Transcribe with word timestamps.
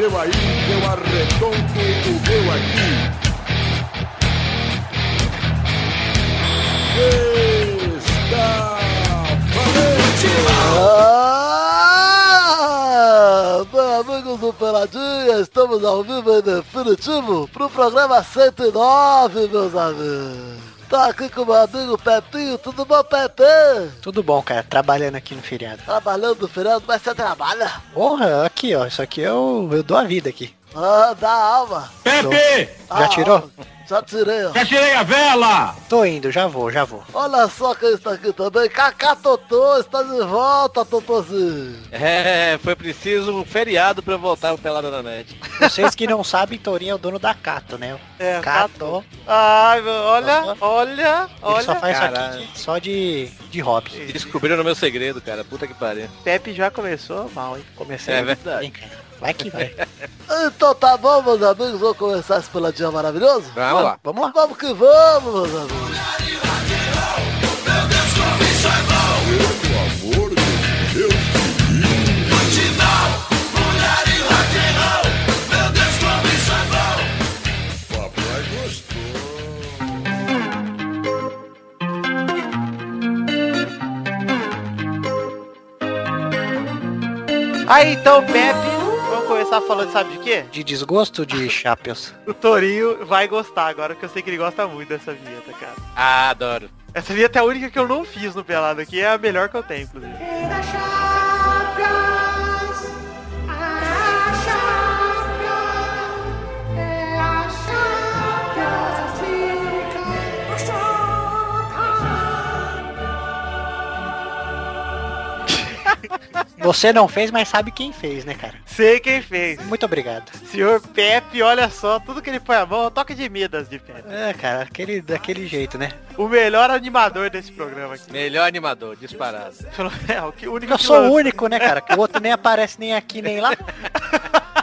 seu 0.00 0.18
aí, 0.18 0.30
eu 0.72 0.80
arredondo 0.88 1.56
o 1.56 2.12
meu 2.26 2.44
aqui. 2.54 2.90
Está! 7.98 8.80
Ah, 13.12 13.64
amigos 14.00 14.40
do 14.40 14.54
Peladinha, 14.54 15.40
estamos 15.40 15.84
ao 15.84 16.02
vivo 16.02 16.38
em 16.38 16.40
definitivo 16.40 17.46
pro 17.48 17.68
programa 17.68 18.22
109, 18.22 19.48
meus 19.48 19.74
amigos. 19.74 20.69
Tá 20.90 21.06
aqui 21.06 21.28
com 21.28 21.44
meu 21.44 21.54
amigo 21.54 21.96
Pepinho, 21.96 22.58
tudo 22.58 22.84
bom, 22.84 23.00
Pepe? 23.04 23.44
Tudo 24.02 24.24
bom, 24.24 24.42
cara. 24.42 24.64
Trabalhando 24.64 25.14
aqui 25.14 25.36
no 25.36 25.40
feriado. 25.40 25.80
Trabalhando 25.84 26.40
no 26.40 26.48
feriado, 26.48 26.82
mas 26.84 27.00
você 27.00 27.14
trabalha? 27.14 27.70
Porra, 27.94 28.44
aqui, 28.44 28.74
ó. 28.74 28.84
Isso 28.84 29.00
aqui 29.00 29.20
eu, 29.20 29.68
eu 29.70 29.84
dou 29.84 29.96
a 29.96 30.02
vida 30.02 30.28
aqui. 30.28 30.52
Ah, 30.74 31.14
dá 31.18 31.30
alma. 31.30 31.88
Pepe! 32.02 32.68
Já 32.88 33.06
tirou? 33.06 33.36
alma. 33.36 33.50
Já 33.90 34.00
tirei, 34.02 34.44
ó. 34.46 34.52
Já 34.52 34.64
tirei 34.64 34.94
a 34.94 35.02
vela! 35.02 35.74
Tô 35.88 36.04
indo, 36.04 36.30
já 36.30 36.46
vou, 36.46 36.70
já 36.70 36.84
vou. 36.84 37.02
Olha 37.12 37.48
só 37.48 37.74
quem 37.74 37.92
está 37.92 38.12
aqui 38.12 38.32
também, 38.32 38.68
Cacá 38.70 39.16
Totô, 39.16 39.78
está 39.78 40.00
de 40.04 40.20
volta, 40.26 40.84
Totôzinho. 40.84 41.76
É, 41.90 42.56
foi 42.62 42.76
preciso 42.76 43.32
um 43.36 43.44
feriado 43.44 44.00
pra 44.00 44.14
eu 44.14 44.18
voltar 44.20 44.56
Pelada 44.58 44.92
na 44.92 45.02
Net. 45.02 45.36
Vocês 45.60 45.92
que 45.96 46.06
não 46.06 46.22
sabem, 46.22 46.56
Tourinho 46.56 46.92
é 46.92 46.94
o 46.94 46.98
dono 46.98 47.18
da 47.18 47.34
Cato, 47.34 47.76
né? 47.78 47.98
É, 48.16 48.38
Cato. 48.40 49.04
Ai, 49.26 49.80
meu, 49.80 49.92
olha, 49.92 50.56
olha, 50.60 51.28
Ele 51.42 51.62
só 51.64 51.72
olha. 51.72 51.80
faz 51.80 51.98
caralho. 51.98 52.42
isso 52.42 52.44
aqui 52.44 52.52
de- 52.52 52.58
só 52.60 52.78
de, 52.78 53.28
de 53.50 53.60
hobby. 53.60 53.90
Descobriram 54.12 54.60
o 54.60 54.64
meu 54.64 54.76
segredo, 54.76 55.20
cara. 55.20 55.42
Puta 55.42 55.66
que 55.66 55.74
pariu. 55.74 56.08
Pepe 56.22 56.52
já 56.52 56.70
começou 56.70 57.28
mal, 57.34 57.56
hein? 57.56 57.64
Comecei. 57.74 58.14
É 58.14 58.22
verdade. 58.22 58.70
Cara. 58.70 58.99
Vai 59.20 59.34
que 59.34 59.50
vai. 59.50 59.74
Então 60.46 60.72
tá 60.76 60.96
bom, 60.96 61.20
meus 61.22 61.42
amigos, 61.42 61.80
vamos 61.80 61.96
começar 61.96 62.38
esse 62.38 62.48
peladinha 62.48 62.88
maravilhoso? 62.92 63.50
Vamos 63.52 63.82
lá. 63.82 63.98
Vamos 64.02 64.22
lá. 64.22 64.32
Vamos 64.32 64.56
que 64.56 64.72
vamos, 64.72 65.34
meus 65.34 65.54
amigos. 65.56 65.90
Pelo 75.50 75.62
amor 75.62 76.30
de 76.30 77.32
Deus, 77.44 77.84
papai 77.88 78.42
gostou. 78.54 79.30
Aí 87.68 87.92
então, 87.92 88.24
Pepe, 88.26 88.59
vamos 89.50 89.50
começar 89.50 89.60
falando, 89.62 89.92
sabe 89.92 90.12
de 90.12 90.18
quê? 90.20 90.44
De 90.50 90.62
desgosto 90.62 91.26
de 91.26 91.50
Champions. 91.50 92.14
O 92.26 92.32
Torinho 92.32 93.04
vai 93.04 93.26
gostar 93.26 93.66
agora, 93.66 93.94
que 93.94 94.04
eu 94.04 94.08
sei 94.08 94.22
que 94.22 94.30
ele 94.30 94.36
gosta 94.36 94.66
muito 94.66 94.88
dessa 94.88 95.12
vinheta, 95.12 95.52
cara. 95.52 95.74
Ah, 95.96 96.30
adoro. 96.30 96.70
Essa 96.94 97.12
vinheta 97.12 97.38
é 97.38 97.42
a 97.42 97.44
única 97.44 97.70
que 97.70 97.78
eu 97.78 97.86
não 97.86 98.04
fiz 98.04 98.34
no 98.34 98.44
Pelado 98.44 98.80
aqui, 98.80 99.00
é 99.00 99.08
a 99.08 99.18
melhor 99.18 99.48
que 99.48 99.56
eu 99.56 99.62
tenho, 99.62 99.82
inclusive. 99.82 100.14
Você 116.60 116.92
não 116.92 117.08
fez, 117.08 117.30
mas 117.30 117.48
sabe 117.48 117.70
quem 117.70 117.92
fez, 117.92 118.24
né, 118.24 118.34
cara? 118.34 118.54
Sei 118.66 119.00
quem 119.00 119.20
fez. 119.22 119.58
Muito 119.66 119.84
obrigado. 119.86 120.30
Senhor 120.46 120.80
Pepe, 120.80 121.42
olha 121.42 121.68
só, 121.70 121.98
tudo 121.98 122.20
que 122.22 122.28
ele 122.30 122.40
põe 122.40 122.56
a 122.56 122.66
mão, 122.66 122.90
toque 122.90 123.14
de 123.14 123.28
Midas 123.28 123.68
de 123.68 123.78
Pepe. 123.78 124.02
É, 124.08 124.32
cara, 124.34 124.62
aquele, 124.62 125.00
daquele 125.00 125.46
jeito, 125.46 125.78
né? 125.78 125.90
O 126.16 126.28
melhor 126.28 126.70
animador 126.70 127.30
desse 127.30 127.50
programa 127.52 127.94
aqui. 127.94 128.12
Melhor 128.12 128.46
animador, 128.46 128.96
disparado. 128.96 129.54
É, 130.08 130.20
o 130.22 130.32
que- 130.32 130.46
o 130.48 130.52
único 130.52 130.68
Porque 130.68 130.72
eu 130.74 130.78
que 130.78 130.84
sou 130.84 131.08
o 131.08 131.12
único, 131.14 131.46
né, 131.48 131.58
cara? 131.58 131.80
Que 131.80 131.94
o 131.94 131.98
outro 131.98 132.20
nem 132.20 132.32
aparece 132.32 132.78
nem 132.78 132.94
aqui, 132.94 133.22
nem 133.22 133.40
lá. 133.40 133.50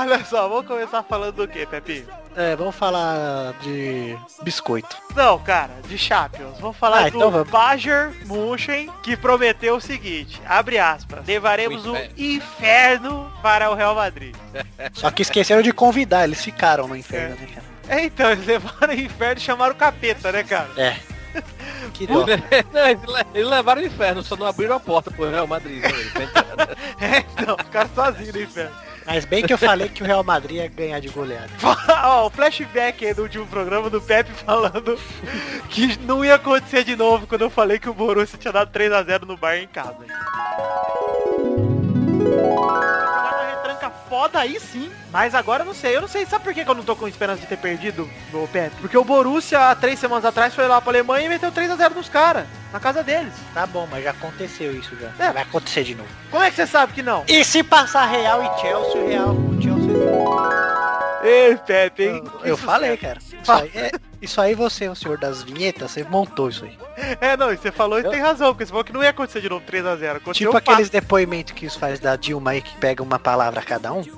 Olha 0.00 0.24
só, 0.24 0.48
vamos 0.48 0.66
começar 0.66 1.02
falando 1.02 1.34
do 1.34 1.48
que, 1.48 1.64
Pepe? 1.66 2.06
É, 2.36 2.54
vamos 2.56 2.74
falar 2.76 3.52
de 3.62 4.16
biscoito. 4.42 4.96
Não, 5.14 5.38
cara, 5.40 5.72
de 5.88 5.98
Champions. 5.98 6.58
Vamos 6.60 6.76
falar 6.76 6.98
Ah, 7.06 7.10
do 7.10 7.16
então 7.16 7.30
vamos. 7.30 7.50
Bayern 7.50 8.14
München, 8.26 8.90
que 9.02 9.16
prometeu 9.16 9.76
o 9.76 9.80
seguinte, 9.80 10.40
abre 10.46 10.78
aspas, 10.78 11.26
levaremos 11.26 11.84
O 11.86 11.96
inferno. 11.96 12.14
inferno 12.16 13.32
para 13.42 13.70
o 13.70 13.74
Real 13.74 13.94
Madrid. 13.94 14.34
Só 14.92 15.10
que 15.10 15.22
esqueceram 15.22 15.60
de 15.62 15.72
convidar, 15.72 16.24
eles 16.24 16.42
ficaram 16.42 16.86
no 16.86 16.96
inferno, 16.96 17.36
né, 17.36 17.48
cara? 17.54 17.66
É, 18.00 18.04
então, 18.04 18.30
eles 18.30 18.46
levaram 18.46 18.94
o 18.94 19.00
inferno 19.00 19.38
e 19.38 19.40
chamaram 19.44 19.72
o 19.74 19.76
capeta, 19.76 20.30
né, 20.32 20.44
cara? 20.44 20.68
É. 20.76 20.96
Que 21.94 22.06
dó. 22.06 22.24
Não, 22.72 22.86
eles 22.88 23.02
le- 23.04 23.26
eles 23.34 23.48
levaram 23.48 23.80
o 23.82 23.84
inferno, 23.84 24.22
só 24.22 24.36
não 24.36 24.46
abriram 24.46 24.76
a 24.76 24.80
porta 24.80 25.10
pro 25.10 25.30
Real 25.30 25.46
Madrid. 25.46 25.82
né? 25.82 25.90
É, 27.00 27.18
então, 27.40 27.56
ficaram 27.58 27.90
sozinhos 27.94 28.34
no 28.34 28.40
inferno. 28.42 28.76
Mas 29.06 29.24
bem 29.24 29.44
que 29.44 29.52
eu 29.52 29.58
falei 29.58 29.88
que 29.88 30.02
o 30.02 30.06
Real 30.06 30.22
Madrid 30.22 30.58
ia 30.58 30.68
ganhar 30.68 31.00
de 31.00 31.08
goleada. 31.08 31.50
Ó, 32.04 32.26
o 32.26 32.30
flashback 32.30 33.04
aí 33.04 33.14
do 33.14 33.22
último 33.22 33.46
programa 33.46 33.90
do 33.90 34.00
Pepe 34.00 34.30
falando 34.32 34.98
que 35.68 35.98
não 36.00 36.24
ia 36.24 36.34
acontecer 36.34 36.84
de 36.84 36.96
novo 36.96 37.26
quando 37.26 37.42
eu 37.42 37.50
falei 37.50 37.78
que 37.78 37.88
o 37.88 37.94
Borussia 37.94 38.38
tinha 38.38 38.52
dado 38.52 38.70
3x0 38.72 39.22
no 39.26 39.36
Bayern 39.36 39.64
em 39.64 39.68
casa. 39.68 40.06
Foda 44.20 44.40
aí 44.40 44.60
sim. 44.60 44.92
Mas 45.10 45.34
agora 45.34 45.62
eu 45.62 45.66
não 45.66 45.72
sei. 45.72 45.96
Eu 45.96 46.02
não 46.02 46.08
sei. 46.08 46.26
Sabe 46.26 46.44
por 46.44 46.52
que 46.52 46.60
eu 46.60 46.74
não 46.74 46.82
tô 46.84 46.94
com 46.94 47.08
esperança 47.08 47.40
de 47.40 47.46
ter 47.46 47.56
perdido, 47.56 48.06
meu 48.30 48.46
Pepe? 48.52 48.76
Porque 48.78 48.98
o 48.98 49.02
Borussia, 49.02 49.70
há 49.70 49.74
três 49.74 49.98
semanas 49.98 50.26
atrás, 50.26 50.54
foi 50.54 50.68
lá 50.68 50.78
pra 50.78 50.90
Alemanha 50.90 51.24
e 51.24 51.28
meteu 51.30 51.50
3x0 51.50 51.94
nos 51.94 52.10
caras. 52.10 52.44
Na 52.70 52.78
casa 52.78 53.02
deles. 53.02 53.32
Tá 53.54 53.66
bom, 53.66 53.88
mas 53.90 54.04
já 54.04 54.10
aconteceu 54.10 54.76
isso 54.78 54.94
já. 55.00 55.08
É. 55.18 55.32
Vai 55.32 55.42
acontecer 55.42 55.84
de 55.84 55.94
novo. 55.94 56.10
Como 56.30 56.42
é 56.44 56.50
que 56.50 56.56
você 56.56 56.66
sabe 56.66 56.92
que 56.92 57.02
não? 57.02 57.24
E 57.26 57.42
se 57.42 57.62
passar 57.62 58.04
Real 58.04 58.42
e 58.44 58.60
Chelsea, 58.60 59.00
o 59.00 59.08
Real, 59.08 59.34
o 59.34 59.62
Chelsea... 59.62 59.90
Ei, 61.22 61.56
Pepe, 61.56 62.02
hein? 62.04 62.22
Eu, 62.22 62.30
Que 62.30 62.36
eu 62.50 62.56
sucesso. 62.56 62.66
falei, 62.66 62.96
cara. 62.98 63.18
Isso 63.20 63.52
aí, 63.52 63.70
é, 63.74 63.90
isso 64.20 64.40
aí 64.40 64.54
você, 64.54 64.88
o 64.88 64.94
senhor 64.94 65.18
das 65.18 65.42
vinhetas, 65.42 65.90
você 65.90 66.04
montou 66.04 66.48
isso 66.48 66.64
aí. 66.64 66.76
É, 67.20 67.36
não, 67.36 67.52
e 67.52 67.56
você 67.56 67.72
falou 67.72 67.98
e 68.00 68.04
Eu- 68.04 68.10
tem 68.10 68.20
razão, 68.20 68.48
porque 68.52 68.64
você 68.66 68.70
falou 68.70 68.84
que 68.84 68.92
não 68.92 69.02
ia 69.02 69.10
acontecer 69.10 69.40
de 69.40 69.48
novo 69.48 69.64
3x0. 69.66 70.16
Aconteceu 70.16 70.50
Tipo 70.50 70.56
aqueles 70.56 70.90
depoimentos 70.90 71.52
que 71.52 71.66
os 71.66 71.74
faz 71.76 71.98
da 72.00 72.16
Dilma 72.16 72.50
aí 72.52 72.60
que 72.62 72.76
pega 72.76 73.02
uma 73.02 73.18
palavra 73.18 73.60
a 73.60 73.62
cada 73.62 73.92
um. 73.92 74.02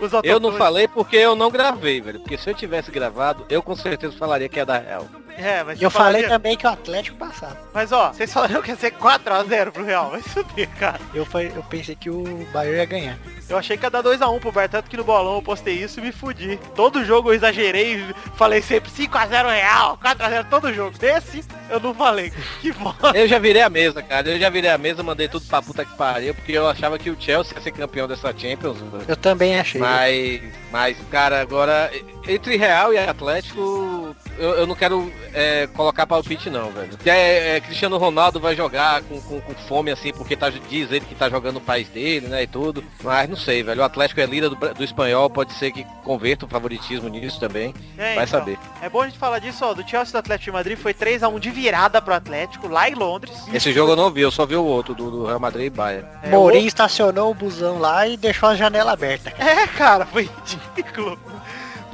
Os 0.00 0.12
Eu 0.22 0.40
não 0.40 0.52
falei 0.56 0.88
porque 0.88 1.16
eu 1.16 1.34
não 1.36 1.50
gravei, 1.50 2.00
velho. 2.00 2.20
Porque 2.20 2.36
se 2.36 2.48
eu 2.50 2.54
tivesse 2.54 2.90
gravado, 2.90 3.44
eu 3.48 3.62
com 3.62 3.74
certeza 3.76 4.16
falaria 4.16 4.48
que 4.48 4.58
é 4.60 4.64
da 4.64 4.78
Real. 4.78 5.06
É, 5.36 5.64
mas 5.64 5.80
eu 5.82 5.90
falei 5.90 6.22
falaria- 6.22 6.28
também 6.28 6.56
que 6.56 6.66
o 6.66 6.70
Atlético 6.70 7.16
passava. 7.16 7.58
Mas 7.72 7.90
ó, 7.92 8.12
vocês 8.12 8.32
falaram 8.32 8.62
que 8.62 8.70
ia 8.70 8.76
ser 8.76 8.92
4x0 8.92 9.72
pro 9.72 9.84
Real. 9.84 10.10
Vai 10.10 10.22
subir, 10.22 10.66
cara. 10.68 11.00
Eu, 11.12 11.24
foi- 11.26 11.52
eu 11.54 11.62
pensei 11.64 11.94
que 11.96 12.08
o 12.08 12.22
Bayern 12.52 12.76
ia 12.78 12.84
ganhar. 12.84 13.18
Eu 13.48 13.58
achei 13.58 13.76
que 13.76 13.84
ia 13.84 13.90
dar 13.90 14.02
2x1 14.02 14.40
pro 14.40 14.52
Bar, 14.52 14.68
tanto 14.68 14.88
que 14.88 14.96
no 14.96 15.04
bolão 15.04 15.34
eu 15.34 15.42
postei 15.42 15.74
isso 15.74 16.00
e 16.00 16.02
me 16.02 16.12
fudi. 16.12 16.58
Todo 16.74 17.04
jogo 17.04 17.30
eu 17.30 17.34
exagerei 17.34 17.96
e 17.96 18.14
falei 18.36 18.62
sempre 18.62 18.90
5x0 18.90 19.48
Real, 19.50 19.98
4x0 19.98 20.46
todo 20.48 20.72
jogo. 20.72 20.96
Desse 20.98 21.44
eu 21.68 21.80
não 21.80 21.92
falei. 21.94 22.32
Que 22.60 22.72
bosta. 22.72 23.10
Eu 23.14 23.26
já 23.28 23.38
virei 23.38 23.62
a 23.62 23.68
mesa, 23.68 24.02
cara. 24.02 24.30
Eu 24.30 24.38
já 24.38 24.48
virei 24.48 24.70
a 24.70 24.78
mesa, 24.78 25.02
mandei 25.02 25.28
tudo 25.28 25.44
pra 25.46 25.60
puta 25.60 25.84
que 25.84 25.94
pariu, 25.96 26.34
porque 26.34 26.52
eu 26.52 26.68
achava 26.68 26.98
que 26.98 27.10
o 27.10 27.16
Chelsea 27.20 27.54
ia 27.56 27.60
ser 27.60 27.72
campeão 27.72 28.06
dessa 28.08 28.32
Champions. 28.36 28.78
Eu 29.08 29.16
também 29.16 29.58
achei. 29.58 29.80
Mas, 29.80 30.40
mas, 30.72 30.96
cara, 31.10 31.40
agora, 31.40 31.90
entre 32.26 32.56
Real 32.56 32.92
e 32.92 32.98
Atlético, 32.98 34.16
eu, 34.38 34.50
eu 34.50 34.66
não 34.66 34.74
quero 34.74 35.12
é, 35.32 35.66
colocar 35.68 36.06
palpite 36.06 36.50
não, 36.50 36.70
velho. 36.70 36.90
Porque 36.90 37.10
é, 37.10 37.56
é, 37.56 37.60
Cristiano 37.60 37.98
Ronaldo 37.98 38.40
vai 38.40 38.56
jogar 38.56 39.02
com, 39.02 39.20
com, 39.20 39.40
com 39.40 39.54
fome, 39.54 39.90
assim, 39.90 40.12
porque 40.12 40.36
tá, 40.36 40.50
diz 40.50 40.90
ele 40.90 41.04
que 41.04 41.14
tá 41.14 41.28
jogando 41.28 41.54
no 41.54 41.60
país 41.60 41.88
dele, 41.88 42.26
né, 42.28 42.42
e 42.42 42.46
tudo. 42.46 42.82
Mas 43.02 43.28
não 43.28 43.36
sei, 43.36 43.62
velho. 43.62 43.80
O 43.80 43.84
Atlético 43.84 44.20
é 44.20 44.26
líder 44.26 44.48
do, 44.48 44.56
do 44.56 44.84
espanhol, 44.84 45.28
pode 45.30 45.52
ser 45.52 45.70
que 45.70 45.84
converta 46.02 46.46
o 46.46 46.48
favoritismo 46.48 47.08
nisso 47.08 47.38
também. 47.38 47.74
É, 47.96 48.14
vai 48.14 48.24
então, 48.24 48.40
saber. 48.40 48.58
É 48.80 48.88
bom 48.88 49.02
a 49.02 49.06
gente 49.06 49.18
falar 49.18 49.38
disso, 49.38 49.64
ó. 49.64 49.74
Do 49.74 49.88
Chelsea 49.88 50.12
do 50.12 50.18
Atlético 50.18 50.50
de 50.50 50.52
Madrid 50.52 50.78
foi 50.78 50.94
3x1 50.94 51.38
de 51.38 51.50
virada 51.50 52.00
pro 52.00 52.14
Atlético, 52.14 52.68
lá 52.68 52.88
em 52.88 52.94
Londres. 52.94 53.34
Esse 53.52 53.72
jogo 53.72 53.92
eu 53.92 53.96
não 53.96 54.10
vi, 54.10 54.22
eu 54.22 54.30
só 54.30 54.46
vi 54.46 54.56
o 54.56 54.64
outro, 54.64 54.94
do, 54.94 55.10
do 55.10 55.26
Real 55.26 55.40
Madrid 55.40 55.66
e 55.66 55.70
Bayern. 55.70 56.06
É, 56.22 56.30
Mourinho 56.30 56.66
estacionou 56.66 57.30
o 57.30 57.34
busão 57.34 57.78
lá 57.78 58.06
e 58.06 58.16
deixou 58.16 58.48
a 58.48 58.54
janela 58.54 58.92
aberta. 58.92 59.30
cara. 59.30 59.50
É, 59.50 59.66
cara, 59.66 60.06
foi 60.06 60.28
ridículo. 60.76 61.18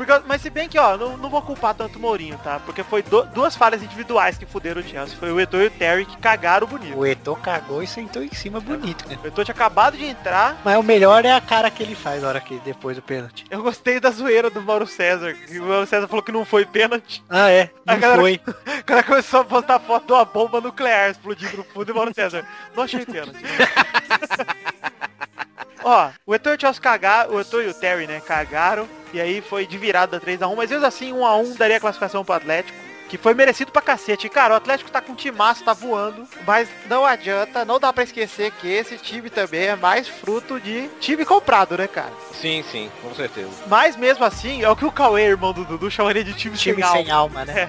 Porque, 0.00 0.18
mas 0.26 0.40
se 0.40 0.48
bem 0.48 0.66
que, 0.66 0.78
ó, 0.78 0.96
não, 0.96 1.14
não 1.18 1.28
vou 1.28 1.42
culpar 1.42 1.74
tanto 1.74 1.98
o 1.98 2.00
Mourinho, 2.00 2.38
tá? 2.42 2.58
Porque 2.64 2.82
foi 2.82 3.02
do- 3.02 3.24
duas 3.26 3.54
falhas 3.54 3.82
individuais 3.82 4.38
que 4.38 4.46
fuderam 4.46 4.80
o 4.80 4.82
Chelsea. 4.84 5.14
Foi 5.18 5.30
o 5.30 5.38
Eto'o 5.38 5.60
e 5.60 5.66
o 5.66 5.70
Terry 5.70 6.06
que 6.06 6.16
cagaram 6.16 6.66
bonito. 6.66 6.96
O 6.96 7.04
Eto'o 7.04 7.36
cagou 7.36 7.82
e 7.82 7.86
sentou 7.86 8.22
em 8.22 8.32
cima 8.32 8.60
bonito, 8.60 9.04
cara. 9.04 9.20
O 9.22 9.26
Eto'o 9.26 9.44
tinha 9.44 9.54
acabado 9.54 9.98
de 9.98 10.06
entrar. 10.06 10.56
Mas 10.64 10.78
o 10.78 10.82
melhor 10.82 11.22
é 11.26 11.32
a 11.32 11.40
cara 11.42 11.70
que 11.70 11.82
ele 11.82 11.94
faz 11.94 12.22
na 12.22 12.28
hora 12.28 12.40
que 12.40 12.56
depois 12.60 12.96
do 12.96 13.02
pênalti. 13.02 13.44
Eu 13.50 13.62
gostei 13.62 14.00
da 14.00 14.10
zoeira 14.10 14.48
do 14.48 14.62
Mauro 14.62 14.86
César. 14.86 15.34
que 15.34 15.58
O 15.58 15.66
Mauro 15.66 15.86
César 15.86 16.08
falou 16.08 16.22
que 16.22 16.32
não 16.32 16.46
foi 16.46 16.64
pênalti. 16.64 17.22
Ah, 17.28 17.50
é. 17.50 17.68
A 17.86 17.92
Não 17.92 18.00
galera- 18.00 18.22
foi. 18.22 18.40
O 18.80 18.84
cara 18.90 19.02
começou 19.02 19.40
a 19.40 19.44
postar 19.44 19.78
foto 19.80 20.06
de 20.06 20.12
uma 20.14 20.24
bomba 20.24 20.60
nuclear 20.62 21.10
explodindo 21.10 21.58
no 21.58 21.64
fundo 21.64 21.90
e 21.90 21.92
o 21.92 21.94
Mauro 21.94 22.14
César. 22.14 22.42
Não 22.74 22.84
achei 22.84 23.04
pênalti. 23.04 23.36
Ó, 25.82 26.10
o 26.26 26.34
Etor 26.34 26.52
e 26.52 26.56
o 26.56 26.60
Chelsea 26.60 26.82
cagaram, 26.82 27.34
o 27.34 27.40
Etor 27.40 27.64
e 27.64 27.68
o 27.68 27.74
Terry, 27.74 28.06
né, 28.06 28.20
cagaram. 28.20 28.88
E 29.12 29.20
aí 29.20 29.40
foi 29.40 29.66
de 29.66 29.76
virada 29.76 30.20
3x1, 30.20 30.54
mas 30.56 30.70
mesmo 30.70 30.86
assim 30.86 31.12
1x1 31.12 31.56
daria 31.56 31.80
classificação 31.80 32.24
pro 32.24 32.34
Atlético. 32.34 32.89
Que 33.10 33.18
foi 33.18 33.34
merecido 33.34 33.72
pra 33.72 33.82
cacete. 33.82 34.28
E, 34.28 34.30
Cara, 34.30 34.54
o 34.54 34.56
Atlético 34.56 34.90
tá 34.90 35.00
com 35.00 35.12
um 35.12 35.16
timaço, 35.16 35.64
tá 35.64 35.72
voando. 35.72 36.26
Mas 36.46 36.68
não 36.88 37.04
adianta, 37.04 37.64
não 37.64 37.80
dá 37.80 37.92
pra 37.92 38.04
esquecer 38.04 38.52
que 38.52 38.68
esse 38.68 38.96
time 38.96 39.28
também 39.28 39.66
é 39.66 39.74
mais 39.76 40.06
fruto 40.06 40.60
de 40.60 40.88
time 41.00 41.24
comprado, 41.24 41.76
né, 41.76 41.88
cara? 41.88 42.12
Sim, 42.32 42.64
sim, 42.70 42.88
com 43.02 43.12
certeza. 43.14 43.50
Mas 43.66 43.96
mesmo 43.96 44.24
assim, 44.24 44.62
é 44.62 44.70
o 44.70 44.76
que 44.76 44.84
o 44.84 44.92
Cauê, 44.92 45.24
irmão 45.24 45.52
do 45.52 45.64
Dudu, 45.64 45.90
chamaria 45.90 46.22
de 46.22 46.32
time, 46.34 46.56
Time 46.56 46.76
sem, 46.76 46.84
alma. 46.84 47.02
sem 47.02 47.10
alma, 47.10 47.44
né? 47.44 47.68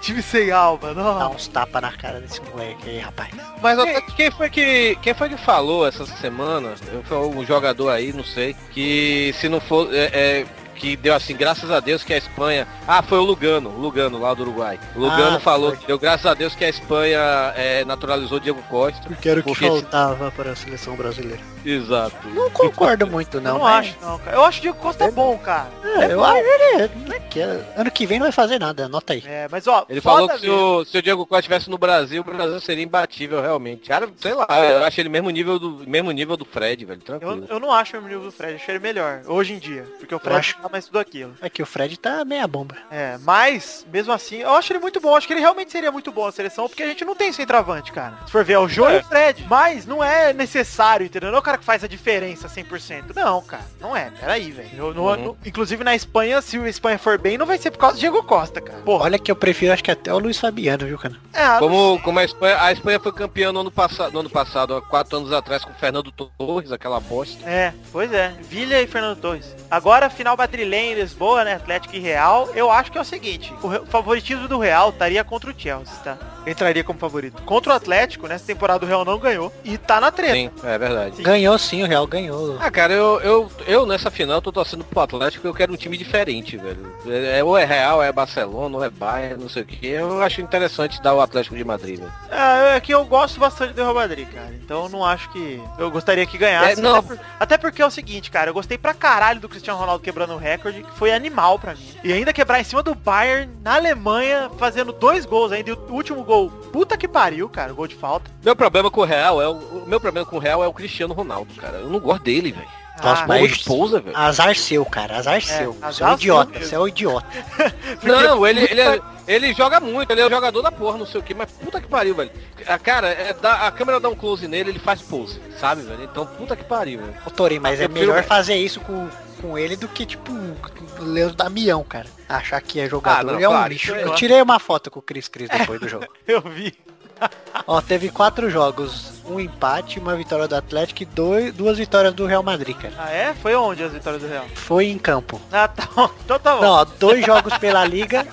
Time 0.00 0.22
sem 0.22 0.52
alma, 0.52 0.94
não. 0.94 1.18
Dá 1.18 1.28
uns 1.28 1.48
tapas 1.48 1.82
na 1.82 1.92
cara 1.92 2.20
desse 2.20 2.40
moleque 2.42 2.88
aí, 2.88 2.98
rapaz. 2.98 3.30
Mas 3.60 3.78
até 3.78 4.00
quem 4.00 4.30
foi 4.30 4.48
que 4.48 4.96
quem 5.02 5.14
foi 5.14 5.28
que 5.28 5.36
falou 5.36 5.86
essa 5.86 6.06
semana? 6.06 6.74
Foi 7.04 7.18
um 7.18 7.44
jogador 7.44 7.90
aí, 7.90 8.12
não 8.12 8.24
sei, 8.24 8.54
que 8.70 9.34
se 9.40 9.48
não 9.48 9.60
for 9.60 9.92
é, 9.92 10.10
é, 10.12 10.46
que 10.76 10.96
deu 10.96 11.14
assim, 11.14 11.34
graças 11.36 11.70
a 11.70 11.80
Deus 11.80 12.04
que 12.04 12.12
a 12.14 12.16
Espanha. 12.18 12.66
Ah, 12.86 13.02
foi 13.02 13.18
o 13.18 13.24
Lugano, 13.24 13.70
o 13.70 13.78
Lugano 13.80 14.18
lá 14.20 14.32
do 14.34 14.42
Uruguai. 14.42 14.78
O 14.94 15.00
Lugano 15.00 15.36
Ah, 15.36 15.40
falou 15.40 15.70
foi. 15.70 15.78
que 15.78 15.86
deu 15.86 15.98
graças 15.98 16.26
a 16.26 16.34
Deus 16.34 16.54
que 16.54 16.64
a 16.64 16.68
Espanha 16.68 17.18
é, 17.56 17.84
naturalizou 17.84 18.38
Diego 18.38 18.62
Costa. 18.70 19.02
Porque 19.08 19.28
era 19.28 19.40
o 19.40 19.42
que 19.42 19.54
faltava 19.54 20.30
para 20.30 20.52
a 20.52 20.56
seleção 20.56 20.94
brasileira. 20.96 21.40
Exato. 21.64 22.28
Não 22.28 22.48
concordo 22.50 23.06
muito, 23.06 23.38
Eu 23.38 23.40
não. 23.40 23.54
não, 23.54 23.64
mas- 23.64 23.86
acho, 23.88 23.96
não, 24.00 24.18
cara. 24.18 24.36
Eu 24.36 24.44
acho 24.44 24.60
que 24.60 24.68
o 24.68 24.72
Diego 24.72 24.78
Costa 24.86 25.04
é 25.04 25.10
bom, 25.10 25.36
cara. 25.38 25.68
É, 25.82 26.12
eu 26.12 26.22
acho 26.24 26.36
ele, 26.38 26.90
não 27.06 27.14
é 27.16 27.20
que 27.20 27.40
é- 27.40 27.74
ano 27.76 27.90
que 27.90 28.06
vem 28.06 28.18
não 28.18 28.26
vai 28.26 28.32
fazer 28.32 28.58
nada, 28.58 28.84
anota 28.86 29.12
aí. 29.14 29.22
É, 29.26 29.48
mas 29.50 29.66
ó, 29.66 29.84
Ele 29.88 30.00
falou 30.00 30.28
que 30.28 30.38
se 30.38 30.46
mesmo. 30.46 30.56
o, 30.80 30.84
se 30.84 30.98
o 30.98 31.02
Diego 31.02 31.26
Costa 31.26 31.40
estivesse 31.40 31.70
no 31.70 31.78
Brasil, 31.78 32.20
o 32.22 32.24
Brasil 32.24 32.60
seria 32.60 32.84
imbatível 32.84 33.40
realmente. 33.40 33.88
Cara, 33.88 34.08
sei 34.18 34.34
lá, 34.34 34.46
eu 34.48 34.84
acho 34.84 35.00
ele 35.00 35.08
mesmo 35.08 35.30
nível 35.30 35.58
do 35.58 35.82
mesmo 35.86 36.10
nível 36.12 36.36
do 36.36 36.44
Fred, 36.44 36.84
velho, 36.84 37.00
tranquilo. 37.00 37.44
Eu, 37.48 37.56
eu 37.56 37.60
não 37.60 37.72
acho 37.72 37.96
o 37.96 38.00
nível 38.00 38.20
do 38.22 38.30
Fred, 38.32 38.54
achei 38.56 38.74
ele 38.76 38.82
melhor, 38.82 39.22
hoje 39.26 39.54
em 39.54 39.58
dia. 39.58 39.84
Porque 39.98 40.14
o 40.14 40.18
Fred 40.18 40.54
mais 40.68 40.86
tudo 40.86 40.98
aquilo. 40.98 41.34
É 41.40 41.48
que 41.50 41.62
o 41.62 41.66
Fred 41.66 41.98
tá 41.98 42.24
meia 42.24 42.46
bomba. 42.46 42.76
É, 42.90 43.18
mas, 43.22 43.86
mesmo 43.92 44.12
assim, 44.12 44.36
eu 44.38 44.50
acho 44.52 44.72
ele 44.72 44.80
muito 44.80 45.00
bom. 45.00 45.14
Acho 45.16 45.26
que 45.26 45.32
ele 45.32 45.40
realmente 45.40 45.72
seria 45.72 45.90
muito 45.92 46.10
bom 46.12 46.26
na 46.26 46.32
seleção, 46.32 46.68
porque 46.68 46.82
a 46.82 46.86
gente 46.86 47.04
não 47.04 47.14
tem 47.14 47.32
centroavante, 47.32 47.92
cara. 47.92 48.14
Se 48.26 48.32
for 48.32 48.44
ver, 48.44 48.54
é 48.54 48.58
o 48.58 48.68
Jô 48.68 48.88
e 48.88 48.96
É. 48.96 49.00
o 49.00 49.04
Fred. 49.04 49.46
Mas 49.48 49.86
não 49.86 50.02
é 50.02 50.32
necessário, 50.32 51.06
entendeu? 51.06 51.30
Não 51.30 51.36
é 51.36 51.40
o 51.40 51.42
cara 51.44 51.58
que 51.58 51.64
faz 51.64 51.82
a 51.84 51.88
diferença 51.88 52.48
100%. 52.48 53.14
Não, 53.14 53.42
cara. 53.42 53.64
Não 53.80 53.96
é. 53.96 54.10
Peraí, 54.10 54.50
velho. 54.50 54.86
Uhum. 54.86 55.16
no- 55.16 55.36
inclusive 55.44 55.82
na 55.84 55.94
Espanha, 55.94 56.40
se 56.42 56.58
o 56.58 56.66
Espanha 56.66 56.98
for 56.98 57.18
bem, 57.18 57.36
não 57.38 57.46
vai 57.46 57.58
ser 57.58 57.70
por 57.70 57.78
causa 57.78 57.96
do 57.96 58.00
Diego 58.00 58.22
Costa, 58.22 58.60
cara. 58.60 58.78
Porra. 58.80 59.04
Olha 59.04 59.18
que 59.18 59.30
eu 59.30 59.36
prefiro, 59.36 59.72
acho 59.72 59.82
que 59.84 59.90
até 59.90 60.12
o 60.12 60.18
Luiz 60.18 60.38
Fabiano, 60.38 60.86
viu, 60.86 60.98
cara? 60.98 61.14
É, 61.32 61.58
Como, 61.58 62.00
como 62.02 62.18
a 62.18 62.24
Espanha, 62.24 62.62
a 62.62 62.72
Espanha 62.72 62.98
foi 63.00 63.12
campeã 63.12 63.52
no 63.52 63.60
ano 63.60 63.70
passado, 63.70 64.12
no 64.12 64.20
ano 64.20 64.30
passado, 64.30 64.74
há 64.76 64.82
quatro 64.82 65.16
anos 65.18 65.32
atrás 65.32 65.64
com 65.64 65.70
o 65.70 65.74
Fernando 65.74 66.10
Torres, 66.12 66.72
aquela 66.72 66.98
bosta. 67.00 67.48
É, 67.48 67.72
pois 67.92 68.12
é. 68.12 68.34
Villa 68.42 68.80
e 68.80 68.86
Fernando 68.86 69.18
Torres. 69.20 69.54
Agora, 69.70 70.08
final 70.10 70.36
madrilenha 70.56 70.92
em 70.92 70.94
Lisboa, 70.94 71.44
né? 71.44 71.54
Atlético 71.54 71.94
e 71.94 71.98
Real. 71.98 72.48
Eu 72.54 72.70
acho 72.70 72.90
que 72.90 72.96
é 72.96 73.00
o 73.00 73.04
seguinte. 73.04 73.52
O 73.62 73.86
favoritismo 73.86 74.48
do 74.48 74.58
Real 74.58 74.88
estaria 74.88 75.22
contra 75.22 75.50
o 75.50 75.54
Chelsea, 75.56 75.94
tá? 76.02 76.16
Entraria 76.46 76.84
como 76.84 76.98
favorito. 76.98 77.42
Contra 77.42 77.72
o 77.72 77.76
Atlético, 77.76 78.26
nessa 78.28 78.46
temporada 78.46 78.84
o 78.84 78.88
Real 78.88 79.04
não 79.04 79.18
ganhou. 79.18 79.52
E 79.64 79.76
tá 79.76 80.00
na 80.00 80.10
treta. 80.12 80.34
Sim, 80.34 80.50
é 80.64 80.78
verdade. 80.78 81.22
Ganhou 81.22 81.58
sim, 81.58 81.82
o 81.82 81.86
Real 81.86 82.06
ganhou. 82.06 82.56
Ah, 82.60 82.70
cara, 82.70 82.92
eu, 82.92 83.20
eu, 83.20 83.50
eu 83.66 83.86
nessa 83.86 84.10
final 84.10 84.40
tô 84.40 84.52
torcendo 84.52 84.84
pro 84.84 85.00
Atlético 85.00 85.42
porque 85.42 85.48
eu 85.48 85.54
quero 85.54 85.72
um 85.72 85.76
time 85.76 85.96
diferente, 85.96 86.56
velho. 86.56 86.92
É, 87.06 87.38
é- 87.40 87.44
ou 87.44 87.56
é 87.58 87.64
Real, 87.64 88.02
é 88.02 88.12
Barcelona, 88.12 88.76
ou 88.76 88.84
é 88.84 88.90
Bayern, 88.90 89.42
não 89.42 89.48
sei 89.48 89.62
o 89.62 89.66
que. 89.66 89.86
Eu 89.88 90.22
acho 90.22 90.40
interessante 90.40 91.02
dar 91.02 91.14
o 91.14 91.20
Atlético 91.20 91.56
de 91.56 91.64
Madrid, 91.64 91.98
velho. 91.98 92.12
É, 92.30 92.76
é 92.76 92.80
que 92.80 92.92
eu 92.94 93.04
gosto 93.04 93.40
bastante 93.40 93.72
do 93.74 93.82
Real 93.82 93.94
Madrid, 93.94 94.28
cara. 94.28 94.52
Então 94.54 94.84
eu 94.84 94.88
não 94.88 95.04
acho 95.04 95.28
que 95.30 95.60
eu 95.78 95.90
gostaria 95.90 96.26
que 96.26 96.38
ganhasse. 96.38 96.78
É, 96.78 96.82
não. 96.82 96.96
Até, 96.96 97.08
por- 97.08 97.18
até 97.40 97.58
porque 97.58 97.82
é 97.82 97.86
o 97.86 97.90
seguinte, 97.90 98.30
cara. 98.30 98.50
Eu 98.50 98.54
gostei 98.54 98.78
pra 98.78 98.94
caralho 98.94 99.40
do 99.40 99.48
Cristiano 99.48 99.78
Ronaldo 99.78 100.02
quebrando 100.02 100.34
o 100.34 100.38
recorde, 100.38 100.82
que 100.82 100.98
foi 100.98 101.12
animal 101.12 101.58
pra 101.58 101.74
mim. 101.74 101.88
E 102.04 102.12
ainda 102.12 102.32
quebrar 102.32 102.60
em 102.60 102.64
cima 102.64 102.82
do 102.82 102.94
Bayern, 102.94 103.50
na 103.62 103.74
Alemanha, 103.74 104.50
fazendo 104.58 104.92
dois 104.92 105.24
gols 105.26 105.50
ainda. 105.52 105.70
E 105.70 105.72
o 105.72 105.78
último 105.90 106.22
gol, 106.22 106.35
puta 106.72 106.96
que 106.96 107.08
pariu, 107.08 107.48
cara. 107.48 107.72
Gol 107.72 107.86
de 107.86 107.94
falta. 107.94 108.30
Meu 108.44 108.54
problema 108.54 108.90
com 108.90 109.00
o 109.00 109.04
Real 109.04 109.40
é 109.40 109.48
o, 109.48 109.52
o 109.52 109.84
meu 109.86 110.00
problema 110.00 110.26
com 110.26 110.36
o 110.36 110.40
Real 110.40 110.62
é 110.62 110.68
o 110.68 110.72
Cristiano 110.72 111.14
Ronaldo, 111.14 111.54
cara. 111.54 111.78
Eu 111.78 111.88
não 111.88 111.98
gosto 111.98 112.24
dele, 112.24 112.52
velho. 112.52 112.68
Nossa, 113.02 113.22
Ah, 113.22 113.26
mas- 113.26 113.62
pousa, 113.62 114.00
velho. 114.00 114.16
Azar 114.16 114.56
seu, 114.56 114.84
cara, 114.84 115.18
azar 115.18 115.40
seu. 115.42 115.72
Você 115.74 115.84
é 115.84 115.86
azar 115.86 116.10
um 116.10 116.14
idiota, 116.14 116.58
você 116.60 116.74
é 116.74 116.78
um 116.80 116.88
idiota. 116.88 117.26
Não, 118.02 118.46
ele, 118.46 118.60
ele, 118.64 118.80
é- 118.80 119.00
ele 119.28 119.52
joga 119.54 119.80
muito, 119.80 120.10
ele 120.10 120.20
é 120.20 120.26
o 120.26 120.30
jogador 120.30 120.62
da 120.62 120.70
porra, 120.72 120.96
não 120.98 121.06
sei 121.06 121.20
o 121.20 121.22
que, 121.22 121.34
mas 121.34 121.50
puta 121.50 121.80
que 121.80 121.88
pariu, 121.88 122.14
velho. 122.14 122.30
A 122.66 122.78
cara, 122.78 123.08
é, 123.08 123.32
dá- 123.34 123.66
a 123.66 123.70
câmera 123.70 124.00
dá 124.00 124.08
um 124.08 124.14
close 124.14 124.46
nele, 124.48 124.70
ele 124.70 124.78
faz 124.78 125.02
pose, 125.02 125.40
sabe, 125.60 125.82
velho? 125.82 126.04
Então, 126.04 126.24
puta 126.26 126.56
que 126.56 126.64
pariu, 126.64 127.00
velho. 127.00 127.14
Ô, 127.26 127.30
Torinho, 127.30 127.60
mas 127.60 127.80
é 127.80 127.88
melhor 127.88 128.22
fazer 128.22 128.54
isso 128.56 128.80
com, 128.80 129.08
com 129.40 129.58
ele 129.58 129.76
do 129.76 129.88
que, 129.88 130.06
tipo, 130.06 130.32
o 130.32 131.02
Leandro 131.04 131.36
Damião, 131.36 131.82
cara. 131.84 132.06
Achar 132.28 132.60
que 132.60 132.80
é 132.80 132.88
jogador 132.88 133.30
Ah, 133.30 133.32
não, 133.34 133.40
é 133.40 133.48
um 133.48 133.52
claro, 133.52 133.72
lixo. 133.72 133.94
é- 133.94 134.04
Eu 134.04 134.14
tirei 134.14 134.40
uma 134.42 134.58
foto 134.58 134.90
com 134.90 134.98
o 134.98 135.02
Cris 135.02 135.28
Cris 135.28 135.48
depois 135.48 135.78
do 135.80 135.88
jogo. 135.88 136.06
Eu 136.26 136.40
vi. 136.40 136.74
Ó, 137.66 137.80
teve 137.80 138.10
quatro 138.10 138.48
jogos, 138.50 139.12
um 139.28 139.40
empate, 139.40 139.98
uma 139.98 140.14
vitória 140.14 140.46
do 140.46 140.54
Atlético 140.54 141.02
e 141.02 141.06
dois, 141.06 141.52
duas 141.52 141.78
vitórias 141.78 142.14
do 142.14 142.26
Real 142.26 142.42
Madrid, 142.42 142.76
cara. 142.76 142.94
Ah, 142.98 143.10
é? 143.10 143.34
Foi 143.34 143.54
onde 143.56 143.82
as 143.82 143.92
vitórias 143.92 144.22
do 144.22 144.28
Real? 144.28 144.44
Foi 144.54 144.86
em 144.86 144.98
campo. 144.98 145.40
Ah, 145.50 145.66
tá 145.68 145.88
bom. 145.94 146.10
Então 146.24 146.38
tá 146.38 146.54
bom. 146.56 146.62
Não, 146.62 146.70
ó, 146.70 146.84
dois 146.84 147.24
jogos 147.24 147.56
pela 147.58 147.84
Liga, 147.84 148.26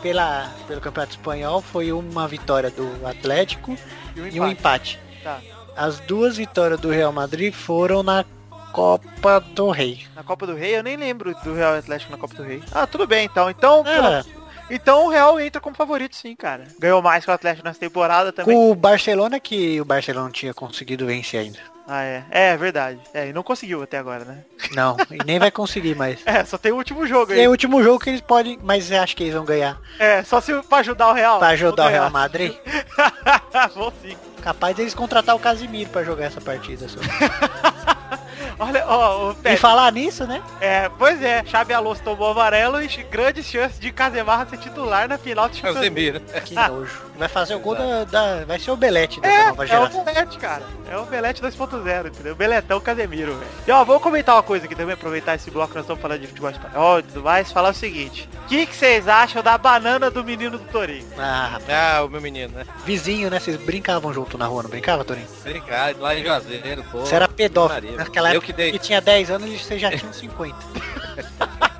pela, 0.00 0.50
pelo 0.66 0.80
Campeonato 0.80 1.12
Espanhol, 1.12 1.60
foi 1.60 1.92
uma 1.92 2.26
vitória 2.28 2.70
do 2.70 3.06
Atlético 3.06 3.76
E 4.16 4.20
um 4.20 4.26
e 4.28 4.40
um 4.40 4.48
empate. 4.48 4.98
Tá. 5.22 5.40
As 5.76 5.98
duas 6.00 6.36
vitórias 6.36 6.80
do 6.80 6.90
Real 6.90 7.12
Madrid 7.12 7.52
foram 7.52 8.02
na 8.02 8.24
Copa 8.72 9.40
do 9.40 9.70
Rei. 9.70 10.04
Na 10.14 10.22
Copa 10.22 10.46
do 10.46 10.54
Rei, 10.54 10.76
eu 10.76 10.82
nem 10.82 10.96
lembro 10.96 11.34
do 11.42 11.54
Real 11.54 11.74
Atlético 11.74 12.12
na 12.12 12.18
Copa 12.18 12.34
do 12.34 12.42
Rei. 12.42 12.62
Ah, 12.72 12.86
tudo 12.86 13.06
bem 13.06 13.24
então. 13.24 13.50
Então, 13.50 13.84
É, 13.86 14.22
então 14.70 15.06
o 15.06 15.10
Real 15.10 15.38
entra 15.40 15.60
como 15.60 15.74
favorito 15.76 16.14
sim, 16.16 16.34
cara. 16.36 16.64
Ganhou 16.78 17.02
mais 17.02 17.24
que 17.24 17.30
o 17.30 17.34
Atlético 17.34 17.66
nessa 17.66 17.80
temporada 17.80 18.32
também. 18.32 18.54
com 18.56 18.70
o 18.70 18.74
Barcelona 18.74 19.38
que 19.40 19.80
o 19.80 19.84
Barcelona 19.84 20.24
não 20.26 20.32
tinha 20.32 20.54
conseguido 20.54 21.06
vencer 21.06 21.40
ainda. 21.40 21.58
Ah, 21.92 22.04
é. 22.04 22.22
É, 22.30 22.56
verdade. 22.56 23.00
É, 23.12 23.28
e 23.28 23.32
não 23.32 23.42
conseguiu 23.42 23.82
até 23.82 23.98
agora, 23.98 24.24
né? 24.24 24.44
Não, 24.72 24.96
e 25.10 25.18
nem 25.24 25.40
vai 25.40 25.50
conseguir 25.50 25.96
mais. 25.96 26.20
É, 26.26 26.44
só 26.44 26.56
tem 26.56 26.70
o 26.70 26.76
último 26.76 27.04
jogo 27.04 27.32
aí. 27.32 27.40
é 27.40 27.48
o 27.48 27.50
último 27.50 27.82
jogo 27.82 27.98
que 27.98 28.10
eles 28.10 28.20
podem, 28.20 28.56
mas 28.62 28.92
acho 28.92 29.16
que 29.16 29.24
eles 29.24 29.34
vão 29.34 29.44
ganhar. 29.44 29.76
É, 29.98 30.22
só 30.22 30.40
se 30.40 30.52
pra 30.62 30.78
ajudar 30.78 31.08
o 31.08 31.12
Real. 31.12 31.38
Pra 31.40 31.48
ajudar 31.48 31.86
o 31.86 31.88
Real. 31.88 32.08
Madrid, 32.10 32.54
Vou 33.74 33.92
sim. 34.02 34.16
capaz 34.40 34.76
deles 34.76 34.94
contratar 34.94 35.34
o 35.34 35.38
Casimiro 35.40 35.90
pra 35.90 36.04
jogar 36.04 36.26
essa 36.26 36.40
partida. 36.40 36.86
Só. 36.88 37.00
Olha, 38.60 38.84
ó, 38.86 39.28
o 39.28 39.32
E 39.32 39.34
Pepe, 39.36 39.56
falar 39.56 39.90
nisso, 39.90 40.26
né? 40.26 40.42
é, 40.60 40.88
pois 40.98 41.22
é, 41.22 41.42
Xabi 41.46 41.72
Alonso 41.72 42.02
tomou 42.02 42.30
amarelo 42.32 42.82
e 42.82 42.86
grandes 43.10 43.46
chances 43.46 43.80
de 43.80 43.90
Casemar 43.90 44.46
ser 44.48 44.58
titular 44.58 45.08
na 45.08 45.16
final 45.18 45.48
do 45.48 45.56
Champions 45.56 45.76
League. 45.80 46.12
Casemiro. 46.20 46.44
Que 46.44 46.54
nojo. 46.54 47.10
Vai 47.16 47.28
fazer 47.28 47.54
o 47.54 47.58
gol 47.60 47.74
da, 47.74 48.04
da- 48.04 48.44
Vai 48.46 48.58
ser 48.58 48.70
o 48.70 48.76
Belete 48.76 49.20
dessa 49.20 49.34
É, 49.34 49.46
nova 49.48 49.62
é 49.62 49.66
o 49.66 49.68
geração. 49.68 50.04
Belete, 50.04 50.38
cara. 50.38 50.62
É 50.90 50.96
o 50.96 51.04
Belete 51.04 51.42
2.0, 51.42 52.06
entendeu? 52.08 52.34
Beletão 52.34 52.80
Casemiro, 52.80 53.34
velho. 53.34 53.50
E 53.66 53.70
ó, 53.72 53.84
vou 53.84 54.00
comentar 54.00 54.34
uma 54.34 54.42
coisa 54.42 54.64
aqui 54.66 54.74
também, 54.74 54.94
aproveitar 54.94 55.34
esse 55.34 55.50
bloco 55.50 55.68
que 55.68 55.74
nós 55.76 55.84
estamos 55.84 56.00
falando 56.02 56.20
de 56.20 56.26
futebol 56.26 56.50
espanhol 56.50 56.98
e 56.98 57.02
tudo 57.02 57.22
mais, 57.22 57.52
falar 57.52 57.70
o 57.70 57.74
seguinte. 57.74 58.28
O 58.44 58.48
que 58.48 58.66
que 58.66 58.74
vocês 58.76 59.06
acham 59.08 59.42
da 59.42 59.56
banana 59.58 60.10
do 60.10 60.24
menino 60.24 60.58
do 60.58 60.64
Torinho? 60.64 61.06
Ah, 61.18 61.50
rapaz. 61.52 61.70
Ah, 61.70 62.04
o 62.04 62.08
meu 62.08 62.20
menino, 62.20 62.54
né? 62.54 62.64
Vizinho, 62.84 63.30
né? 63.30 63.38
Vocês 63.38 63.56
brincavam 63.56 64.12
junto 64.12 64.36
na 64.38 64.46
rua, 64.46 64.62
não 64.62 64.70
brincava, 64.70 65.04
Torinho? 65.04 65.26
Brincar, 65.44 65.94
lá 65.98 66.14
em 66.14 66.24
Juazeiro, 66.24 66.82
pô. 66.90 67.00
Você 67.00 67.14
era 67.14 67.28
pedófilo. 67.28 67.74
Maria, 67.82 67.96
Naquela 67.98 68.30
época 68.30 68.49
que 68.50 68.56
dei. 68.56 68.72
que 68.72 68.78
tinha 68.78 69.00
10 69.00 69.30
anos, 69.30 69.60
você 69.62 69.78
já 69.78 69.90
tinha 69.96 70.12
50. 70.12 70.56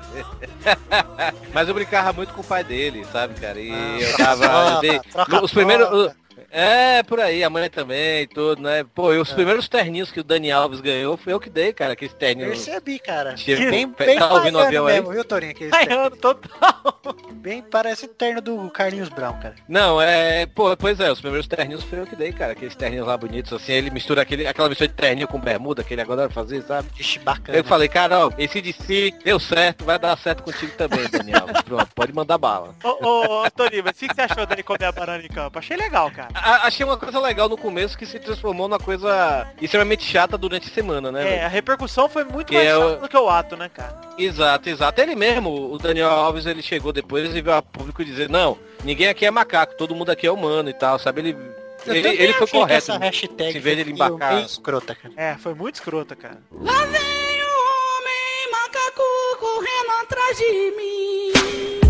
Mas 1.53 1.67
eu 1.67 1.73
brincava 1.73 2.13
muito 2.13 2.33
com 2.33 2.41
o 2.41 2.43
pai 2.43 2.63
dele, 2.63 3.05
sabe, 3.11 3.39
cara? 3.39 3.59
E 3.59 3.71
Ah, 3.71 3.97
eu 3.99 4.17
tava. 4.17 4.41
troca, 4.47 4.71
eu 4.75 4.81
dei- 4.81 4.99
troca 5.11 5.43
os 5.45 5.51
primeiros. 5.51 6.11
É, 6.51 7.01
por 7.03 7.19
aí, 7.19 7.43
a 7.43 7.49
mãe 7.49 7.69
também, 7.69 8.27
tudo, 8.27 8.61
né? 8.61 8.83
Pô, 8.93 9.13
e 9.13 9.17
os 9.17 9.31
primeiros 9.31 9.69
terninhos 9.69 10.11
que 10.11 10.19
o 10.19 10.23
Dani 10.23 10.51
Alves 10.51 10.81
ganhou 10.81 11.15
foi 11.15 11.31
eu 11.33 11.39
que 11.39 11.49
dei, 11.49 11.71
cara, 11.71 11.93
aqueles 11.93 12.13
terninhos. 12.13 12.51
Percebi, 12.65 12.99
cara. 12.99 13.35
Tira- 13.35 13.71
Bem, 13.71 13.87
tá 13.89 14.03
bem 14.05 14.21
ouvindo 14.21 14.57
o 14.57 14.61
avião 14.61 14.85
aí? 14.85 14.95
mesmo, 14.95 15.11
viu, 15.11 15.23
Torinho? 15.23 15.53
Baiano 15.69 16.15
total. 16.17 16.99
Bem, 17.33 17.61
parece 17.61 18.07
terno 18.07 18.41
do 18.41 18.69
Carlinhos 18.69 19.07
Brown, 19.09 19.33
cara. 19.39 19.55
Não, 19.67 20.01
é. 20.01 20.45
Pô, 20.45 20.75
pois 20.75 20.99
é, 20.99 21.11
os 21.11 21.21
primeiros 21.21 21.47
terninhos 21.47 21.83
foi 21.83 21.99
eu 21.99 22.05
que 22.05 22.15
dei, 22.15 22.33
cara. 22.33 22.51
Aqueles 22.51 22.75
terninhos 22.75 23.07
lá 23.07 23.15
bonitos, 23.15 23.53
assim, 23.53 23.71
ele 23.71 23.89
mistura 23.89 24.21
aquele, 24.21 24.45
aquela 24.45 24.67
mistura 24.67 24.89
de 24.89 24.93
terninho 24.93 25.27
com 25.27 25.39
bermuda 25.39 25.83
que 25.83 25.93
ele 25.93 26.01
agora 26.01 26.27
vai 26.27 26.29
fazer, 26.31 26.61
sabe? 26.63 26.89
Ixi, 26.99 27.19
bacana. 27.19 27.57
Eu 27.57 27.63
falei, 27.63 27.87
cara, 27.87 28.27
ó, 28.27 28.31
esse 28.37 28.61
de 28.61 28.73
si 28.73 29.13
deu 29.23 29.39
certo, 29.39 29.85
vai 29.85 29.97
dar 29.97 30.17
certo 30.17 30.43
contigo 30.43 30.73
também, 30.77 31.07
Daniel. 31.09 31.45
Pronto, 31.63 31.87
pode 31.95 32.13
mandar 32.13 32.37
bala. 32.37 32.75
Ô, 32.83 32.89
ô, 33.07 33.43
ô, 33.45 33.51
Torinho, 33.51 33.83
mas 33.85 33.95
o 33.95 33.99
que 33.99 34.07
que 34.09 34.15
você 34.15 34.21
achou 34.21 34.45
dele 34.45 34.63
comer 34.63 34.85
a 34.85 34.91
banana 34.91 35.23
em 35.23 35.27
campo? 35.29 35.57
Achei 35.57 35.77
legal, 35.77 36.11
cara. 36.11 36.29
A- 36.43 36.67
achei 36.67 36.85
uma 36.85 36.97
coisa 36.97 37.19
legal 37.19 37.47
no 37.47 37.57
começo 37.57 37.97
que 37.97 38.05
se 38.05 38.19
transformou 38.19 38.67
numa 38.67 38.79
coisa 38.79 39.47
extremamente 39.61 40.03
chata 40.03 40.37
durante 40.37 40.69
a 40.69 40.73
semana, 40.73 41.11
né? 41.11 41.21
É, 41.21 41.29
velho? 41.31 41.45
a 41.45 41.47
repercussão 41.47 42.09
foi 42.09 42.23
muito 42.23 42.47
Que 42.47 42.55
mais 42.55 42.67
é 42.67 42.77
o- 42.77 42.81
chata 42.89 43.01
do 43.01 43.09
que 43.09 43.17
o 43.17 43.29
ato, 43.29 43.55
né, 43.57 43.69
cara? 43.73 43.99
Exato, 44.17 44.69
exato. 44.69 45.01
Ele 45.01 45.15
mesmo, 45.15 45.71
o 45.71 45.77
Daniel 45.77 46.09
Alves, 46.09 46.45
ele 46.45 46.61
chegou 46.61 46.91
depois 46.91 47.33
e 47.33 47.41
veio 47.41 47.55
a 47.55 47.61
público 47.61 48.03
dizer, 48.03 48.29
não, 48.29 48.57
ninguém 48.83 49.07
aqui 49.07 49.25
é 49.25 49.31
macaco, 49.31 49.75
todo 49.77 49.95
mundo 49.95 50.09
aqui 50.11 50.25
é 50.27 50.31
humano 50.31 50.69
e 50.69 50.73
tal, 50.73 50.97
sabe? 50.99 51.21
Ele 51.21 51.37
Eu 51.83 51.95
Ele- 51.95 52.09
ele 52.09 52.33
foi 52.33 52.45
correto, 52.45 52.91
Essa 52.91 52.97
hashtag 52.99 53.57
vez 53.59 53.75
de 53.75 53.81
ele 53.81 53.91
embarcar- 53.93 54.33
meio 54.35 54.45
escrota, 54.45 54.93
cara. 54.93 55.13
É, 55.17 55.35
foi 55.37 55.55
muito 55.55 55.75
escrota, 55.75 56.15
cara. 56.15 56.37
Lá 56.51 56.85
vem 56.85 57.41
o 57.41 57.97
homem 57.97 58.51
macaco 58.51 59.01
correndo 59.39 59.91
atrás 60.03 60.37
de 60.37 60.71
mim. 60.77 61.80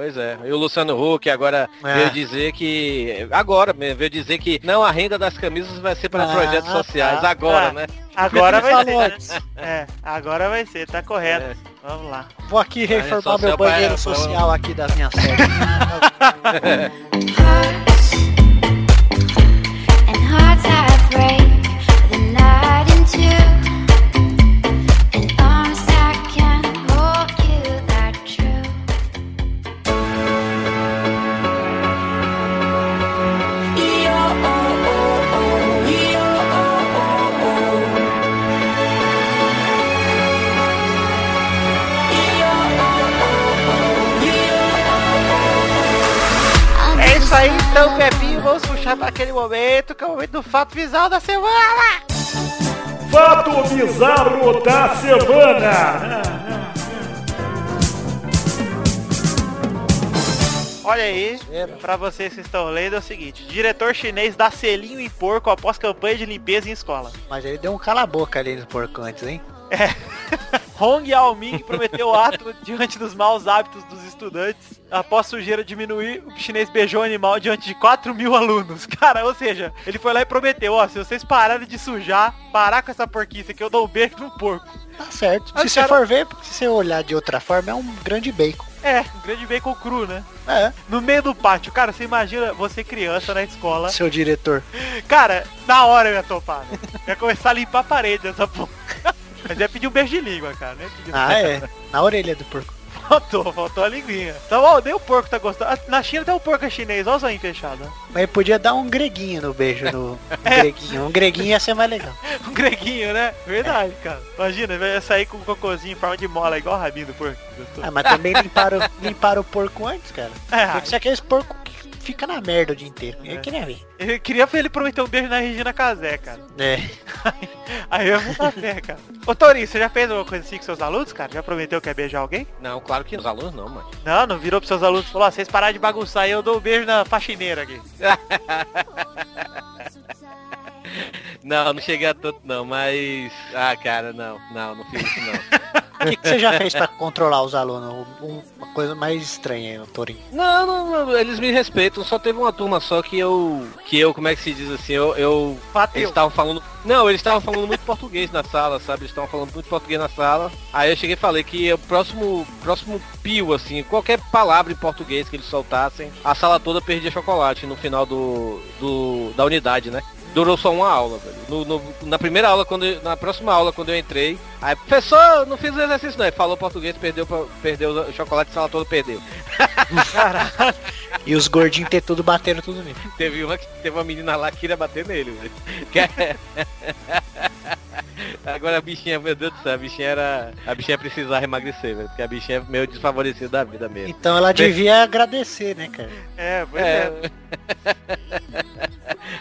Pois 0.00 0.16
é. 0.16 0.38
E 0.46 0.50
o 0.50 0.56
Luciano 0.56 0.96
Huck 0.98 1.28
agora 1.28 1.68
É. 1.84 1.94
veio 1.94 2.10
dizer 2.10 2.52
que. 2.52 3.28
Agora 3.30 3.74
mesmo, 3.74 3.98
veio 3.98 4.08
dizer 4.08 4.38
que 4.38 4.58
não, 4.64 4.82
a 4.82 4.90
renda 4.90 5.18
das 5.18 5.36
camisas 5.36 5.78
vai 5.78 5.94
ser 5.94 6.08
para 6.08 6.24
Ah, 6.24 6.32
projetos 6.32 6.70
tá. 6.70 6.72
sociais. 6.72 7.22
Agora, 7.22 7.68
Ah. 7.68 7.72
né? 7.74 7.86
Agora 8.16 8.62
vai 8.62 8.82
ser. 9.20 9.42
É, 9.58 9.86
agora 10.02 10.48
vai 10.48 10.64
ser, 10.64 10.86
tá 10.86 11.02
correto. 11.02 11.44
É. 11.50 11.56
Vamos 11.86 12.10
lá. 12.10 12.24
Vou 12.48 12.58
aqui 12.58 12.86
reformar 12.86 13.38
meu 13.42 13.58
banheiro 13.58 13.88
pra- 13.88 13.98
social 13.98 14.50
aqui 14.50 14.72
da 14.72 14.88
minha 14.88 15.10
série. 15.10 16.90
Então, 47.70 47.96
Pepinho. 47.96 48.40
Vamos 48.40 48.62
puxar 48.66 48.96
para 48.96 49.08
aquele 49.08 49.32
momento, 49.32 49.94
que 49.94 50.02
é 50.02 50.06
o 50.06 50.10
momento 50.10 50.32
do 50.32 50.42
fato 50.42 50.74
visual 50.74 51.08
da 51.08 51.20
semana. 51.20 52.02
Fato 53.10 53.50
bizarro 53.74 54.60
da 54.60 54.96
semana. 54.96 56.22
Olha 60.82 61.04
aí, 61.04 61.38
pra 61.80 61.96
vocês 61.96 62.34
que 62.34 62.40
estão 62.40 62.66
lendo, 62.66 62.96
é 62.96 62.98
o 62.98 63.02
seguinte. 63.02 63.44
Diretor 63.44 63.94
chinês 63.94 64.34
dá 64.34 64.50
selinho 64.50 64.98
em 64.98 65.08
porco 65.08 65.48
após 65.48 65.78
campanha 65.78 66.16
de 66.16 66.26
limpeza 66.26 66.68
em 66.68 66.72
escola. 66.72 67.12
Mas 67.28 67.44
ele 67.44 67.58
deu 67.58 67.72
um 67.72 67.78
cala-boca 67.78 68.40
ali 68.40 68.56
no 68.56 68.66
porco 68.66 69.00
antes, 69.00 69.22
hein? 69.22 69.40
Hong 70.80 71.06
Yaoming 71.10 71.58
prometeu 71.58 72.14
ato 72.14 72.54
diante 72.62 72.98
dos 72.98 73.14
maus 73.14 73.46
hábitos 73.46 73.84
dos 73.84 74.02
estudantes. 74.04 74.80
Após 74.90 75.26
sujeira 75.26 75.62
diminuir, 75.62 76.22
o 76.26 76.38
chinês 76.38 76.70
beijou 76.70 77.02
o 77.02 77.04
animal 77.04 77.38
diante 77.38 77.66
de 77.66 77.74
4 77.74 78.14
mil 78.14 78.34
alunos. 78.34 78.86
Cara, 78.98 79.24
ou 79.26 79.34
seja, 79.34 79.72
ele 79.86 79.98
foi 79.98 80.12
lá 80.14 80.22
e 80.22 80.26
prometeu, 80.26 80.72
ó, 80.72 80.88
se 80.88 80.98
vocês 80.98 81.22
pararem 81.22 81.66
de 81.66 81.78
sujar, 81.78 82.34
parar 82.50 82.82
com 82.82 82.90
essa 82.90 83.06
porquice 83.06 83.50
aqui, 83.52 83.62
eu 83.62 83.68
dou 83.70 83.84
um 83.84 83.88
beijo 83.88 84.16
no 84.18 84.30
porco. 84.30 84.66
Tá 84.96 85.04
certo. 85.10 85.52
Mas 85.54 85.64
Se 85.64 85.68
você 85.70 85.80
cara- 85.80 85.88
for 85.98 86.06
ver, 86.06 86.26
se 86.42 86.54
você 86.54 86.68
olhar 86.68 87.02
de 87.04 87.14
outra 87.14 87.40
forma, 87.40 87.70
é 87.70 87.74
um 87.74 87.94
grande 88.02 88.32
bacon. 88.32 88.64
É, 88.82 89.00
um 89.00 89.20
grande 89.22 89.46
bacon 89.46 89.74
cru, 89.74 90.06
né? 90.06 90.24
É. 90.48 90.72
No 90.88 91.02
meio 91.02 91.22
do 91.22 91.34
pátio. 91.34 91.70
Cara, 91.70 91.92
você 91.92 92.04
imagina 92.04 92.52
você 92.54 92.82
criança 92.82 93.34
na 93.34 93.42
escola. 93.42 93.90
Seu 93.90 94.08
diretor. 94.08 94.62
Cara, 95.06 95.46
na 95.66 95.84
hora 95.84 96.08
eu 96.08 96.14
ia 96.14 96.22
topar, 96.22 96.64
né? 96.70 96.78
Ia 97.08 97.16
começar 97.16 97.50
a 97.50 97.52
limpar 97.52 97.80
a 97.80 97.84
parede 97.84 98.22
dessa 98.22 98.48
porra. 98.48 98.70
Mas 99.48 99.58
ia 99.58 99.68
pedir 99.68 99.86
um 99.86 99.90
beijo 99.90 100.10
de 100.10 100.20
língua, 100.20 100.52
cara, 100.54 100.74
né? 100.74 100.90
Ah, 101.12 101.32
é. 101.38 101.62
Na 101.92 102.02
orelha 102.02 102.34
do 102.34 102.44
porco. 102.44 102.74
Faltou, 103.08 103.52
faltou 103.52 103.82
a 103.82 103.88
linguinha. 103.88 104.36
Então, 104.46 104.62
ó, 104.62 104.80
nem 104.80 104.94
o 104.94 105.00
porco 105.00 105.28
tá 105.28 105.36
gostando. 105.38 105.72
Ah, 105.72 105.78
Na 105.88 106.00
China 106.00 106.24
tem 106.24 106.32
um 106.32 106.38
porco 106.38 106.68
chinês, 106.70 107.06
olha 107.08 107.16
o 107.16 107.18
zoinho 107.18 107.40
fechado. 107.40 107.80
Mas 108.10 108.18
ele 108.22 108.26
podia 108.28 108.56
dar 108.56 108.72
um 108.74 108.88
greguinho 108.88 109.42
no 109.42 109.52
beijo 109.52 109.84
no. 109.90 110.12
Um 110.12 110.18
É. 110.44 110.60
greguinho. 110.60 111.06
Um 111.06 111.10
greguinho 111.10 111.46
ia 111.48 111.58
ser 111.60 111.74
mais 111.74 111.90
legal. 111.90 112.12
Um 112.46 112.52
greguinho, 112.54 113.12
né? 113.12 113.34
Verdade, 113.46 113.92
cara. 114.02 114.20
Imagina, 114.36 114.74
ele 114.74 114.84
ia 114.84 115.00
sair 115.00 115.26
com 115.26 115.36
um 115.38 115.40
cocôzinho 115.40 115.92
em 115.92 115.96
forma 115.96 116.16
de 116.16 116.28
mola, 116.28 116.56
igual 116.58 116.76
o 116.76 116.78
rabinho 116.80 117.06
do 117.06 117.14
porco. 117.14 117.36
Ah, 117.82 117.90
mas 117.90 118.04
também 118.04 118.32
limparam, 118.32 118.78
limparam 119.02 119.40
o 119.42 119.44
porco 119.44 119.86
antes, 119.86 120.10
cara. 120.12 120.30
É, 120.50 120.66
Tem 120.68 120.80
que 120.82 120.88
ser 120.88 120.96
aqueles 120.96 121.20
porco 121.20 121.54
fica 122.10 122.26
na 122.26 122.40
merda 122.40 122.72
o 122.72 122.76
dia 122.76 122.88
inteiro. 122.88 123.18
Eu 123.24 123.40
queria 123.40 123.64
ver. 123.64 123.86
eu 123.98 124.20
queria 124.20 124.46
ver 124.46 124.58
ele 124.58 124.68
prometer 124.68 125.00
um 125.00 125.06
beijo 125.06 125.28
na 125.28 125.38
Regina 125.38 125.72
Casé, 125.72 126.18
cara. 126.18 126.40
É. 126.58 126.78
Aí 127.88 128.08
eu 128.08 128.20
botar 128.20 128.50
fé, 128.50 128.80
cara. 128.80 128.98
Ô 129.26 129.34
Torinho, 129.34 129.66
você 129.66 129.78
já 129.78 129.88
fez 129.88 130.10
alguma 130.10 130.28
coisa 130.28 130.44
assim 130.44 130.56
com 130.56 130.64
seus 130.64 130.82
alunos, 130.82 131.12
cara? 131.12 131.32
Já 131.32 131.42
prometeu 131.42 131.80
que 131.80 131.88
ia 131.88 131.94
beijar 131.94 132.20
alguém? 132.20 132.46
Não, 132.60 132.80
claro 132.80 133.04
que 133.04 133.16
os 133.16 133.24
alunos 133.24 133.54
não, 133.54 133.68
mano. 133.68 133.88
Não, 134.04 134.26
não 134.26 134.38
virou 134.38 134.60
pros 134.60 134.68
seus 134.68 134.82
alunos 134.82 135.06
e 135.06 135.12
falou, 135.12 135.28
ó, 135.28 135.30
vocês 135.30 135.48
pararam 135.48 135.72
de 135.72 135.78
bagunçar 135.78 136.24
aí, 136.24 136.32
eu 136.32 136.42
dou 136.42 136.56
um 136.56 136.60
beijo 136.60 136.84
na 136.84 137.04
faxineira 137.04 137.62
aqui. 137.62 137.80
Não, 141.42 141.72
não 141.72 141.80
cheguei 141.80 142.06
a 142.06 142.12
tanto 142.12 142.40
não, 142.44 142.66
mas. 142.66 143.32
Ah, 143.54 143.74
cara, 143.74 144.12
não, 144.12 144.38
não, 144.52 144.74
não 144.74 144.84
fiz 144.90 145.00
isso 145.00 145.20
não. 145.20 145.32
O 146.00 146.08
que, 146.08 146.16
que 146.16 146.28
você 146.28 146.38
já 146.38 146.52
fez 146.58 146.72
pra 146.72 146.86
controlar 146.88 147.42
os 147.42 147.54
alunos? 147.54 148.06
Um- 148.22 148.40
Uma 148.56 148.74
coisa 148.74 148.94
mais 148.94 149.22
estranha 149.22 149.80
aí, 149.80 149.86
Torinho. 149.88 150.20
Não, 150.32 150.66
não, 150.66 151.06
não, 151.06 151.16
eles 151.18 151.38
me 151.40 151.50
respeitam, 151.50 152.04
só 152.04 152.18
teve 152.18 152.38
uma 152.38 152.52
turma 152.52 152.78
só 152.80 153.02
que 153.02 153.18
eu. 153.18 153.66
Que 153.86 153.98
eu, 153.98 154.14
como 154.14 154.28
é 154.28 154.34
que 154.36 154.42
se 154.42 154.52
diz 154.54 154.70
assim, 154.70 154.92
eu. 154.92 155.14
eu 155.16 155.58
eles 155.94 156.08
estavam 156.08 156.30
falando. 156.30 156.62
Não, 156.84 157.08
eles 157.08 157.20
estavam 157.20 157.40
falando 157.40 157.66
muito 157.66 157.80
português 157.80 158.30
na 158.30 158.42
sala, 158.42 158.78
sabe? 158.80 159.02
Eles 159.02 159.10
estavam 159.10 159.28
falando 159.28 159.52
muito 159.52 159.68
português 159.68 160.00
na 160.00 160.08
sala. 160.08 160.50
Aí 160.72 160.90
eu 160.90 160.96
cheguei 160.96 161.14
e 161.14 161.18
falei 161.18 161.42
que 161.44 161.72
o 161.72 161.78
próximo. 161.78 162.46
Próximo 162.62 163.00
pio, 163.22 163.52
assim, 163.52 163.82
qualquer 163.82 164.18
palavra 164.30 164.72
em 164.72 164.76
português 164.76 165.28
que 165.28 165.36
eles 165.36 165.46
soltassem, 165.46 166.10
a 166.24 166.34
sala 166.34 166.58
toda 166.60 166.80
perdia 166.80 167.10
chocolate 167.10 167.66
no 167.66 167.76
final 167.76 168.06
do. 168.06 168.60
do 168.78 169.32
da 169.36 169.44
unidade, 169.44 169.90
né? 169.90 170.02
Durou 170.34 170.56
só 170.56 170.72
uma 170.72 170.88
aula, 170.88 171.18
velho. 171.18 171.36
No- 171.48 171.64
no- 171.64 171.82
na 172.02 172.18
primeira 172.18 172.48
aula, 172.48 172.64
quando 172.64 172.84
eu- 172.86 173.02
na 173.02 173.16
próxima 173.16 173.52
aula, 173.52 173.72
quando 173.72 173.88
eu 173.88 173.98
entrei, 173.98 174.38
aí, 174.62 174.76
professor, 174.76 175.44
não 175.46 175.56
fiz 175.56 175.74
o 175.74 175.80
exercício 175.80 176.16
não. 176.18 176.26
Ele 176.26 176.36
falou 176.36 176.56
português, 176.56 176.96
perdeu, 176.96 177.26
perdeu 177.60 177.90
o 177.90 178.12
chocolate, 178.12 178.50
a 178.50 178.54
sala 178.54 178.68
toda 178.68 178.84
perdeu. 178.84 179.20
E 181.26 181.34
os 181.34 181.48
gordinhos 181.48 181.90
ter 181.90 182.00
tudo 182.00 182.22
bateram 182.22 182.62
tudo 182.62 182.78
nele. 182.82 182.96
Teve 183.18 183.44
uma 183.44 183.58
teve 183.58 183.90
uma 183.90 184.04
menina 184.04 184.36
lá 184.36 184.50
que 184.50 184.58
queria 184.58 184.76
bater 184.76 185.04
nele, 185.06 185.32
velho. 185.32 185.50
Que 185.92 185.98
é- 185.98 186.36
Agora 188.46 188.78
a 188.78 188.80
bichinha, 188.80 189.18
meu 189.18 189.34
Deus 189.34 189.52
do 189.52 189.62
céu, 189.62 189.74
a 189.74 189.76
bichinha 189.76 190.08
era. 190.08 190.52
A 190.66 190.74
bichinha 190.74 190.96
precisava 190.96 191.44
emagrecer, 191.44 191.94
velho. 191.96 192.08
Porque 192.08 192.22
a 192.22 192.26
bichinha 192.28 192.58
é 192.58 192.70
meio 192.70 192.86
desfavorecida 192.86 193.48
da 193.48 193.64
vida 193.64 193.88
mesmo. 193.88 194.08
Então 194.10 194.36
ela 194.36 194.52
devia 194.52 195.02
agradecer, 195.02 195.74
né, 195.76 195.88
cara? 195.88 196.10
É, 196.36 196.66
pois 196.70 196.82
é. 196.84 197.12
É. 197.84 198.89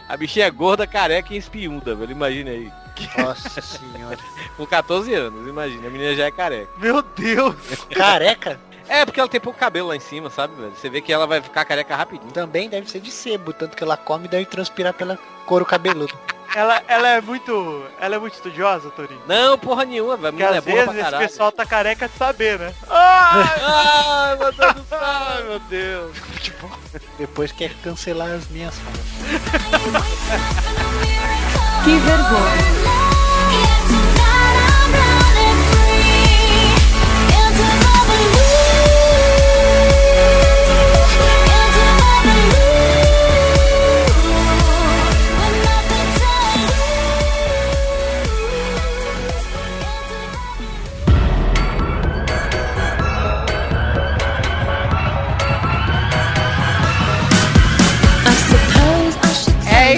a 0.10 0.18
bichinha 0.18 0.48
é 0.48 0.52
gorda, 0.52 0.88
careca 0.88 1.34
e 1.36 1.38
espiunda, 1.38 1.94
velho. 1.94 2.12
Imagina 2.12 2.50
aí. 2.50 2.72
Nossa 3.18 3.62
senhora. 3.62 4.18
Com 4.58 4.66
14 4.66 5.14
anos, 5.14 5.48
imagina. 5.48 5.88
A 5.88 5.92
menina 5.92 6.16
já 6.16 6.26
é 6.26 6.32
careca. 6.32 6.72
Meu 6.78 7.04
Deus. 7.04 7.56
Careca 7.96 8.60
É, 8.88 9.06
porque 9.06 9.20
ela 9.20 9.30
tem 9.30 9.40
pouco 9.40 9.60
cabelo 9.60 9.90
lá 9.90 9.96
em 9.96 10.00
cima, 10.00 10.32
sabe, 10.32 10.56
velho? 10.56 10.74
Você 10.76 10.90
vê 10.90 11.00
que 11.00 11.14
ela 11.14 11.28
vai 11.28 11.40
ficar 11.42 11.64
careca 11.64 11.96
rapidinho. 11.96 12.32
também 12.32 12.68
deve 12.68 12.90
ser 12.90 13.00
de 13.00 13.12
sebo, 13.12 13.54
tanto 13.54 13.78
que 13.78 13.84
ela 13.84 13.96
come 13.96 14.26
e 14.26 14.30
deve 14.30 14.46
transpirar 14.46 14.96
pela 14.96 15.18
couro 15.46 15.64
cabeludo. 15.64 16.18
Ela, 16.56 16.84
ela 16.88 17.08
é 17.08 17.22
muito. 17.22 17.86
Ela 18.00 18.16
é 18.16 18.20
muito 18.20 18.34
estudiosa, 18.34 18.90
Torinho. 18.90 19.22
Não, 19.28 19.58
porra 19.58 19.86
nenhuma, 19.86 20.18
velho. 20.18 20.42
É 20.42 20.58
às 20.58 20.64
boa 20.64 20.86
vezes 20.86 21.08
esse 21.08 21.18
pessoal 21.18 21.52
tá 21.52 21.66
careca 21.66 22.08
de 22.08 22.18
saber, 22.18 22.60
né? 22.60 22.74
Ai, 22.90 23.46
Ai, 23.62 24.36
meu 24.38 24.52
Deus 24.52 24.74
do 24.74 24.84
céu, 24.86 25.00
ai, 25.02 25.44
meu 25.44 25.60
Deus. 25.60 26.18
Depois 27.18 27.52
quer 27.52 27.74
cancelar 27.84 28.32
as 28.32 28.48
minhas 28.50 28.76
falas. 28.80 29.00
Que 31.84 31.98
vergonha. 32.00 32.99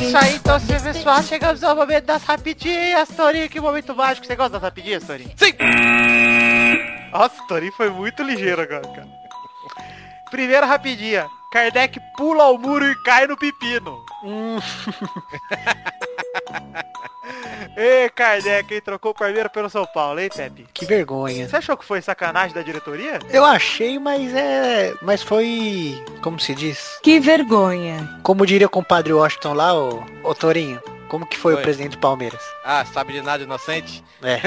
Isso 0.01 0.17
aí, 0.17 0.35
então, 0.35 0.59
se 0.59 0.79
pessoal, 0.79 1.21
chegamos 1.21 1.63
ao 1.63 1.75
momento 1.75 2.05
das 2.05 2.23
rapidinhas, 2.23 3.09
Torinho. 3.09 3.49
Que 3.49 3.59
momento 3.59 3.95
mágico. 3.95 4.25
Você 4.25 4.35
gosta 4.35 4.53
das 4.53 4.61
rapidinhas, 4.61 5.03
Torinho? 5.03 5.31
Sim. 5.35 5.53
Nossa, 7.11 7.35
Torinho 7.47 7.71
foi 7.73 7.89
muito 7.89 8.23
ligeiro 8.23 8.61
agora, 8.61 8.87
cara. 8.87 9.07
Primeira 10.29 10.65
rapidinha. 10.65 11.27
Kardec 11.51 11.99
pula 12.15 12.45
ao 12.45 12.57
muro 12.57 12.89
e 12.89 12.95
cai 13.03 13.27
no 13.27 13.37
pepino. 13.37 13.97
Ei, 17.77 18.09
Kardec, 18.09 18.73
hein? 18.73 18.81
Trocou 18.81 19.11
o 19.11 19.15
Palmeiras 19.15 19.51
pelo 19.51 19.69
São 19.69 19.85
Paulo, 19.85 20.19
hein, 20.19 20.29
Pepe? 20.35 20.67
Que 20.73 20.85
vergonha. 20.85 21.47
Você 21.47 21.55
achou 21.55 21.77
que 21.77 21.85
foi 21.85 22.01
sacanagem 22.01 22.53
da 22.53 22.61
diretoria? 22.61 23.19
Eu 23.29 23.45
achei, 23.45 23.97
mas 23.97 24.33
é. 24.35 24.93
Mas 25.01 25.23
foi. 25.23 26.03
Como 26.21 26.39
se 26.39 26.53
diz? 26.53 26.99
Que 27.01 27.19
vergonha. 27.19 28.19
Como 28.23 28.45
diria 28.45 28.67
o 28.67 28.69
compadre 28.69 29.13
Washington 29.13 29.53
lá, 29.53 29.73
o, 29.73 30.03
o 30.23 30.35
Torinho. 30.35 30.81
Como 31.07 31.25
que 31.25 31.37
foi 31.37 31.53
Oi. 31.55 31.59
o 31.59 31.63
presidente 31.63 31.91
do 31.93 31.97
Palmeiras? 31.99 32.41
Ah, 32.63 32.85
sabe 32.85 33.13
de 33.13 33.21
nada 33.21 33.43
inocente? 33.43 34.03
É. 34.23 34.39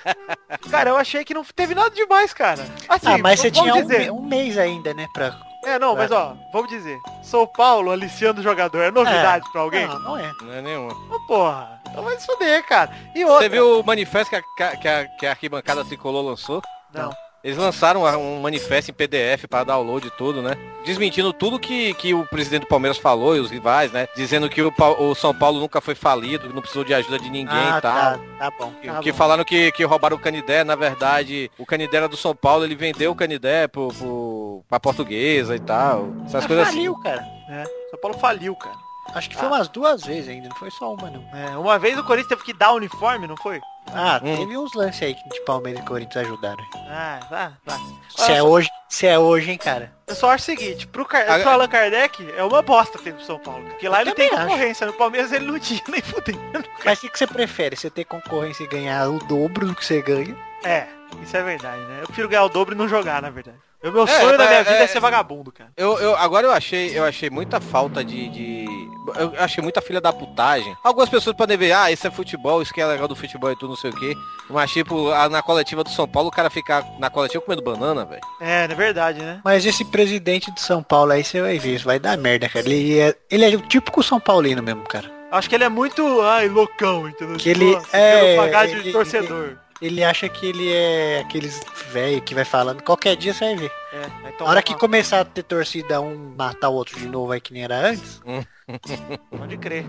Cara, 0.70 0.90
eu 0.90 0.96
achei 0.96 1.24
que 1.24 1.34
não 1.34 1.44
teve 1.44 1.74
nada 1.74 1.90
demais, 1.90 2.32
cara. 2.32 2.64
Assim, 2.88 3.06
ah, 3.12 3.18
mas 3.18 3.40
você 3.40 3.50
tinha 3.50 3.74
um, 3.74 3.82
dizer. 3.82 3.98
me- 4.00 4.10
um 4.10 4.22
mês 4.22 4.56
ainda, 4.56 4.94
né? 4.94 5.06
Pra. 5.12 5.38
É, 5.64 5.78
não, 5.78 5.96
mas 5.96 6.10
ó, 6.10 6.34
vamos 6.52 6.68
dizer. 6.68 6.98
São 7.22 7.46
Paulo 7.46 7.90
aliciando 7.90 8.40
o 8.40 8.44
jogador. 8.44 8.82
É 8.82 8.90
novidade 8.90 9.44
pra 9.52 9.62
alguém? 9.62 9.86
Não, 9.86 9.98
não 9.98 10.16
é. 10.16 10.32
Não 10.42 10.52
é 10.52 10.62
nenhuma. 10.62 10.92
Ô, 10.92 11.20
porra. 11.26 11.80
Então 11.90 12.04
vai 12.04 12.18
se 12.18 12.26
fuder, 12.26 12.64
cara. 12.64 12.90
E 13.14 13.24
outra. 13.24 13.40
Você 13.40 13.48
viu 13.48 13.80
o 13.80 13.84
manifesto 13.84 14.30
que 14.30 14.36
a, 14.62 14.76
que 14.76 14.88
a- 14.88 15.06
que 15.06 15.26
a, 15.26 15.30
arquibancada 15.30 15.84
tricolor 15.84 16.24
lançou? 16.24 16.62
Não. 16.92 17.10
Eles 17.42 17.56
lançaram 17.56 18.02
um 18.02 18.40
manifesto 18.40 18.90
em 18.90 18.94
PDF 18.94 19.46
para 19.48 19.62
download 19.62 20.06
e 20.06 20.10
tudo, 20.10 20.42
né? 20.42 20.56
Desmentindo 20.84 21.32
tudo 21.32 21.58
que, 21.58 21.94
que 21.94 22.12
o 22.12 22.26
presidente 22.26 22.62
do 22.62 22.66
Palmeiras 22.66 22.98
falou 22.98 23.36
e 23.36 23.40
os 23.40 23.48
rivais, 23.50 23.92
né? 23.92 24.08
Dizendo 24.16 24.48
que 24.48 24.60
o, 24.60 24.72
o 24.98 25.14
São 25.14 25.32
Paulo 25.32 25.60
nunca 25.60 25.80
foi 25.80 25.94
falido, 25.94 26.48
que 26.48 26.54
não 26.54 26.60
precisou 26.60 26.82
de 26.82 26.92
ajuda 26.92 27.16
de 27.16 27.30
ninguém 27.30 27.56
ah, 27.56 27.78
e 27.78 27.80
tal. 27.80 27.94
tá, 27.94 28.18
tá 28.38 28.50
bom. 28.58 28.72
Que, 28.82 28.88
tá 28.88 28.98
que 29.00 29.12
bom. 29.12 29.18
falaram 29.18 29.44
que, 29.44 29.70
que 29.70 29.84
roubaram 29.84 30.16
o 30.16 30.20
Canidé, 30.20 30.64
na 30.64 30.74
verdade, 30.74 31.48
o 31.56 31.64
Canidé 31.64 31.98
era 31.98 32.08
do 32.08 32.16
São 32.16 32.34
Paulo, 32.34 32.64
ele 32.64 32.74
vendeu 32.74 33.12
o 33.12 33.14
Canidé 33.14 33.68
pro, 33.68 33.88
pro, 33.88 34.27
pra 34.68 34.78
portuguesa 34.80 35.56
e 35.56 35.60
tal. 35.60 36.08
Essas 36.26 36.44
Ah, 36.44 36.46
coisas 36.46 36.66
assim. 36.68 36.76
faliu, 36.76 36.96
cara. 36.98 37.22
É, 37.50 37.64
São 37.90 38.00
Paulo 38.00 38.18
faliu, 38.18 38.56
cara. 38.56 38.76
Acho 39.14 39.30
que 39.30 39.36
foi 39.36 39.46
Ah. 39.46 39.52
umas 39.52 39.68
duas 39.68 40.04
vezes 40.04 40.28
ainda, 40.28 40.50
não 40.50 40.56
foi 40.56 40.70
só 40.70 40.92
uma 40.92 41.10
não. 41.10 41.24
É, 41.34 41.56
uma 41.56 41.78
vez 41.78 41.98
o 41.98 42.04
Corinthians 42.04 42.28
teve 42.28 42.42
que 42.44 42.52
dar 42.52 42.72
uniforme, 42.74 43.26
não 43.26 43.38
foi? 43.38 43.58
Ah, 43.90 44.20
Hum. 44.22 44.36
teve 44.36 44.58
uns 44.58 44.74
lances 44.74 45.02
aí 45.02 45.14
que 45.14 45.26
de 45.30 45.40
Palmeiras 45.46 45.82
e 45.82 45.86
Corinthians 45.86 46.26
ajudaram. 46.26 46.62
Ah, 46.90 47.18
vá, 47.30 47.52
vá. 47.64 47.78
Se 48.10 48.32
é 48.32 48.42
hoje, 48.42 48.68
se 48.86 49.06
é 49.06 49.18
hoje, 49.18 49.50
hein, 49.50 49.56
cara. 49.56 49.90
Eu 50.06 50.14
só 50.14 50.30
acho 50.30 50.42
o 50.42 50.44
seguinte, 50.44 50.86
pro, 50.86 51.06
Car... 51.06 51.24
Ah, 51.26 51.38
pro 51.38 51.48
Allan 51.48 51.68
Kardec 51.68 52.34
é 52.36 52.44
uma 52.44 52.60
bosta 52.60 52.98
ter 52.98 53.14
pro 53.14 53.24
São 53.24 53.38
Paulo. 53.38 53.64
Porque 53.64 53.88
lá 53.88 53.98
Eu 53.98 54.08
ele 54.08 54.14
tem 54.14 54.28
também 54.28 54.38
acho. 54.44 54.48
concorrência, 54.50 54.86
no 54.86 54.92
Palmeiras 54.92 55.32
ele 55.32 55.46
não 55.46 55.58
tinha 55.58 55.80
nem 55.88 56.02
fudendo. 56.02 56.64
Mas 56.84 56.98
o 56.98 57.00
que, 57.00 57.08
que 57.08 57.18
você 57.18 57.26
prefere? 57.26 57.76
Você 57.76 57.88
ter 57.88 58.04
concorrência 58.04 58.62
e 58.64 58.66
ganhar 58.68 59.08
o 59.08 59.18
dobro 59.20 59.66
do 59.68 59.74
que 59.74 59.86
você 59.86 60.02
ganha? 60.02 60.36
É, 60.64 60.86
isso 61.22 61.36
é 61.36 61.42
verdade, 61.42 61.80
né? 61.82 61.98
Eu 62.02 62.06
prefiro 62.06 62.28
ganhar 62.28 62.44
o 62.44 62.48
dobro 62.48 62.74
e 62.74 62.78
não 62.78 62.88
jogar, 62.88 63.20
na 63.22 63.30
verdade. 63.30 63.56
O 63.82 63.90
meu 63.92 64.04
É, 64.08 64.20
sonho 64.20 64.36
da 64.36 64.44
é, 64.44 64.48
minha 64.48 64.64
vida 64.64 64.76
é, 64.78 64.82
é, 64.82 64.86
ser 64.88 64.98
vagabundo, 64.98 65.52
cara. 65.52 65.70
Eu, 65.76 65.96
eu, 65.98 66.16
agora 66.16 66.46
eu 66.46 66.52
achei, 66.52 66.98
eu 66.98 67.04
achei 67.04 67.30
muita 67.30 67.60
falta 67.60 68.02
de, 68.04 68.28
de- 68.28 68.88
Eu 69.16 69.32
achei 69.38 69.62
muita 69.62 69.80
filha 69.80 70.00
da 70.00 70.12
putagem. 70.12 70.76
Algumas 70.82 71.08
pessoas 71.08 71.36
podem 71.36 71.56
ver, 71.56 71.72
ah, 71.72 71.90
isso 71.90 72.04
é 72.06 72.10
futebol, 72.10 72.60
isso 72.60 72.74
que 72.74 72.80
é 72.80 72.86
legal 72.86 73.06
do 73.06 73.14
futebol 73.14 73.50
e 73.52 73.56
tudo, 73.56 73.70
não 73.70 73.76
sei 73.76 73.90
o 73.90 73.94
quê. 73.94 74.14
Mas 74.50 74.70
tipo, 74.72 75.10
na 75.30 75.40
coletiva 75.42 75.84
do 75.84 75.90
São 75.90 76.08
Paulo, 76.08 76.28
o 76.28 76.32
cara 76.32 76.50
ficar 76.50 76.84
na 76.98 77.08
coletiva 77.08 77.40
comendo 77.42 77.62
banana, 77.62 78.04
velho. 78.04 78.20
É, 78.40 78.64
é 78.64 78.68
verdade, 78.74 79.20
né? 79.20 79.40
Mas 79.44 79.64
esse 79.64 79.84
presidente 79.84 80.50
de 80.50 80.60
São 80.60 80.82
Paulo 80.82 81.12
aí, 81.12 81.22
você 81.22 81.40
vai 81.40 81.56
ver, 81.58 81.76
isso 81.76 81.84
vai 81.84 81.98
dar 82.00 82.18
merda, 82.18 82.48
cara. 82.48 82.68
Ele 82.68 82.98
é, 82.98 83.14
ele 83.30 83.44
é 83.44 83.48
o 83.56 83.60
típico 83.60 84.02
São 84.02 84.18
Paulino 84.18 84.60
mesmo, 84.62 84.82
cara. 84.82 85.08
Acho 85.30 85.48
que 85.48 85.54
ele 85.54 85.64
é 85.64 85.68
muito, 85.68 86.20
ai, 86.22 86.48
loucão, 86.48 87.08
entendeu? 87.08 87.36
Que 87.36 87.50
ele- 87.50 87.72
Nossa, 87.76 87.96
é, 87.96 88.20
quero 88.20 88.42
pagar 88.42 88.66
de 88.66 88.74
ele- 88.74 88.92
torcedor. 88.92 89.44
Ele 89.46 89.58
acha 90.04 90.28
que 90.28 90.46
ele 90.46 90.72
é 90.72 91.20
aqueles 91.20 91.60
velho 91.90 92.20
que 92.22 92.34
vai 92.34 92.44
falando. 92.44 92.82
Qualquer 92.82 93.16
dia 93.16 93.32
você 93.32 93.44
vai 93.44 93.56
ver. 93.56 93.72
É, 93.92 94.00
Na 94.24 94.32
toma 94.32 94.50
hora 94.50 94.62
que 94.62 94.72
uma- 94.72 94.78
começar 94.78 95.20
a 95.20 95.24
ter 95.24 95.42
torcida 95.44 96.00
um 96.00 96.34
matar 96.36 96.68
o 96.68 96.74
outro 96.74 96.98
de 96.98 97.06
novo 97.08 97.32
aí 97.32 97.40
que 97.40 97.52
nem 97.52 97.64
era 97.64 97.76
antes. 97.76 98.20
Pode 99.36 99.56
crer. 99.58 99.84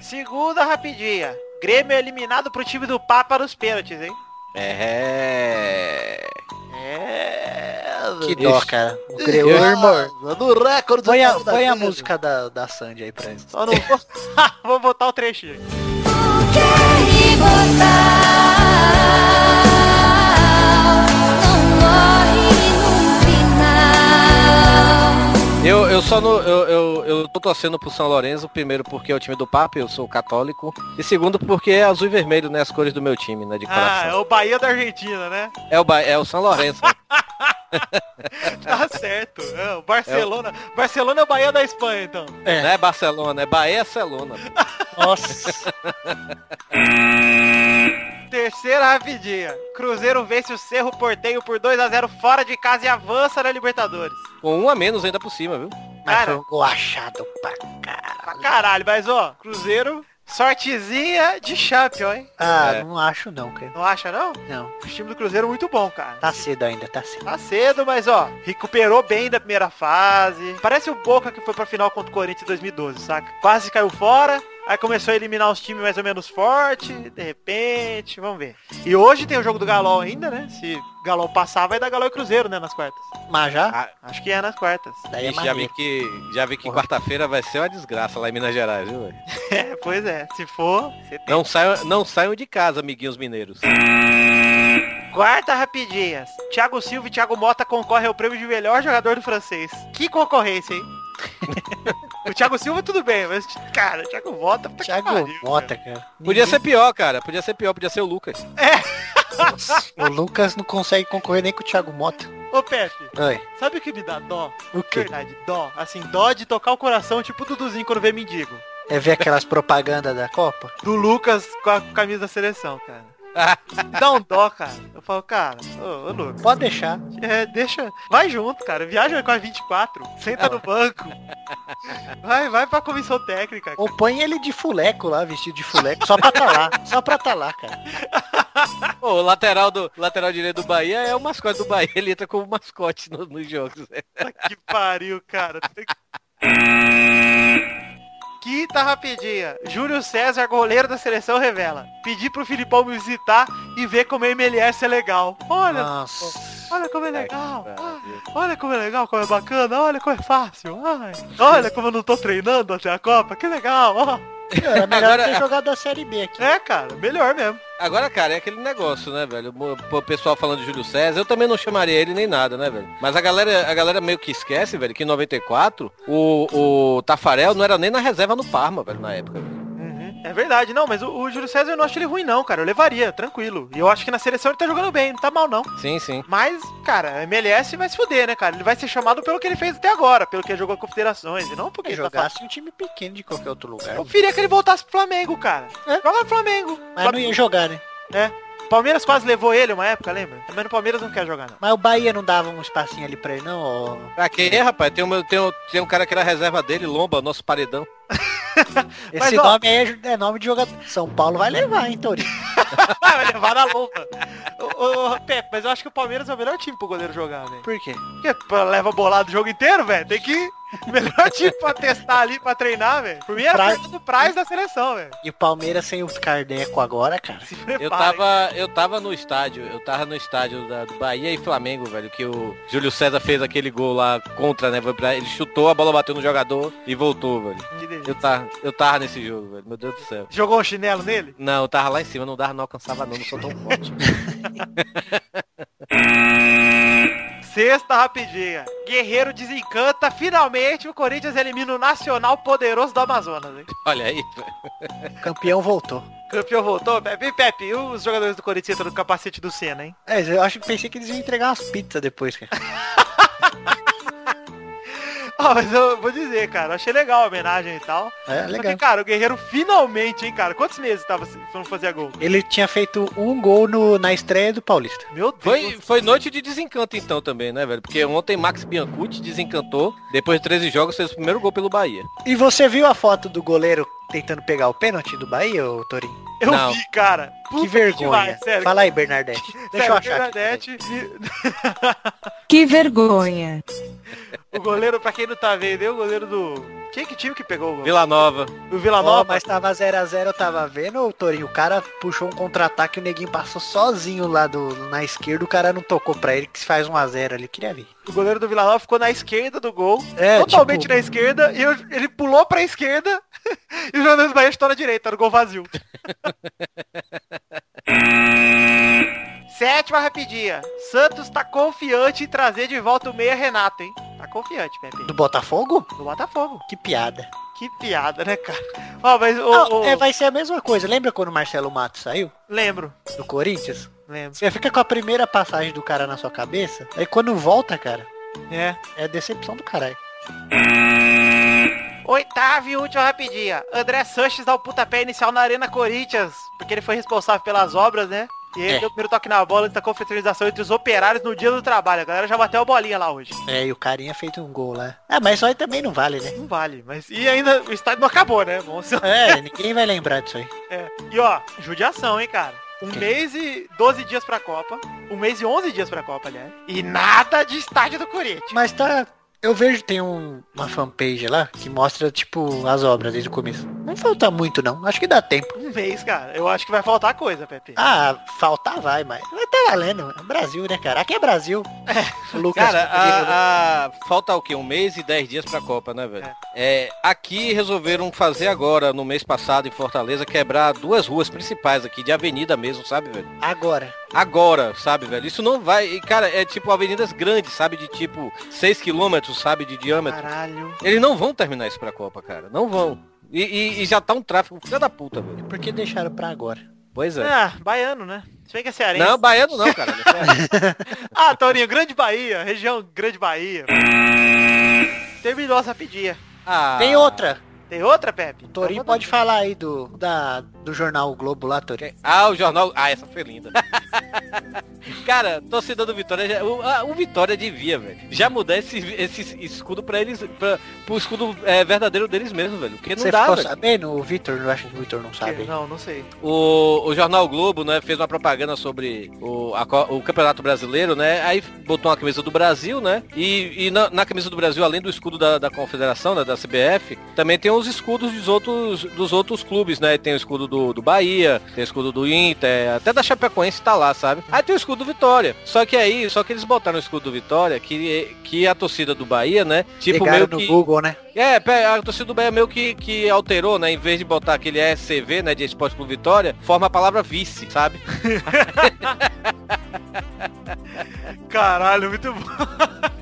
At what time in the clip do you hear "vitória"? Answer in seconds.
425.94-426.44, 426.94-427.36, 454.92-455.36, 457.12-457.60, 465.86-466.34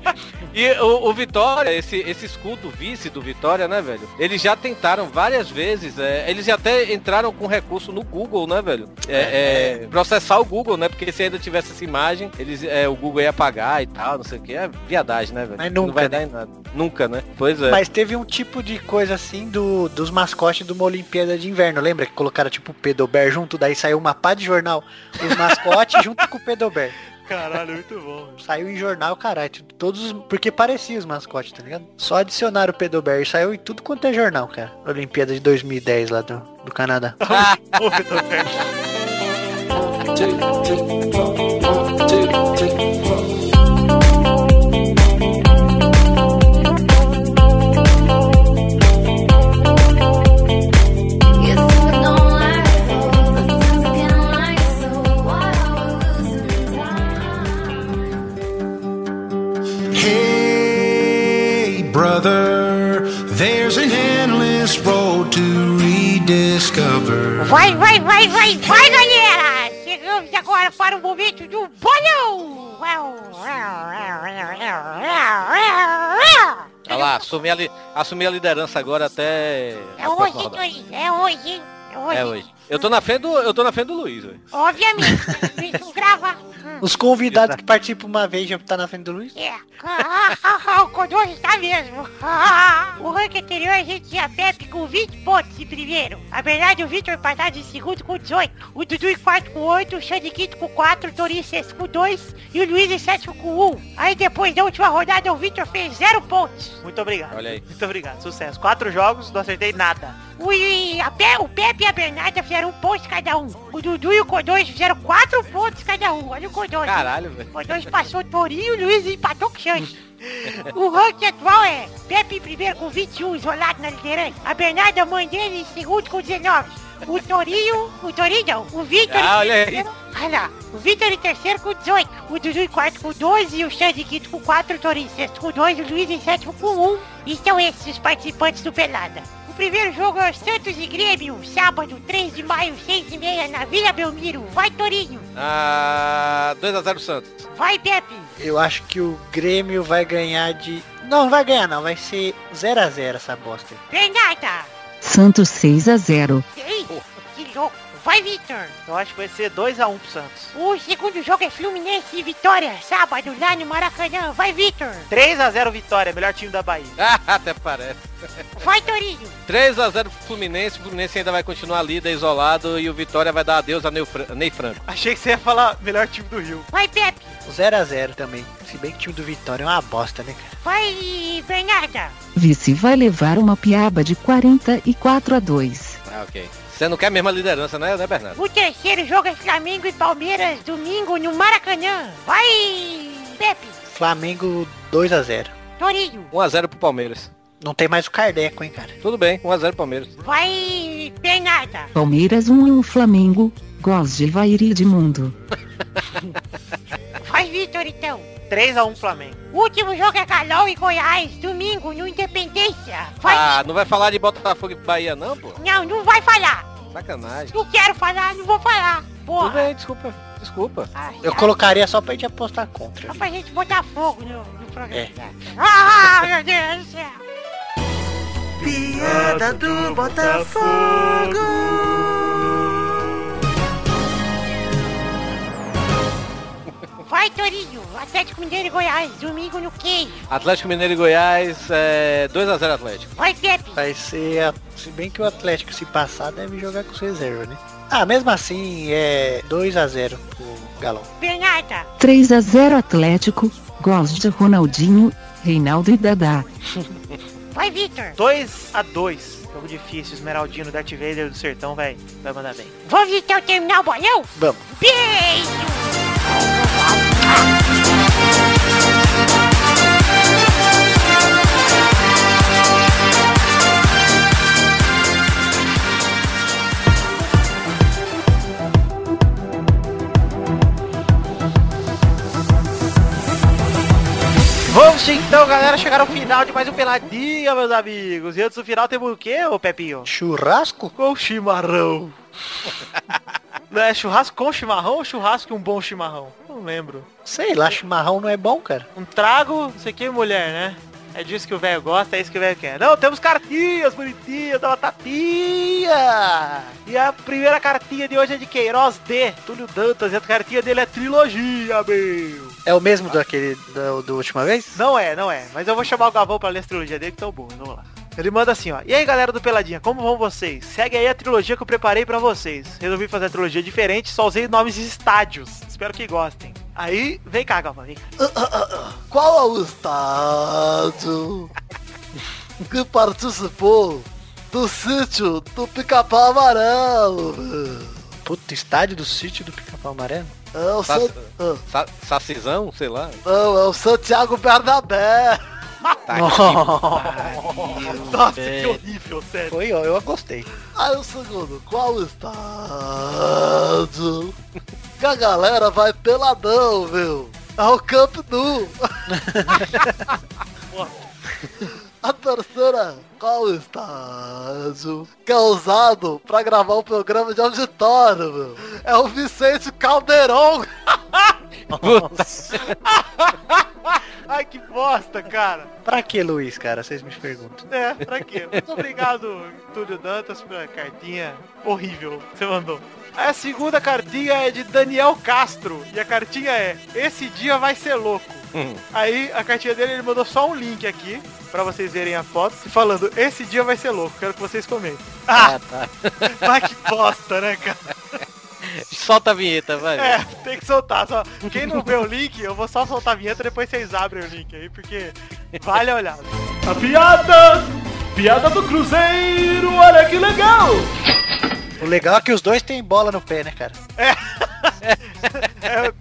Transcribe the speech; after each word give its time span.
E 0.53 0.71
o, 0.79 1.09
o 1.09 1.13
Vitória, 1.13 1.71
esse, 1.71 1.97
esse 1.97 2.25
escudo 2.25 2.69
vice 2.69 3.09
do 3.09 3.21
Vitória, 3.21 3.67
né, 3.67 3.81
velho? 3.81 4.07
Eles 4.17 4.41
já 4.41 4.55
tentaram 4.55 5.07
várias 5.07 5.49
vezes, 5.49 5.97
é, 5.99 6.29
eles 6.29 6.49
até 6.49 6.91
entraram 6.93 7.31
com 7.31 7.47
recurso 7.47 7.91
no 7.91 8.03
Google, 8.03 8.47
né, 8.47 8.61
velho? 8.61 8.89
É, 9.07 9.83
é, 9.83 9.87
processar 9.87 10.39
o 10.39 10.45
Google, 10.45 10.77
né? 10.77 10.89
Porque 10.89 11.11
se 11.11 11.23
ainda 11.23 11.37
tivesse 11.37 11.71
essa 11.71 11.83
imagem, 11.83 12.31
eles, 12.39 12.63
é, 12.63 12.87
o 12.87 12.95
Google 12.95 13.21
ia 13.21 13.33
pagar 13.33 13.81
e 13.83 13.87
tal, 13.87 14.17
não 14.17 14.23
sei 14.23 14.39
o 14.39 14.41
que. 14.41 14.53
É 14.53 14.69
viadagem, 14.87 15.33
né, 15.33 15.45
velho? 15.45 15.57
Mas 15.57 15.71
não 15.71 15.83
nunca, 15.83 15.93
vai 15.93 16.03
né? 16.03 16.09
dar 16.09 16.23
em 16.23 16.25
nada. 16.27 16.51
Nunca, 16.73 17.07
né? 17.07 17.23
Pois 17.37 17.61
é. 17.61 17.71
Mas 17.71 17.87
teve 17.87 18.15
um 18.15 18.25
tipo 18.25 18.61
de 18.63 18.79
coisa 18.79 19.15
assim 19.15 19.49
do, 19.49 19.89
dos 19.89 20.09
mascotes 20.09 20.65
de 20.65 20.73
uma 20.73 20.83
Olimpíada 20.83 21.37
de 21.37 21.49
Inverno. 21.49 21.81
Lembra 21.81 22.05
que 22.05 22.13
colocaram 22.13 22.49
tipo 22.49 22.71
o 22.71 22.75
Pedober 22.75 23.31
junto? 23.31 23.57
Daí 23.57 23.75
saiu 23.75 23.97
uma 23.97 24.13
pá 24.13 24.33
de 24.33 24.45
jornal. 24.45 24.83
Os 25.23 25.35
mascotes 25.35 26.01
junto 26.03 26.27
com 26.27 26.37
o 26.37 26.41
Pedober. 26.41 26.91
Caralho, 27.29 27.73
muito 27.73 27.99
bom. 28.01 28.33
Saiu 28.39 28.67
em 28.69 28.75
jornal, 28.75 29.15
caralho. 29.15 29.49
tipo, 29.49 29.71
Todos 29.75 30.03
os- 30.03 30.13
Porque 30.27 30.51
parecia 30.51 30.97
os 30.97 31.05
mascotes, 31.05 31.51
tá 31.51 31.61
ligado? 31.63 31.85
Só 31.95 32.15
adicionaram 32.15 32.71
o 32.73 32.75
Pedober 32.75 33.21
e 33.21 33.25
saiu 33.25 33.53
em 33.53 33.57
tudo 33.59 33.83
quanto 33.83 34.07
é 34.07 34.11
jornal, 34.13 34.47
cara. 34.47 34.71
Olimpíada 34.85 35.33
de 35.33 35.39
2010 35.39 36.09
lá 36.09 36.21
do, 36.21 36.39
do 36.65 36.71
Canadá. 36.73 37.15
You 40.19 41.58
there's 63.69 63.77
an 63.77 63.91
endless 63.91 64.79
road 64.79 65.31
to 65.31 65.77
rediscover. 65.77 67.43
Vai, 67.45 67.75
vai, 67.75 67.99
vai, 67.99 68.27
vai, 68.27 68.57
vai, 68.57 68.89
galera! 68.89 69.71
Chegamos 69.83 70.33
agora 70.33 70.71
para 70.71 70.97
o 70.97 71.01
momento 71.01 71.47
do 71.47 71.67
bolão! 71.79 72.79
Olha 76.89 76.97
lá, 76.97 77.15
assumir 77.17 77.51
a, 77.51 77.55
li- 77.55 77.71
assumir 77.93 78.25
a 78.25 78.31
liderança 78.31 78.79
agora 78.79 79.05
até. 79.05 79.77
É 79.99 80.03
a 80.05 80.09
hoje. 80.09 80.33
Torinho, 80.33 80.85
é 80.91 81.11
hoje, 81.11 81.37
hein? 81.49 81.61
É 81.93 81.97
hoje. 81.99 82.17
É 82.17 82.25
hoje. 82.25 82.53
Eu 82.69 82.77
tô 82.79 82.87
na 82.89 83.01
frente 83.01 83.21
do, 83.21 83.35
eu 83.37 83.53
tô 83.53 83.63
na 83.63 83.71
frente 83.71 83.87
do 83.87 83.93
Luiz, 83.95 84.23
velho. 84.23 84.39
Obviamente, 84.51 85.75
isso 85.75 85.91
grava. 85.93 86.33
Hum, 86.63 86.79
Os 86.81 86.95
convidados 86.95 87.55
que 87.55 87.63
participam 87.63 88.05
uma 88.07 88.27
vez 88.27 88.47
já 88.47 88.59
tá 88.59 88.77
na 88.77 88.87
frente 88.87 89.03
do 89.05 89.11
Luiz. 89.13 89.35
É. 89.35 89.51
Ah, 89.83 90.37
ah, 90.43 90.59
ah, 90.67 90.83
o 90.83 90.89
Kodoshi 90.89 91.31
está 91.33 91.57
mesmo. 91.57 92.07
Ah, 92.21 92.95
o 92.99 93.09
ranking 93.11 93.39
anterior 93.39 93.71
a 93.73 93.83
gente 93.83 94.09
tinha 94.09 94.29
Pepe 94.29 94.67
com 94.67 94.85
20 94.85 95.17
pontos 95.23 95.59
em 95.59 95.65
primeiro. 95.65 96.19
A 96.31 96.41
verdade, 96.41 96.83
o 96.83 96.87
Vitor 96.87 97.13
empatado 97.15 97.57
em 97.57 97.63
segundo 97.63 98.03
com 98.03 98.17
18. 98.17 98.71
O 98.75 98.85
Dudu 98.85 99.09
em 99.09 99.17
quarto 99.17 99.49
com 99.51 99.61
8, 99.61 99.95
o 99.95 100.01
Xande 100.01 100.27
em 100.27 100.31
quinto 100.31 100.57
com 100.57 100.67
4, 100.69 101.09
o 101.09 101.13
Torinho 101.13 101.39
em 101.39 101.43
sexto 101.43 101.73
com 101.75 101.87
2 101.87 102.35
e 102.53 102.61
o 102.61 102.69
Luiz 102.69 102.91
em 102.91 102.99
sétimo 102.99 103.33
com 103.35 103.71
1. 103.71 103.93
Aí 103.97 104.13
depois 104.15 104.53
da 104.53 104.63
última 104.63 104.89
rodada 104.89 105.31
o 105.33 105.37
Vitor 105.37 105.65
fez 105.65 105.95
0 105.95 106.21
pontos. 106.23 106.71
Muito 106.83 107.01
obrigado. 107.01 107.35
Olha 107.35 107.51
aí. 107.51 107.63
Muito 107.65 107.83
obrigado. 107.85 108.21
Sucesso. 108.21 108.59
Quatro 108.59 108.91
jogos, 108.91 109.31
não 109.31 109.41
acertei 109.41 109.73
nada. 109.73 110.13
O, 110.37 110.51
e 110.53 110.99
a 111.01 111.11
Pe- 111.11 111.37
o 111.39 111.49
Pepe 111.49 111.83
e 111.83 111.87
a 111.87 111.91
Bernarda 111.91 112.41
fizeram 112.43 112.58
um 112.67 112.71
ponto 112.73 113.07
cada 113.07 113.37
um. 113.37 113.47
O 113.71 113.81
Dudu 113.81 114.11
e 114.13 114.21
o 114.21 114.25
Codões 114.25 114.67
fizeram 114.67 114.95
4 114.95 115.43
pontos 115.45 115.83
cada 115.83 116.13
um. 116.13 116.29
Olha 116.29 116.47
o 116.47 116.51
Codões. 116.51 116.89
Caralho, 116.89 117.29
velho. 117.31 117.49
O 117.49 117.53
Codões 117.53 117.85
passou 117.85 118.21
o 118.21 118.23
Torinho, 118.23 118.75
o 118.75 118.83
Luiz 118.85 119.05
empatou 119.05 119.49
com 119.49 119.57
o 119.57 119.59
Xande. 119.59 120.09
O 120.75 120.89
ranking 120.89 121.27
atual 121.27 121.63
é 121.63 121.87
Pepe 122.09 122.35
em 122.35 122.41
primeiro 122.41 122.75
com 122.75 122.89
21, 122.89 123.37
isolado 123.37 123.81
na 123.81 123.89
liderança. 123.89 124.35
A 124.43 124.53
Bernarda, 124.53 125.05
mãe 125.05 125.25
dele, 125.27 125.61
em 125.61 125.65
segundo 125.73 126.09
com 126.09 126.21
19. 126.21 126.69
O 127.07 127.21
Torinho, 127.23 127.89
o 128.03 128.11
Torinho 128.11 128.45
não, 128.45 128.67
o 128.73 128.83
Vitor 128.83 129.15
Ah, 129.15 129.21
em 129.21 129.37
olha 129.37 129.53
terceiro. 129.65 129.89
Olha 130.17 130.29
lá, 130.29 130.49
o 130.73 130.77
Vitor 130.77 131.07
em 131.07 131.17
terceiro 131.17 131.61
com 131.61 131.73
18. 131.73 132.09
O 132.29 132.37
Dudu 132.37 132.59
em 132.59 132.67
quarto 132.67 132.99
com 132.99 133.13
12, 133.13 133.63
o 133.63 133.71
Xande 133.71 134.01
em 134.01 134.03
quinto 134.03 134.29
com 134.29 134.41
4, 134.41 134.75
o 134.75 134.79
Torinho 134.79 135.05
em 135.05 135.15
sexto 135.15 135.39
com 135.39 135.51
2, 135.51 135.79
o 135.79 135.83
Luiz 135.83 136.09
em 136.09 136.19
sétimo 136.19 136.53
com 136.53 136.67
1. 136.67 136.99
E 137.25 137.37
são 137.37 137.57
esses 137.57 137.87
os 137.87 137.97
participantes 137.99 138.61
do 138.61 138.73
Pelada. 138.73 139.23
O 139.59 139.61
primeiro 139.61 139.91
jogo 139.91 140.17
é 140.19 140.31
o 140.31 140.33
Santos 140.33 140.73
e 140.77 140.87
Grêmio, 140.87 141.37
sábado, 141.43 142.01
3 142.07 142.33
de 142.33 142.43
maio, 142.43 142.73
6 142.85 143.11
e 143.11 143.17
meia, 143.17 143.45
na 143.49 143.65
Vila 143.65 143.91
Belmiro. 143.91 144.41
Vai, 144.53 144.71
Torinho. 144.71 145.19
Ah, 145.35 146.55
2x0 146.61 146.99
Santos. 146.99 147.29
Vai, 147.57 147.77
Pepe. 147.77 148.15
Eu 148.39 148.57
acho 148.57 148.81
que 148.83 149.01
o 149.01 149.19
Grêmio 149.33 149.83
vai 149.83 150.05
ganhar 150.05 150.53
de... 150.53 150.81
Não, 151.09 151.23
não 151.23 151.29
vai 151.29 151.43
ganhar 151.43 151.67
não, 151.67 151.81
vai 151.81 151.97
ser 151.97 152.33
0 152.55 152.79
a 152.79 152.89
0 152.89 153.17
essa 153.17 153.35
bosta. 153.35 153.75
Bernarda. 153.91 154.63
Santos 155.01 155.49
6 155.49 155.89
a 155.89 155.97
0. 155.97 156.41
Ei, 156.55 156.85
que 157.35 157.53
louco. 157.53 157.75
Vai, 158.03 158.21
Vitor. 158.21 158.65
Eu 158.87 158.95
acho 158.95 159.11
que 159.11 159.17
vai 159.17 159.27
ser 159.27 159.51
2x1 159.51 159.99
pro 159.99 160.11
Santos. 160.11 160.47
O 160.55 160.77
segundo 160.79 161.21
jogo 161.23 161.43
é 161.43 161.49
Fluminense 161.49 162.15
e 162.15 162.23
Vitória, 162.23 162.73
sábado, 162.81 163.35
lá 163.39 163.55
no 163.55 163.65
Maracanã. 163.65 164.31
Vai, 164.31 164.53
Vitor. 164.53 164.91
3x0 165.11 165.71
Vitória, 165.71 166.13
melhor 166.13 166.33
time 166.33 166.51
da 166.51 166.61
Bahia. 166.63 166.85
Ah, 166.97 167.19
até 167.35 167.53
parece. 167.53 167.99
Vai, 168.63 168.81
Torinho. 168.81 169.19
3x0 169.47 170.03
pro 170.03 170.11
Fluminense. 170.27 170.79
O 170.79 170.83
Fluminense 170.83 171.17
ainda 171.17 171.31
vai 171.31 171.43
continuar 171.43 171.81
líder 171.83 172.11
isolado 172.13 172.79
e 172.79 172.89
o 172.89 172.93
Vitória 172.93 173.31
vai 173.31 173.43
dar 173.43 173.57
adeus 173.57 173.85
a 173.85 173.91
Ney 173.91 174.05
Fran- 174.05 174.35
Ney 174.35 174.49
Franco. 174.49 174.79
Achei 174.87 175.13
que 175.13 175.19
você 175.21 175.29
ia 175.29 175.37
falar 175.37 175.77
melhor 175.81 176.07
time 176.07 176.27
do 176.29 176.39
Rio. 176.39 176.63
Vai, 176.71 176.87
Pepe. 176.87 177.19
0 177.51 177.75
a 177.77 177.83
0 177.83 178.13
também. 178.15 178.45
Se 178.69 178.77
bem 178.77 178.91
que 178.91 178.97
o 178.97 178.99
time 178.99 179.13
do 179.15 179.23
Vitória 179.23 179.63
é 179.63 179.67
uma 179.67 179.81
bosta, 179.81 180.21
né, 180.23 180.33
cara? 180.33 180.57
Vai, 180.63 181.43
Bernarda. 181.47 182.09
Vice 182.35 182.73
vai 182.73 182.95
levar 182.95 183.37
uma 183.37 183.57
piaba 183.57 184.03
de 184.03 184.15
44 184.15 185.35
a 185.35 185.39
2. 185.39 185.97
Ah, 186.11 186.25
ok. 186.27 186.49
Você 186.79 186.87
não 186.87 186.95
quer 186.95 187.07
a 187.07 187.09
mesma 187.09 187.29
liderança, 187.29 187.77
né, 187.77 187.97
né 187.97 188.07
Bernardo? 188.07 188.41
O 188.41 188.47
terceiro 188.47 189.05
jogo 189.05 189.27
é 189.27 189.35
Flamengo 189.35 189.85
e 189.85 189.91
Palmeiras, 189.91 190.63
domingo, 190.63 191.17
no 191.17 191.35
Maracanã. 191.35 192.09
Vai, 192.25 192.45
Pepe. 193.37 193.67
Flamengo 193.95 194.65
2 194.89 195.11
a 195.11 195.21
0 195.21 195.49
Torinho. 195.77 196.25
1x0 196.31 196.69
pro 196.69 196.79
Palmeiras. 196.79 197.29
Não 197.61 197.73
tem 197.73 197.89
mais 197.89 198.07
o 198.07 198.11
Cardeco, 198.11 198.63
hein, 198.63 198.69
cara? 198.69 198.93
Tudo 199.01 199.17
bem, 199.17 199.39
1x0 199.39 199.75
Palmeiras. 199.75 200.07
Vai, 200.19 201.11
Bernarda. 201.19 201.89
Palmeiras 201.93 202.47
1 202.47 202.53
a 202.53 202.79
1 202.79 202.83
Flamengo. 202.83 203.51
Gols 203.81 204.15
de 204.15 204.27
Vair 204.27 204.61
e 204.61 204.71
Edmundo. 204.71 205.35
Vai, 207.29 207.49
Vitor, 207.49 207.85
então. 207.85 208.21
3x1 208.49 208.95
Flamengo. 208.95 209.35
O 209.51 209.63
último 209.63 209.95
jogo 209.97 210.17
é 210.17 210.25
Galol 210.25 210.69
e 210.69 210.75
Goiás, 210.75 211.29
domingo, 211.39 211.93
no 211.93 212.07
Independência. 212.07 213.07
Vai. 213.21 213.35
Ah, 213.35 213.63
não 213.67 213.73
vai 213.73 213.85
falar 213.85 214.11
de 214.11 214.19
Botafogo 214.19 214.71
e 214.71 214.75
Bahia 214.75 215.15
não, 215.15 215.35
pô? 215.37 215.53
Não, 215.63 215.83
não 215.83 216.03
vai 216.05 216.21
falar. 216.21 216.68
Sacanagem. 216.91 217.53
Não 217.55 217.65
quero 217.65 217.93
falar, 217.95 218.35
não 218.35 218.45
vou 218.45 218.59
falar. 218.59 218.97
Tudo 219.03 219.25
Porra. 219.25 219.49
bem, 219.51 219.75
desculpa. 219.75 220.13
Desculpa. 220.39 220.89
Ai, 220.95 221.19
Eu 221.21 221.31
ai, 221.33 221.37
colocaria 221.39 221.85
só 221.85 221.99
pra 222.01 222.13
gente 222.13 222.25
apostar 222.25 222.67
contra. 222.67 223.07
Só 223.07 223.13
pra 223.13 223.27
gente 223.29 223.51
botar 223.51 223.83
fogo 223.83 224.23
no, 224.23 224.37
no 224.43 224.65
programa. 224.71 224.95
É. 224.95 225.11
Ah, 225.57 226.21
meu 226.25 226.43
Deus 226.43 226.85
do 226.85 226.91
céu. 226.91 227.11
Piada 228.63 229.53
do 229.53 229.95
Botafogo. 229.95 231.35
Vai, 237.19 237.29
Torinho. 237.31 237.81
Atlético 238.01 238.39
Mineiro 238.39 238.67
e 238.67 238.69
Goiás, 238.69 239.11
domingo 239.19 239.59
no 239.59 239.69
queijo. 239.71 240.09
Atlético 240.29 240.69
Mineiro 240.69 240.93
e 240.93 240.95
Goiás, 240.95 241.57
é 241.69 242.29
2x0 242.33 242.71
Atlético. 242.75 243.13
Vai, 243.13 243.33
Pepe. 243.33 243.69
Vai 243.75 243.93
ser, 243.93 244.41
a- 244.41 244.53
se 244.77 244.89
bem 244.91 245.09
que 245.09 245.21
o 245.21 245.25
Atlético 245.25 245.73
se 245.73 245.83
passar 245.85 246.31
deve 246.31 246.57
jogar 246.57 246.85
com 246.85 246.95
reserva, 246.95 247.45
né? 247.45 247.57
Ah, 247.91 248.05
mesmo 248.05 248.29
assim 248.29 248.87
é 248.93 249.41
2 249.49 249.75
a 249.75 249.85
0 249.85 250.17
pro 250.29 250.45
Galão. 250.79 251.03
Bernarda. 251.19 251.85
3 251.99 252.31
a 252.31 252.39
0 252.39 252.77
Atlético. 252.77 253.51
Gols 253.81 254.13
de 254.15 254.29
Ronaldinho, 254.29 255.11
Reinaldo 255.43 255.91
e 255.91 255.97
Dadá. 255.97 256.45
Vai, 257.51 257.69
Vitor. 257.69 258.13
2x2. 258.15 259.19
Jogo 259.53 259.67
difícil, 259.67 260.13
Esmeraldino, 260.13 260.71
Darth 260.71 260.91
Vader 260.91 261.29
do 261.29 261.35
Sertão, 261.35 261.75
vai, 261.75 261.97
vai 262.23 262.31
mandar 262.31 262.53
bem. 262.53 262.67
Vamos 262.87 263.13
então 263.13 263.41
terminar 263.41 263.81
o 263.81 263.83
bolão? 263.83 264.23
Vamos. 264.37 264.55
Beijo. 264.79 265.88
Certo, 284.99 285.11
então, 285.11 285.47
galera, 285.47 285.77
chegaram 285.77 286.05
ao 286.05 286.11
final 286.11 286.43
de 286.43 286.51
mais 286.51 286.67
um 286.67 286.73
Peladinha, 286.73 287.55
meus 287.55 287.71
amigos. 287.71 288.35
E 288.35 288.41
antes 288.41 288.57
do 288.57 288.65
final 288.65 288.87
temos 288.87 289.11
o 289.11 289.15
quê, 289.15 289.45
ô 289.45 289.57
Pepinho? 289.57 290.05
Churrasco? 290.05 290.89
Com 290.89 291.15
chimarrão. 291.15 292.11
Não 293.71 293.81
é 293.81 293.93
churrasco 293.93 294.35
com 294.35 294.51
chimarrão 294.51 294.95
ou 294.95 295.05
churrasco 295.05 295.53
e 295.53 295.55
um 295.55 295.59
bom 295.59 295.79
chimarrão? 295.79 296.27
Não 296.47 296.61
lembro. 296.61 297.05
Sei 297.23 297.55
lá, 297.55 297.71
chimarrão 297.71 298.19
não 298.19 298.27
é 298.27 298.35
bom, 298.35 298.59
cara. 298.59 298.87
Um 298.97 299.05
trago, 299.05 299.63
não 299.63 299.79
sei 299.79 299.91
o 299.91 299.95
que, 299.95 300.09
mulher, 300.09 300.51
né? 300.51 300.75
É 301.13 301.23
disso 301.23 301.47
que 301.47 301.53
o 301.53 301.59
velho 301.59 301.81
gosta, 301.81 302.17
é 302.17 302.21
isso 302.21 302.31
que 302.31 302.37
o 302.37 302.41
velho 302.41 302.55
quer. 302.55 302.79
Não, 302.79 302.97
temos 302.97 303.19
cartinhas 303.19 303.93
bonitinhas 303.93 304.59
da 304.59 304.69
Batatinha. 304.69 306.63
E 306.87 306.97
a 306.97 307.13
primeira 307.13 307.59
cartinha 307.59 308.07
de 308.07 308.17
hoje 308.17 308.33
é 308.33 308.37
de 308.37 308.45
Queiroz 308.47 308.99
D. 309.07 309.31
Túlio 309.45 309.67
Dantas. 309.67 310.11
E 310.11 310.15
a 310.15 310.21
cartinha 310.21 310.61
dele 310.61 310.81
é 310.81 310.85
trilogia, 310.85 311.83
meu. 311.87 312.48
É 312.69 312.73
o 312.75 312.79
mesmo 312.79 313.09
daquele 313.09 313.55
da 313.73 313.99
do 314.01 314.17
última 314.17 314.45
vez? 314.45 314.77
Não 314.77 314.95
é, 314.95 315.15
não 315.15 315.31
é. 315.31 315.43
Mas 315.55 315.67
eu 315.67 315.73
vou 315.73 315.83
chamar 315.83 316.07
o 316.07 316.11
Gavão 316.11 316.37
pra 316.37 316.49
ler 316.49 316.59
a 316.59 316.63
trilogia 316.63 316.99
dele, 316.99 317.13
que 317.13 317.17
tão 317.17 317.31
bom. 317.31 317.47
Vamos 317.57 317.75
lá. 317.75 317.83
Ele 318.15 318.29
manda 318.29 318.51
assim, 318.51 318.71
ó. 318.71 318.81
E 318.85 318.93
aí, 318.93 319.03
galera 319.05 319.31
do 319.31 319.41
Peladinha, 319.41 319.79
como 319.79 320.03
vão 320.03 320.19
vocês? 320.19 320.65
Segue 320.65 320.95
aí 320.95 321.07
a 321.07 321.15
trilogia 321.15 321.57
que 321.57 321.63
eu 321.63 321.65
preparei 321.65 322.05
pra 322.05 322.19
vocês. 322.19 322.67
Resolvi 322.79 323.07
fazer 323.07 323.25
a 323.25 323.29
trilogia 323.31 323.63
diferente, 323.63 324.09
só 324.09 324.27
usei 324.27 324.47
nomes 324.47 324.75
de 324.75 324.85
estádios. 324.85 325.49
Espero 325.67 325.95
que 325.95 326.05
gostem. 326.05 326.53
Aí, 326.75 327.19
vem 327.25 327.43
cá, 327.43 327.59
Galvão, 327.59 327.85
vem 327.85 327.95
cá. 327.95 328.03
Qual 329.09 329.39
é 329.39 329.51
o 329.51 329.63
estádio 329.63 331.49
que 332.69 332.85
participou 332.85 334.03
do 334.51 334.67
sítio 334.67 335.41
do 335.55 335.67
Pica-Pau 335.67 336.29
Amarelo? 336.29 337.35
Puta, 338.23 338.53
estádio 338.53 338.95
do 338.95 339.05
sítio 339.05 339.43
do 339.43 339.51
Pica-Pau 339.51 339.93
Amarelo? 339.93 340.27
É 340.53 340.73
o 340.73 340.83
Sa- 340.83 340.99
San... 340.99 341.07
ah, 341.39 341.55
Sa 341.71 341.85
Sacizão, 342.07 342.71
sei 342.75 342.89
lá. 342.89 343.09
Não, 343.25 343.57
é 343.57 343.63
o 343.65 343.73
Santiago 343.73 344.35
Bernabé. 344.37 345.37
Tá 346.05 346.17
Nossa, 348.11 348.33
que 348.41 348.65
horrível, 348.65 349.23
sério. 349.31 349.49
Foi, 349.49 349.71
ó, 349.71 349.79
eu 349.85 350.01
gostei. 350.01 350.45
Aí 350.75 350.97
o 350.97 351.03
segundo, 351.03 351.61
qual 351.69 351.93
o 351.93 352.03
estádio 352.03 352.33
que 354.99 355.05
a 355.05 355.15
galera 355.15 355.69
vai 355.69 355.93
peladão, 355.93 356.85
meu? 356.87 357.29
É 357.57 357.63
o 357.63 357.79
Camp 357.79 358.15
Nou. 358.29 358.67
A 362.01 362.13
terceira, 362.13 362.95
qual 363.19 363.43
o 363.43 363.55
estádio 363.55 365.05
que 365.25 365.33
é 365.33 365.37
usado 365.37 366.21
pra 366.25 366.41
gravar 366.41 366.75
o 366.75 366.83
programa 366.83 367.33
de 367.33 367.41
auditório, 367.41 368.31
meu? 368.31 368.55
É 368.85 368.95
o 368.95 369.07
Vicente 369.07 369.69
Caldeirão. 369.73 370.63
Ai, 374.29 374.45
que 374.45 374.59
bosta, 374.59 375.21
cara. 375.21 375.67
Pra 375.83 376.01
que, 376.01 376.23
Luiz, 376.23 376.57
cara? 376.57 376.83
Vocês 376.83 377.01
me 377.01 377.11
perguntam. 377.11 377.67
É, 377.69 377.93
pra 377.93 378.23
quê? 378.23 378.47
Muito 378.49 378.71
obrigado, 378.71 379.51
Túlio 379.73 379.97
Dantas, 379.97 380.41
pela 380.41 380.67
cartinha 380.67 381.35
horrível 381.65 382.21
que 382.31 382.37
você 382.37 382.45
mandou. 382.45 382.79
A 383.17 383.33
segunda 383.33 383.81
cartinha 383.81 384.35
é 384.35 384.51
de 384.51 384.63
Daniel 384.63 385.17
Castro. 385.21 385.83
E 385.93 385.99
a 385.99 386.05
cartinha 386.05 386.51
é, 386.51 386.77
esse 386.95 387.27
dia 387.27 387.57
vai 387.57 387.75
ser 387.75 387.95
louco. 387.95 388.38
Aí 388.93 389.31
a 389.33 389.43
cartinha 389.43 389.75
dele 389.75 389.93
ele 389.93 390.01
mandou 390.01 390.25
só 390.25 390.49
um 390.49 390.55
link 390.55 390.85
aqui 390.85 391.21
pra 391.51 391.63
vocês 391.63 391.91
verem 391.91 392.15
a 392.15 392.23
foto, 392.23 392.55
falando 392.55 393.11
esse 393.17 393.43
dia 393.45 393.63
vai 393.63 393.75
ser 393.75 393.91
louco, 393.91 394.15
quero 394.19 394.33
que 394.33 394.39
vocês 394.39 394.65
comentem. 394.65 394.99
Ah, 395.31 395.59
tá. 395.69 395.87
mas 396.41 396.63
que 396.63 396.75
bosta, 396.89 397.39
né, 397.39 397.55
cara? 397.55 397.77
Solta 398.91 399.29
a 399.29 399.33
vinheta, 399.35 399.77
vai. 399.77 399.99
É, 399.99 400.25
tem 400.43 400.57
que 400.57 400.65
soltar. 400.65 401.07
Só. 401.07 401.23
Quem 401.51 401.67
não 401.67 401.83
vê 401.83 401.95
o 401.95 402.05
link, 402.05 402.41
eu 402.41 402.55
vou 402.55 402.67
só 402.67 402.85
soltar 402.85 403.13
a 403.13 403.17
vinheta 403.17 403.43
depois 403.43 403.69
vocês 403.69 403.93
abrem 403.93 404.23
o 404.23 404.27
link 404.27 404.55
aí, 404.55 404.69
porque 404.69 405.11
vale 405.61 405.91
a 405.91 405.95
olhada. 405.95 406.23
A 406.69 406.75
piada! 406.75 407.63
Piada 408.15 408.49
do 408.49 408.63
Cruzeiro, 408.63 409.73
olha 409.73 410.09
que 410.09 410.17
legal! 410.17 410.69
O 411.81 411.85
legal 411.85 412.17
é 412.17 412.21
que 412.21 412.33
os 412.33 412.41
dois 412.41 412.61
têm 412.61 412.83
bola 412.83 413.11
no 413.11 413.21
pé, 413.21 413.43
né, 413.43 413.51
cara? 413.51 413.71
É 413.97 414.13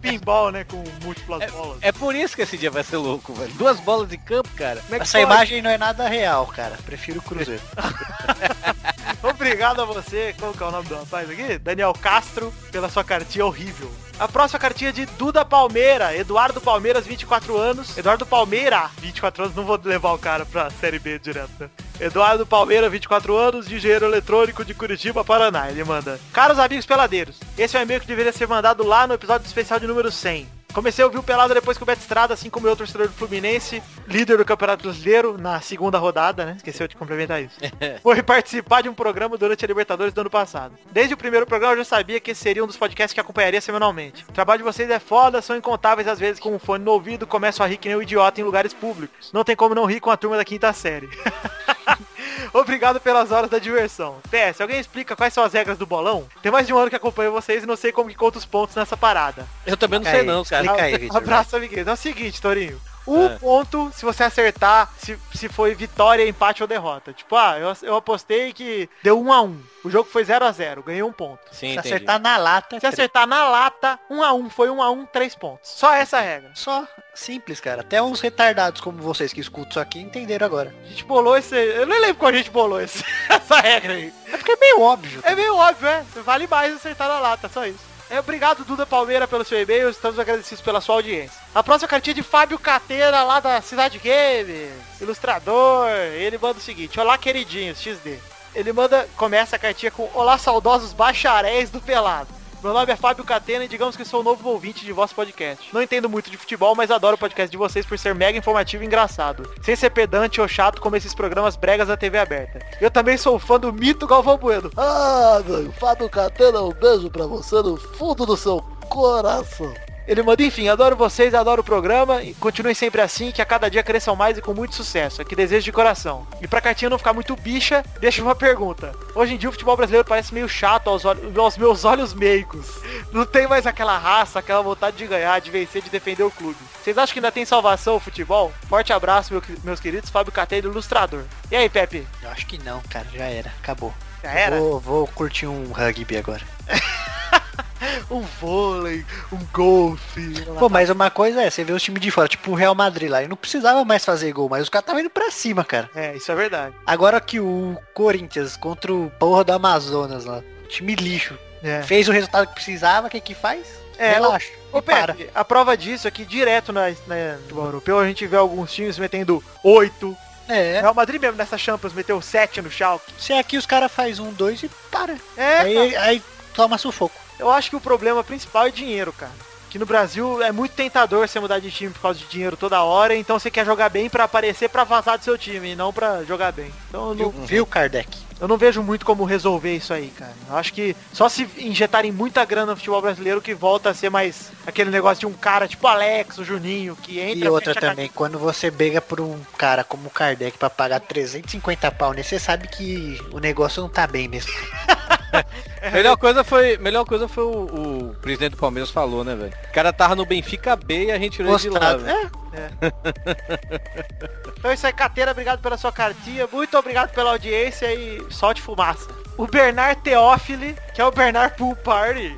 pinball, 0.00 0.50
né, 0.50 0.64
com 0.64 0.82
múltiplas 1.02 1.50
bolas. 1.50 1.78
É 1.80 1.92
por 1.92 2.14
isso 2.14 2.36
que 2.36 2.42
esse 2.42 2.56
dia 2.56 2.70
vai 2.70 2.82
ser 2.82 2.96
louco, 2.96 3.32
velho. 3.34 3.52
Duas 3.54 3.80
bolas 3.80 4.08
de 4.08 4.16
campo, 4.16 4.48
cara. 4.56 4.80
Como 4.80 4.94
é 4.94 4.98
Essa 4.98 5.18
pode? 5.18 5.32
imagem 5.32 5.62
não 5.62 5.70
é 5.70 5.78
nada 5.78 6.08
real, 6.08 6.46
cara. 6.46 6.76
Prefiro 6.84 7.18
o 7.20 7.22
Cruzeiro. 7.22 7.62
Obrigado 9.22 9.82
a 9.82 9.84
você, 9.84 10.34
qual 10.38 10.52
que 10.52 10.62
é 10.62 10.66
o 10.66 10.70
nome 10.70 10.88
do 10.88 10.96
rapaz 10.96 11.28
aqui? 11.28 11.58
Daniel 11.58 11.92
Castro, 11.92 12.52
pela 12.70 12.88
sua 12.88 13.02
cartinha 13.02 13.44
horrível. 13.44 13.90
A 14.18 14.26
próxima 14.26 14.58
cartinha 14.58 14.90
é 14.90 14.92
de 14.92 15.06
Duda 15.06 15.44
Palmeira, 15.44 16.16
Eduardo 16.16 16.60
Palmeiras, 16.60 17.06
24 17.06 17.56
anos. 17.56 17.96
Eduardo 17.96 18.26
Palmeira, 18.26 18.90
24 19.00 19.44
anos, 19.44 19.56
não 19.56 19.64
vou 19.64 19.80
levar 19.82 20.12
o 20.12 20.18
cara 20.18 20.44
pra 20.44 20.70
Série 20.70 20.98
B 20.98 21.20
direto? 21.20 21.70
Eduardo 22.00 22.44
Palmeira, 22.44 22.88
24 22.88 23.36
anos, 23.36 23.66
de 23.66 23.76
engenheiro 23.76 24.06
eletrônico 24.06 24.64
de 24.64 24.74
Curitiba, 24.74 25.24
Paraná. 25.24 25.70
Ele 25.70 25.84
manda. 25.84 26.18
Caros 26.32 26.58
amigos 26.58 26.84
peladeiros, 26.84 27.36
esse 27.56 27.76
é 27.76 27.80
um 27.80 27.82
e-mail 27.82 28.00
que 28.00 28.06
deveria 28.08 28.32
ser 28.32 28.48
mandado 28.48 28.84
lá 28.84 29.06
no 29.06 29.14
episódio 29.14 29.47
especial 29.48 29.80
de 29.80 29.86
número 29.86 30.10
100. 30.10 30.58
Comecei 30.72 31.02
a 31.02 31.06
ouvir 31.06 31.18
o 31.18 31.22
Pelado 31.22 31.54
depois 31.54 31.78
que 31.78 31.82
o 31.82 31.86
Beto 31.86 32.02
Estrada, 32.02 32.34
assim 32.34 32.50
como 32.50 32.68
eu, 32.68 32.76
torcedor 32.76 33.08
do 33.08 33.14
Fluminense, 33.14 33.82
líder 34.06 34.36
do 34.36 34.44
Campeonato 34.44 34.84
Brasileiro 34.84 35.38
na 35.38 35.60
segunda 35.60 35.98
rodada, 35.98 36.44
né? 36.44 36.54
Esqueceu 36.56 36.86
de 36.86 36.94
complementar 36.94 37.42
isso. 37.42 37.56
Foi 38.02 38.22
participar 38.22 38.82
de 38.82 38.88
um 38.88 38.94
programa 38.94 39.38
durante 39.38 39.64
a 39.64 39.68
Libertadores 39.68 40.12
do 40.12 40.20
ano 40.20 40.30
passado. 40.30 40.74
Desde 40.92 41.14
o 41.14 41.16
primeiro 41.16 41.46
programa 41.46 41.72
eu 41.72 41.78
já 41.78 41.84
sabia 41.84 42.20
que 42.20 42.32
esse 42.32 42.42
seria 42.42 42.62
um 42.62 42.66
dos 42.66 42.76
podcasts 42.76 43.14
que 43.14 43.20
acompanharia 43.20 43.60
semanalmente. 43.60 44.24
O 44.28 44.32
trabalho 44.32 44.58
de 44.58 44.64
vocês 44.64 44.90
é 44.90 44.98
foda, 44.98 45.40
são 45.40 45.56
incontáveis 45.56 46.06
às 46.06 46.18
vezes 46.18 46.38
com 46.38 46.54
um 46.54 46.58
fone 46.58 46.84
no 46.84 46.92
ouvido, 46.92 47.26
começo 47.26 47.62
a 47.62 47.66
rir 47.66 47.78
que 47.78 47.88
nem 47.88 47.96
um 47.96 48.02
idiota 48.02 48.40
em 48.40 48.44
lugares 48.44 48.74
públicos. 48.74 49.32
Não 49.32 49.44
tem 49.44 49.56
como 49.56 49.74
não 49.74 49.86
rir 49.86 50.00
com 50.00 50.10
a 50.10 50.16
turma 50.16 50.36
da 50.36 50.44
quinta 50.44 50.72
série. 50.74 51.08
Obrigado 52.52 53.00
pelas 53.00 53.30
horas 53.30 53.50
da 53.50 53.58
diversão. 53.58 54.16
PS, 54.30 54.60
alguém 54.60 54.80
explica 54.80 55.16
quais 55.16 55.32
são 55.32 55.44
as 55.44 55.52
regras 55.52 55.78
do 55.78 55.86
bolão? 55.86 56.26
Tem 56.42 56.52
mais 56.52 56.66
de 56.66 56.72
um 56.72 56.78
ano 56.78 56.90
que 56.90 56.96
acompanho 56.96 57.32
vocês 57.32 57.62
e 57.62 57.66
não 57.66 57.76
sei 57.76 57.92
como 57.92 58.08
que 58.08 58.14
conta 58.14 58.38
os 58.38 58.44
pontos 58.44 58.76
nessa 58.76 58.96
parada. 58.96 59.46
Eu 59.66 59.76
também 59.76 59.98
não 59.98 60.10
sei 60.10 60.20
aí, 60.20 60.26
não, 60.26 60.44
cara. 60.44 60.64
explica 60.64 60.84
aí, 60.84 60.98
Vitor. 60.98 61.16
Abraço, 61.16 61.56
amiguinhos. 61.56 61.86
É 61.86 61.92
o 61.92 61.96
seguinte, 61.96 62.40
Torinho. 62.40 62.80
Um 63.10 63.26
É. 63.26 63.38
ponto 63.38 63.90
se 63.94 64.04
você 64.04 64.24
acertar 64.24 64.90
se, 64.98 65.18
se 65.34 65.48
foi 65.48 65.74
vitória, 65.74 66.26
empate 66.28 66.62
ou 66.62 66.68
derrota. 66.68 67.12
Tipo, 67.12 67.36
ah, 67.36 67.58
eu, 67.58 67.72
eu 67.82 67.96
apostei 67.96 68.52
que 68.52 68.88
deu 69.02 69.20
1 69.20 69.32
a 69.32 69.42
1 69.42 69.62
O 69.84 69.90
jogo 69.90 70.08
foi 70.10 70.24
0 70.24 70.44
a 70.44 70.52
0 70.52 70.82
ganhei 70.82 71.02
um 71.02 71.12
ponto. 71.12 71.40
Sim, 71.50 71.56
Se 71.58 71.66
entendi. 71.78 71.88
acertar 71.94 72.20
na 72.20 72.36
lata, 72.36 72.78
Se 72.80 72.86
acertar 72.86 73.26
na 73.26 73.48
lata, 73.48 73.98
1 74.10 74.22
a 74.22 74.32
1 74.32 74.50
foi 74.50 74.68
1 74.70 74.82
a 74.82 74.90
1 74.90 75.06
3 75.06 75.34
pontos. 75.36 75.70
Só 75.70 75.92
essa 75.94 76.20
regra. 76.20 76.50
só 76.54 76.86
simples, 77.14 77.58
cara. 77.60 77.80
Até 77.80 78.00
uns 78.02 78.20
retardados 78.20 78.80
como 78.80 78.98
vocês 79.02 79.32
que 79.32 79.40
escutam 79.40 79.70
isso 79.70 79.80
aqui 79.80 79.98
entenderam 80.00 80.46
agora. 80.46 80.74
A 80.84 80.88
gente 80.88 81.04
bolou 81.04 81.36
esse... 81.36 81.56
Eu 81.56 81.86
nem 81.86 82.00
lembro 82.00 82.16
qual 82.16 82.30
a 82.30 82.36
gente 82.36 82.50
bolou 82.50 82.80
esse, 82.80 83.04
essa 83.28 83.60
regra 83.60 83.94
aí. 83.94 84.12
É 84.32 84.36
porque 84.36 84.52
é 84.52 84.56
meio 84.56 84.80
óbvio. 84.82 85.20
É 85.24 85.34
meio 85.34 85.54
óbvio, 85.56 85.88
é. 85.88 86.04
Vale 86.24 86.46
mais 86.46 86.74
acertar 86.76 87.08
na 87.08 87.18
lata, 87.18 87.48
só 87.48 87.66
isso. 87.66 87.88
É, 88.10 88.18
obrigado, 88.18 88.64
Duda 88.64 88.86
Palmeira, 88.86 89.28
pelo 89.28 89.44
seu 89.44 89.60
e-mail. 89.60 89.90
Estamos 89.90 90.18
agradecidos 90.18 90.62
pela 90.62 90.80
sua 90.80 90.94
audiência. 90.94 91.38
A 91.54 91.62
próxima 91.62 91.88
cartinha 91.88 92.12
é 92.12 92.14
de 92.14 92.22
Fábio 92.22 92.58
Cateira, 92.58 93.22
lá 93.22 93.38
da 93.38 93.60
Cidade 93.60 93.98
Games. 93.98 94.72
Ilustrador. 95.00 95.90
Ele 95.90 96.38
manda 96.38 96.58
o 96.58 96.62
seguinte. 96.62 96.98
Olá, 96.98 97.18
queridinhos, 97.18 97.78
XD. 97.80 98.18
Ele 98.54 98.72
manda, 98.72 99.06
começa 99.16 99.56
a 99.56 99.58
cartinha 99.58 99.90
com 99.90 100.08
Olá, 100.14 100.38
saudosos 100.38 100.94
bacharéis 100.94 101.68
do 101.68 101.82
Pelado. 101.82 102.37
Meu 102.62 102.72
nome 102.72 102.92
é 102.92 102.96
Fábio 102.96 103.24
Catena 103.24 103.64
e 103.64 103.68
digamos 103.68 103.96
que 103.96 104.04
sou 104.04 104.20
novo 104.20 104.48
ouvinte 104.48 104.84
de 104.84 104.92
vosso 104.92 105.14
podcast. 105.14 105.72
Não 105.72 105.80
entendo 105.80 106.08
muito 106.08 106.28
de 106.28 106.36
futebol, 106.36 106.74
mas 106.74 106.90
adoro 106.90 107.14
o 107.14 107.18
podcast 107.18 107.48
de 107.48 107.56
vocês 107.56 107.86
por 107.86 107.96
ser 107.96 108.16
mega 108.16 108.36
informativo 108.36 108.82
e 108.82 108.86
engraçado. 108.86 109.48
Sem 109.62 109.76
ser 109.76 109.90
pedante 109.90 110.40
ou 110.40 110.48
chato 110.48 110.80
como 110.80 110.96
esses 110.96 111.14
programas 111.14 111.54
bregas 111.54 111.86
da 111.86 111.96
TV 111.96 112.18
aberta. 112.18 112.58
Eu 112.80 112.90
também 112.90 113.16
sou 113.16 113.38
fã 113.38 113.60
do 113.60 113.72
mito 113.72 114.08
Galvão 114.08 114.36
Bueno. 114.36 114.72
Ah, 114.76 115.40
meu, 115.46 115.70
Fábio 115.74 116.08
Catena, 116.08 116.60
um 116.60 116.72
beijo 116.72 117.08
pra 117.08 117.26
você 117.26 117.62
no 117.62 117.76
fundo 117.76 118.26
do 118.26 118.36
seu 118.36 118.60
coração. 118.88 119.72
Ele 120.08 120.22
manda, 120.22 120.42
enfim, 120.42 120.68
adoro 120.68 120.96
vocês, 120.96 121.34
adoro 121.34 121.60
o 121.60 121.64
programa 121.64 122.22
e 122.22 122.32
continuem 122.34 122.74
sempre 122.74 123.02
assim, 123.02 123.30
que 123.30 123.42
a 123.42 123.44
cada 123.44 123.68
dia 123.68 123.82
cresçam 123.82 124.16
mais 124.16 124.38
e 124.38 124.40
com 124.40 124.54
muito 124.54 124.74
sucesso. 124.74 125.20
É 125.20 125.24
que 125.24 125.36
desejo 125.36 125.64
de 125.66 125.70
coração. 125.72 126.26
E 126.40 126.48
pra 126.48 126.62
cartinha 126.62 126.88
não 126.88 126.96
ficar 126.96 127.12
muito 127.12 127.36
bicha, 127.36 127.84
deixa 128.00 128.22
uma 128.22 128.34
pergunta. 128.34 128.94
Hoje 129.14 129.34
em 129.34 129.36
dia 129.36 129.50
o 129.50 129.52
futebol 129.52 129.76
brasileiro 129.76 130.08
parece 130.08 130.32
meio 130.32 130.48
chato 130.48 130.88
aos, 130.88 131.04
olhos- 131.04 131.36
aos 131.36 131.58
meus 131.58 131.84
olhos 131.84 132.14
meigos. 132.14 132.66
Não 133.12 133.26
tem 133.26 133.46
mais 133.46 133.66
aquela 133.66 133.98
raça, 133.98 134.38
aquela 134.38 134.62
vontade 134.62 134.96
de 134.96 135.06
ganhar, 135.06 135.38
de 135.42 135.50
vencer, 135.50 135.82
de 135.82 135.90
defender 135.90 136.22
o 136.22 136.30
clube. 136.30 136.56
Vocês 136.82 136.96
acham 136.96 137.12
que 137.12 137.18
ainda 137.18 137.30
tem 137.30 137.44
salvação 137.44 137.96
o 137.96 138.00
futebol? 138.00 138.50
Forte 138.66 138.94
abraço, 138.94 139.30
meu- 139.34 139.42
meus 139.62 139.78
queridos, 139.78 140.08
Fábio 140.08 140.32
Cateiro, 140.32 140.70
ilustrador. 140.70 141.24
E 141.50 141.56
aí, 141.56 141.68
Pepe? 141.68 142.06
Eu 142.22 142.30
acho 142.30 142.46
que 142.46 142.56
não, 142.64 142.80
cara. 142.88 143.06
Já 143.14 143.24
era. 143.26 143.52
Acabou. 143.62 143.92
Já 144.24 144.30
era? 144.32 144.56
Vou, 144.58 144.80
vou 144.80 145.06
curtir 145.08 145.46
um 145.46 145.70
rugby 145.70 146.16
agora. 146.16 146.42
Um 148.10 148.20
vôlei, 148.20 149.04
um 149.32 149.38
golfe. 149.52 150.44
Pô, 150.58 150.68
mas 150.68 150.88
uma 150.90 151.10
coisa 151.10 151.42
é, 151.42 151.50
você 151.50 151.62
vê 151.62 151.72
os 151.72 151.82
times 151.82 152.00
de 152.00 152.10
fora, 152.10 152.26
tipo 152.28 152.50
o 152.50 152.54
Real 152.54 152.74
Madrid 152.74 153.10
lá, 153.10 153.20
ele 153.20 153.28
não 153.28 153.36
precisava 153.36 153.84
mais 153.84 154.04
fazer 154.04 154.32
gol, 154.32 154.48
mas 154.48 154.62
os 154.62 154.68
caras 154.68 154.84
estavam 154.84 155.00
indo 155.00 155.10
pra 155.10 155.30
cima, 155.30 155.64
cara. 155.64 155.88
É, 155.94 156.16
isso 156.16 156.30
é 156.32 156.34
verdade. 156.34 156.74
Agora 156.86 157.20
que 157.20 157.38
o 157.38 157.76
Corinthians 157.94 158.56
contra 158.56 158.92
o 158.92 159.10
porra 159.18 159.44
do 159.44 159.52
Amazonas 159.52 160.24
lá, 160.24 160.42
time 160.68 160.94
lixo, 160.94 161.38
É. 161.62 161.82
fez 161.82 162.08
o 162.08 162.12
resultado 162.12 162.46
que 162.48 162.54
precisava, 162.54 163.06
o 163.06 163.10
que 163.10 163.20
que 163.20 163.34
faz? 163.34 163.66
É, 163.98 164.12
Relaxa. 164.14 164.52
Ô, 164.72 164.78
e. 164.78 164.82
Pepe, 164.82 165.30
a 165.34 165.44
prova 165.44 165.76
disso 165.76 166.06
é 166.06 166.10
que 166.10 166.24
direto 166.24 166.72
na, 166.72 166.88
na 167.06 167.32
no 167.32 167.38
futebol 167.40 167.64
europeu 167.66 167.98
a 167.98 168.06
gente 168.06 168.26
vê 168.26 168.36
alguns 168.36 168.72
times 168.72 168.98
metendo 168.98 169.42
8. 169.62 170.16
É. 170.48 170.80
Real 170.80 170.94
Madrid 170.94 171.20
mesmo 171.20 171.36
nessa 171.36 171.58
Champions 171.58 171.92
meteu 171.92 172.22
7 172.22 172.62
no 172.62 172.70
Schalke. 172.70 173.12
Se 173.18 173.32
aqui 173.34 173.58
os 173.58 173.66
caras 173.66 173.92
faz 173.92 174.18
um, 174.18 174.32
dois 174.32 174.62
e 174.62 174.70
para. 174.90 175.16
É, 175.36 175.58
aí, 175.58 175.96
aí 175.96 176.22
toma 176.54 176.78
sufoco. 176.78 177.27
Eu 177.38 177.50
acho 177.50 177.70
que 177.70 177.76
o 177.76 177.80
problema 177.80 178.24
principal 178.24 178.66
é 178.66 178.70
dinheiro, 178.70 179.12
cara. 179.12 179.32
Que 179.70 179.78
no 179.78 179.84
Brasil 179.84 180.42
é 180.42 180.50
muito 180.50 180.72
tentador 180.72 181.28
você 181.28 181.38
mudar 181.38 181.58
de 181.58 181.70
time 181.70 181.92
por 181.92 182.00
causa 182.00 182.18
de 182.18 182.26
dinheiro 182.26 182.56
toda 182.56 182.82
hora, 182.82 183.14
então 183.14 183.38
você 183.38 183.50
quer 183.50 183.66
jogar 183.66 183.90
bem 183.90 184.08
pra 184.08 184.24
aparecer 184.24 184.68
pra 184.68 184.82
vazar 184.82 185.18
do 185.18 185.24
seu 185.24 185.36
time, 185.36 185.72
e 185.72 185.76
não 185.76 185.92
pra 185.92 186.24
jogar 186.24 186.52
bem. 186.52 186.72
Então 186.88 187.14
não, 187.14 187.30
viu 187.30 187.66
Kardec? 187.66 188.28
eu 188.40 188.46
não 188.46 188.56
vejo 188.56 188.82
muito 188.82 189.04
como 189.04 189.24
resolver 189.24 189.74
isso 189.74 189.92
aí, 189.92 190.08
cara. 190.16 190.32
Eu 190.48 190.56
acho 190.56 190.72
que 190.72 190.94
só 191.12 191.28
se 191.28 191.48
injetarem 191.58 192.12
muita 192.12 192.44
grana 192.44 192.72
no 192.72 192.76
futebol 192.76 193.02
brasileiro 193.02 193.42
que 193.42 193.52
volta 193.52 193.90
a 193.90 193.94
ser 193.94 194.10
mais 194.10 194.50
aquele 194.66 194.90
negócio 194.90 195.20
de 195.20 195.26
um 195.26 195.32
cara 195.32 195.66
tipo 195.66 195.86
Alex, 195.86 196.38
o 196.38 196.44
Juninho, 196.44 196.96
que 196.96 197.18
entra... 197.18 197.46
E 197.46 197.48
outra 197.48 197.74
fecha 197.74 197.86
a 197.86 197.90
também, 197.90 198.08
quando 198.14 198.38
você 198.38 198.70
briga 198.70 199.00
por 199.00 199.20
um 199.20 199.38
cara 199.56 199.82
como 199.82 200.06
o 200.08 200.10
Kardec 200.10 200.56
pra 200.56 200.70
pagar 200.70 201.00
350 201.00 201.90
pau, 201.92 202.12
né? 202.12 202.22
Você 202.22 202.38
sabe 202.38 202.68
que 202.68 203.20
o 203.32 203.40
negócio 203.40 203.82
não 203.82 203.88
tá 203.88 204.06
bem 204.06 204.28
mesmo. 204.28 204.52
Melhor 205.92 206.16
coisa 206.16 206.42
foi, 206.42 206.76
melhor 206.78 207.04
coisa 207.04 207.28
foi 207.28 207.44
o, 207.44 208.10
o 208.10 208.16
presidente 208.20 208.52
do 208.52 208.56
Palmeiras 208.56 208.90
falou, 208.90 209.24
né, 209.24 209.34
velho? 209.34 209.52
O 209.70 209.72
cara 209.72 209.92
tava 209.92 210.16
no 210.16 210.26
Benfica 210.26 210.74
B 210.76 211.06
e 211.06 211.12
a 211.12 211.18
gente 211.18 211.34
tirou 211.36 211.52
ele 211.52 211.60
de 211.60 211.70
lá, 211.70 211.94
Gostado. 211.94 212.04
velho. 212.04 212.30
Então 214.58 214.70
é 214.70 214.74
isso 214.74 214.86
aí, 214.86 214.92
Cateira, 214.92 215.30
obrigado 215.30 215.60
pela 215.60 215.76
sua 215.76 215.92
cartinha, 215.92 216.48
muito 216.50 216.76
obrigado 216.76 217.10
pela 217.12 217.30
audiência 217.30 217.92
e 217.94 218.24
solte 218.30 218.60
fumaça. 218.60 219.08
O 219.36 219.46
Bernard 219.46 220.00
Teófili, 220.02 220.76
que 220.94 221.00
é 221.00 221.04
o 221.04 221.12
Bernard 221.12 221.56
Pool 221.56 221.76
Party, 221.76 222.36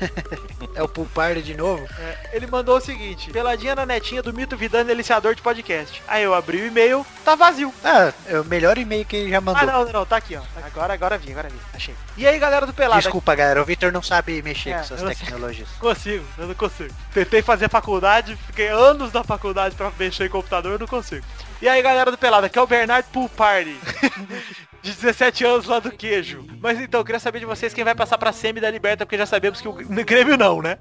É 0.74 0.82
o 0.82 0.88
Pulparty 0.88 1.42
de 1.42 1.56
novo? 1.56 1.84
é, 1.98 2.30
ele 2.32 2.46
mandou 2.46 2.76
o 2.76 2.80
seguinte, 2.80 3.30
peladinha 3.30 3.74
na 3.74 3.84
netinha 3.84 4.22
do 4.22 4.32
Mito 4.32 4.56
Vidano, 4.56 4.84
deliciador 4.84 5.34
de 5.34 5.42
podcast. 5.42 6.00
Aí 6.06 6.22
eu 6.22 6.32
abri 6.32 6.60
o 6.62 6.66
e-mail, 6.66 7.04
tá 7.24 7.34
vazio. 7.34 7.74
Ah, 7.84 8.12
é 8.26 8.38
o 8.38 8.44
melhor 8.44 8.78
e-mail 8.78 9.04
que 9.04 9.16
ele 9.16 9.30
já 9.30 9.40
mandou. 9.40 9.62
Ah, 9.62 9.66
não, 9.66 9.84
não, 9.84 9.92
não, 9.92 10.06
tá 10.06 10.16
aqui, 10.16 10.36
ó. 10.36 10.42
Agora, 10.64 10.94
agora 10.94 11.18
vi, 11.18 11.32
agora 11.32 11.48
vi, 11.48 11.58
achei. 11.74 11.94
E 12.16 12.26
aí, 12.26 12.38
galera 12.38 12.66
do 12.66 12.72
Pelado? 12.72 13.02
Desculpa, 13.02 13.34
galera, 13.34 13.60
o 13.60 13.64
Victor 13.64 13.90
não 13.92 14.02
sabe 14.02 14.40
mexer 14.42 14.70
É, 14.70 14.74
com 14.74 14.94
essas 14.94 15.18
tecnologias. 15.18 15.68
Consigo, 15.80 16.24
eu 16.38 16.46
não 16.46 16.54
consigo. 16.54 16.94
Tentei 17.12 17.42
fazer 17.42 17.68
faculdade, 17.68 18.36
fiquei 18.46 18.68
anos 18.68 19.12
na 19.12 19.24
faculdade 19.24 19.74
pra 19.74 19.90
mexer 19.98 20.26
em 20.26 20.30
computador, 20.30 20.72
eu 20.72 20.78
não 20.78 20.86
consigo. 20.86 21.24
E 21.60 21.68
aí, 21.68 21.82
galera 21.82 22.10
do 22.10 22.18
Pelada, 22.18 22.46
aqui 22.46 22.58
é 22.58 22.62
o 22.62 22.66
Bernard 22.66 23.06
Pool 23.12 23.28
Party. 23.28 23.76
De 24.82 24.92
17 24.92 25.44
anos 25.44 25.66
lá 25.66 25.78
do 25.78 25.90
queijo. 25.90 26.44
Mas 26.60 26.80
então, 26.80 27.00
eu 27.00 27.04
queria 27.04 27.20
saber 27.20 27.40
de 27.40 27.46
vocês 27.46 27.74
quem 27.74 27.84
vai 27.84 27.94
passar 27.94 28.16
pra 28.16 28.32
semi 28.32 28.60
da 28.60 28.70
Liberta, 28.70 29.04
porque 29.04 29.18
já 29.18 29.26
sabemos 29.26 29.60
que 29.60 29.68
o 29.68 29.74
Grêmio 29.74 30.36
não, 30.38 30.62
né? 30.62 30.78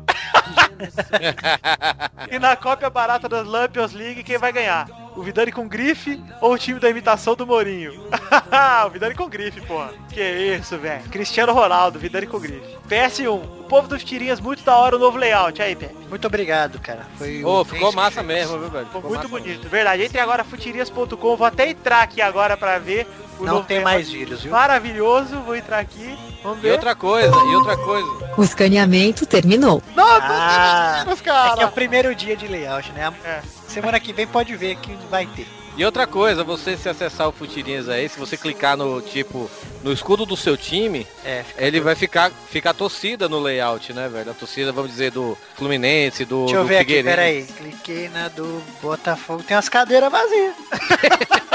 e 2.31 2.39
na 2.39 2.55
cópia 2.55 2.89
barata 2.89 3.27
das 3.27 3.45
Lampions 3.45 3.93
League, 3.93 4.23
quem 4.23 4.37
vai 4.37 4.51
ganhar? 4.53 4.87
O 5.15 5.21
Vidani 5.21 5.51
com 5.51 5.67
grife 5.67 6.21
ou 6.39 6.53
o 6.53 6.57
time 6.57 6.79
da 6.79 6.89
imitação 6.89 7.35
do 7.35 7.45
Mourinho? 7.45 7.91
o 8.85 8.89
Vidani 8.89 9.15
com 9.15 9.27
grife, 9.27 9.59
porra. 9.61 9.91
Que 10.09 10.21
isso, 10.21 10.77
velho. 10.77 11.03
Cristiano 11.09 11.51
Ronaldo, 11.51 11.99
Vidani 11.99 12.25
com 12.25 12.39
grife. 12.39 12.77
PS1, 12.87 13.27
o 13.27 13.63
povo 13.65 13.87
dos 13.87 14.03
tirinhas, 14.03 14.39
muito 14.39 14.63
da 14.63 14.77
hora 14.77 14.95
o 14.95 14.99
novo 14.99 15.17
layout. 15.17 15.61
Aí, 15.61 15.75
Pepe. 15.75 15.95
Muito 16.07 16.25
obrigado, 16.25 16.79
cara. 16.79 17.05
Foi 17.17 17.43
um 17.43 17.65
ficou 17.65 17.91
massa 17.91 18.23
mesmo, 18.23 18.57
viu, 18.59 18.69
velho? 18.69 18.85
Ficou 18.85 19.03
muito 19.03 19.27
bonito, 19.27 19.67
verdade. 19.67 20.03
Entre 20.03 20.19
agora 20.19 20.43
futirias.com, 20.43 21.35
vou 21.35 21.45
até 21.45 21.69
entrar 21.69 22.01
aqui 22.01 22.21
agora 22.21 22.55
pra 22.55 22.79
ver. 22.79 23.05
O 23.39 23.45
Não 23.45 23.63
tem 23.63 23.81
mais 23.81 24.09
vírus, 24.09 24.41
viu? 24.43 24.51
Maravilhoso, 24.51 25.39
vou 25.41 25.55
entrar 25.55 25.79
aqui. 25.79 26.17
Vamos 26.43 26.59
E 26.59 26.61
ver. 26.61 26.71
outra 26.73 26.93
coisa, 26.95 27.29
e 27.35 27.55
outra 27.55 27.77
coisa. 27.77 28.07
O 28.37 28.43
escaneamento 28.43 29.25
terminou. 29.25 29.81
Nossa, 29.95 30.25
Ah, 30.27 31.05
os 31.07 31.19
é 31.19 31.23
que 31.23 31.29
é 31.29 31.33
cara. 31.33 31.67
o 31.67 31.71
primeiro 31.71 32.13
dia 32.13 32.35
de 32.35 32.47
layout, 32.47 32.91
né? 32.91 33.11
É. 33.23 33.41
Semana 33.67 33.99
que 33.99 34.11
vem 34.11 34.27
pode 34.27 34.55
ver 34.55 34.75
que 34.75 34.93
vai 35.09 35.25
ter. 35.25 35.47
E 35.77 35.85
outra 35.85 36.05
coisa, 36.05 36.43
você 36.43 36.75
se 36.75 36.89
acessar 36.89 37.29
o 37.29 37.31
Futirinhas 37.31 37.87
aí, 37.87 38.09
se 38.09 38.19
você 38.19 38.35
clicar 38.35 38.75
no 38.75 39.01
tipo 39.01 39.49
no 39.81 39.93
escudo 39.93 40.25
do 40.25 40.35
seu 40.35 40.57
time, 40.57 41.07
É, 41.23 41.45
ele 41.57 41.79
vai 41.79 41.95
ficar 41.95 42.31
ficar 42.49 42.73
torcida 42.73 43.29
no 43.29 43.39
layout, 43.39 43.93
né, 43.93 44.09
velho? 44.09 44.31
A 44.31 44.33
torcida, 44.33 44.73
vamos 44.73 44.91
dizer, 44.91 45.11
do 45.11 45.37
Fluminense, 45.55 46.25
do, 46.25 46.41
Deixa 46.45 46.57
eu 46.57 46.63
do 46.63 46.67
ver 46.67 46.79
aqui, 46.79 47.01
peraí. 47.01 47.43
Cliquei 47.43 48.09
na 48.09 48.27
do 48.27 48.61
Botafogo, 48.81 49.41
tem 49.43 49.55
umas 49.55 49.69
cadeiras 49.69 50.11
vazias. 50.11 50.53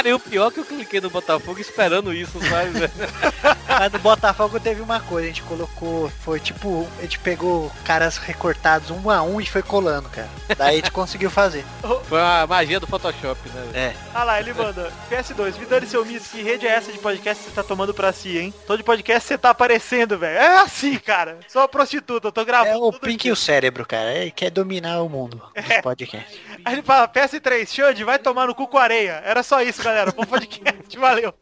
Cara, 0.00 0.08
e 0.08 0.14
o 0.14 0.18
pior 0.18 0.48
é 0.48 0.50
que 0.50 0.60
eu 0.60 0.64
cliquei 0.64 0.98
no 0.98 1.10
Botafogo 1.10 1.60
esperando 1.60 2.10
isso, 2.14 2.40
sabe, 2.48 2.70
velho? 2.70 2.92
Mas 3.68 3.92
no 3.92 3.98
Botafogo 3.98 4.58
teve 4.58 4.80
uma 4.80 4.98
coisa, 4.98 5.26
a 5.26 5.28
gente 5.28 5.42
colocou, 5.42 6.08
foi 6.08 6.40
tipo, 6.40 6.88
a 6.98 7.02
gente 7.02 7.18
pegou 7.18 7.70
caras 7.84 8.16
recortados 8.16 8.90
um 8.90 9.10
a 9.10 9.22
um 9.22 9.38
e 9.42 9.44
foi 9.44 9.62
colando, 9.62 10.08
cara. 10.08 10.28
Daí 10.56 10.74
a 10.74 10.76
gente 10.76 10.90
conseguiu 10.90 11.30
fazer. 11.30 11.64
Foi 12.08 12.20
a 12.20 12.46
magia 12.46 12.80
do 12.80 12.86
Photoshop, 12.86 13.40
né? 13.50 13.70
É. 13.72 13.94
Ah 14.12 14.24
lá, 14.24 14.40
ele 14.40 14.52
manda. 14.52 14.90
PS2, 15.10 15.52
Vidani 15.52 15.86
seu 15.86 16.04
miss, 16.04 16.28
que 16.28 16.42
rede 16.42 16.66
é 16.66 16.70
essa 16.70 16.90
de 16.90 16.98
podcast 16.98 17.44
que 17.44 17.50
você 17.50 17.54
tá 17.54 17.62
tomando 17.62 17.94
pra 17.94 18.12
si, 18.12 18.36
hein? 18.36 18.54
Todo 18.66 18.82
podcast 18.82 19.28
você 19.28 19.38
tá 19.38 19.50
aparecendo, 19.50 20.18
velho. 20.18 20.36
É 20.36 20.58
assim, 20.58 20.98
cara. 20.98 21.38
Sou 21.46 21.62
uma 21.62 21.68
prostituta, 21.68 22.28
eu 22.28 22.32
tô 22.32 22.44
gravando. 22.44 22.74
É 22.74 22.76
o 22.78 22.92
Pink 22.92 23.28
e 23.28 23.32
o 23.32 23.36
cérebro, 23.36 23.86
cara. 23.86 24.12
Ele 24.12 24.30
quer 24.30 24.50
dominar 24.50 25.02
o 25.02 25.08
mundo 25.08 25.40
dos 25.54 25.80
podcasts. 25.82 26.40
Aí 26.64 26.74
ele 26.74 26.82
fala, 26.82 27.06
PS3, 27.06 27.68
Xande, 27.68 28.02
vai 28.02 28.18
tomar 28.18 28.46
no 28.46 28.54
cu 28.54 28.66
com 28.66 28.78
areia. 28.78 29.22
Era 29.24 29.42
só 29.42 29.62
isso, 29.62 29.82
galera. 29.90 30.12
Bom 30.12 30.24
podcast, 30.24 30.98
valeu. 30.98 31.34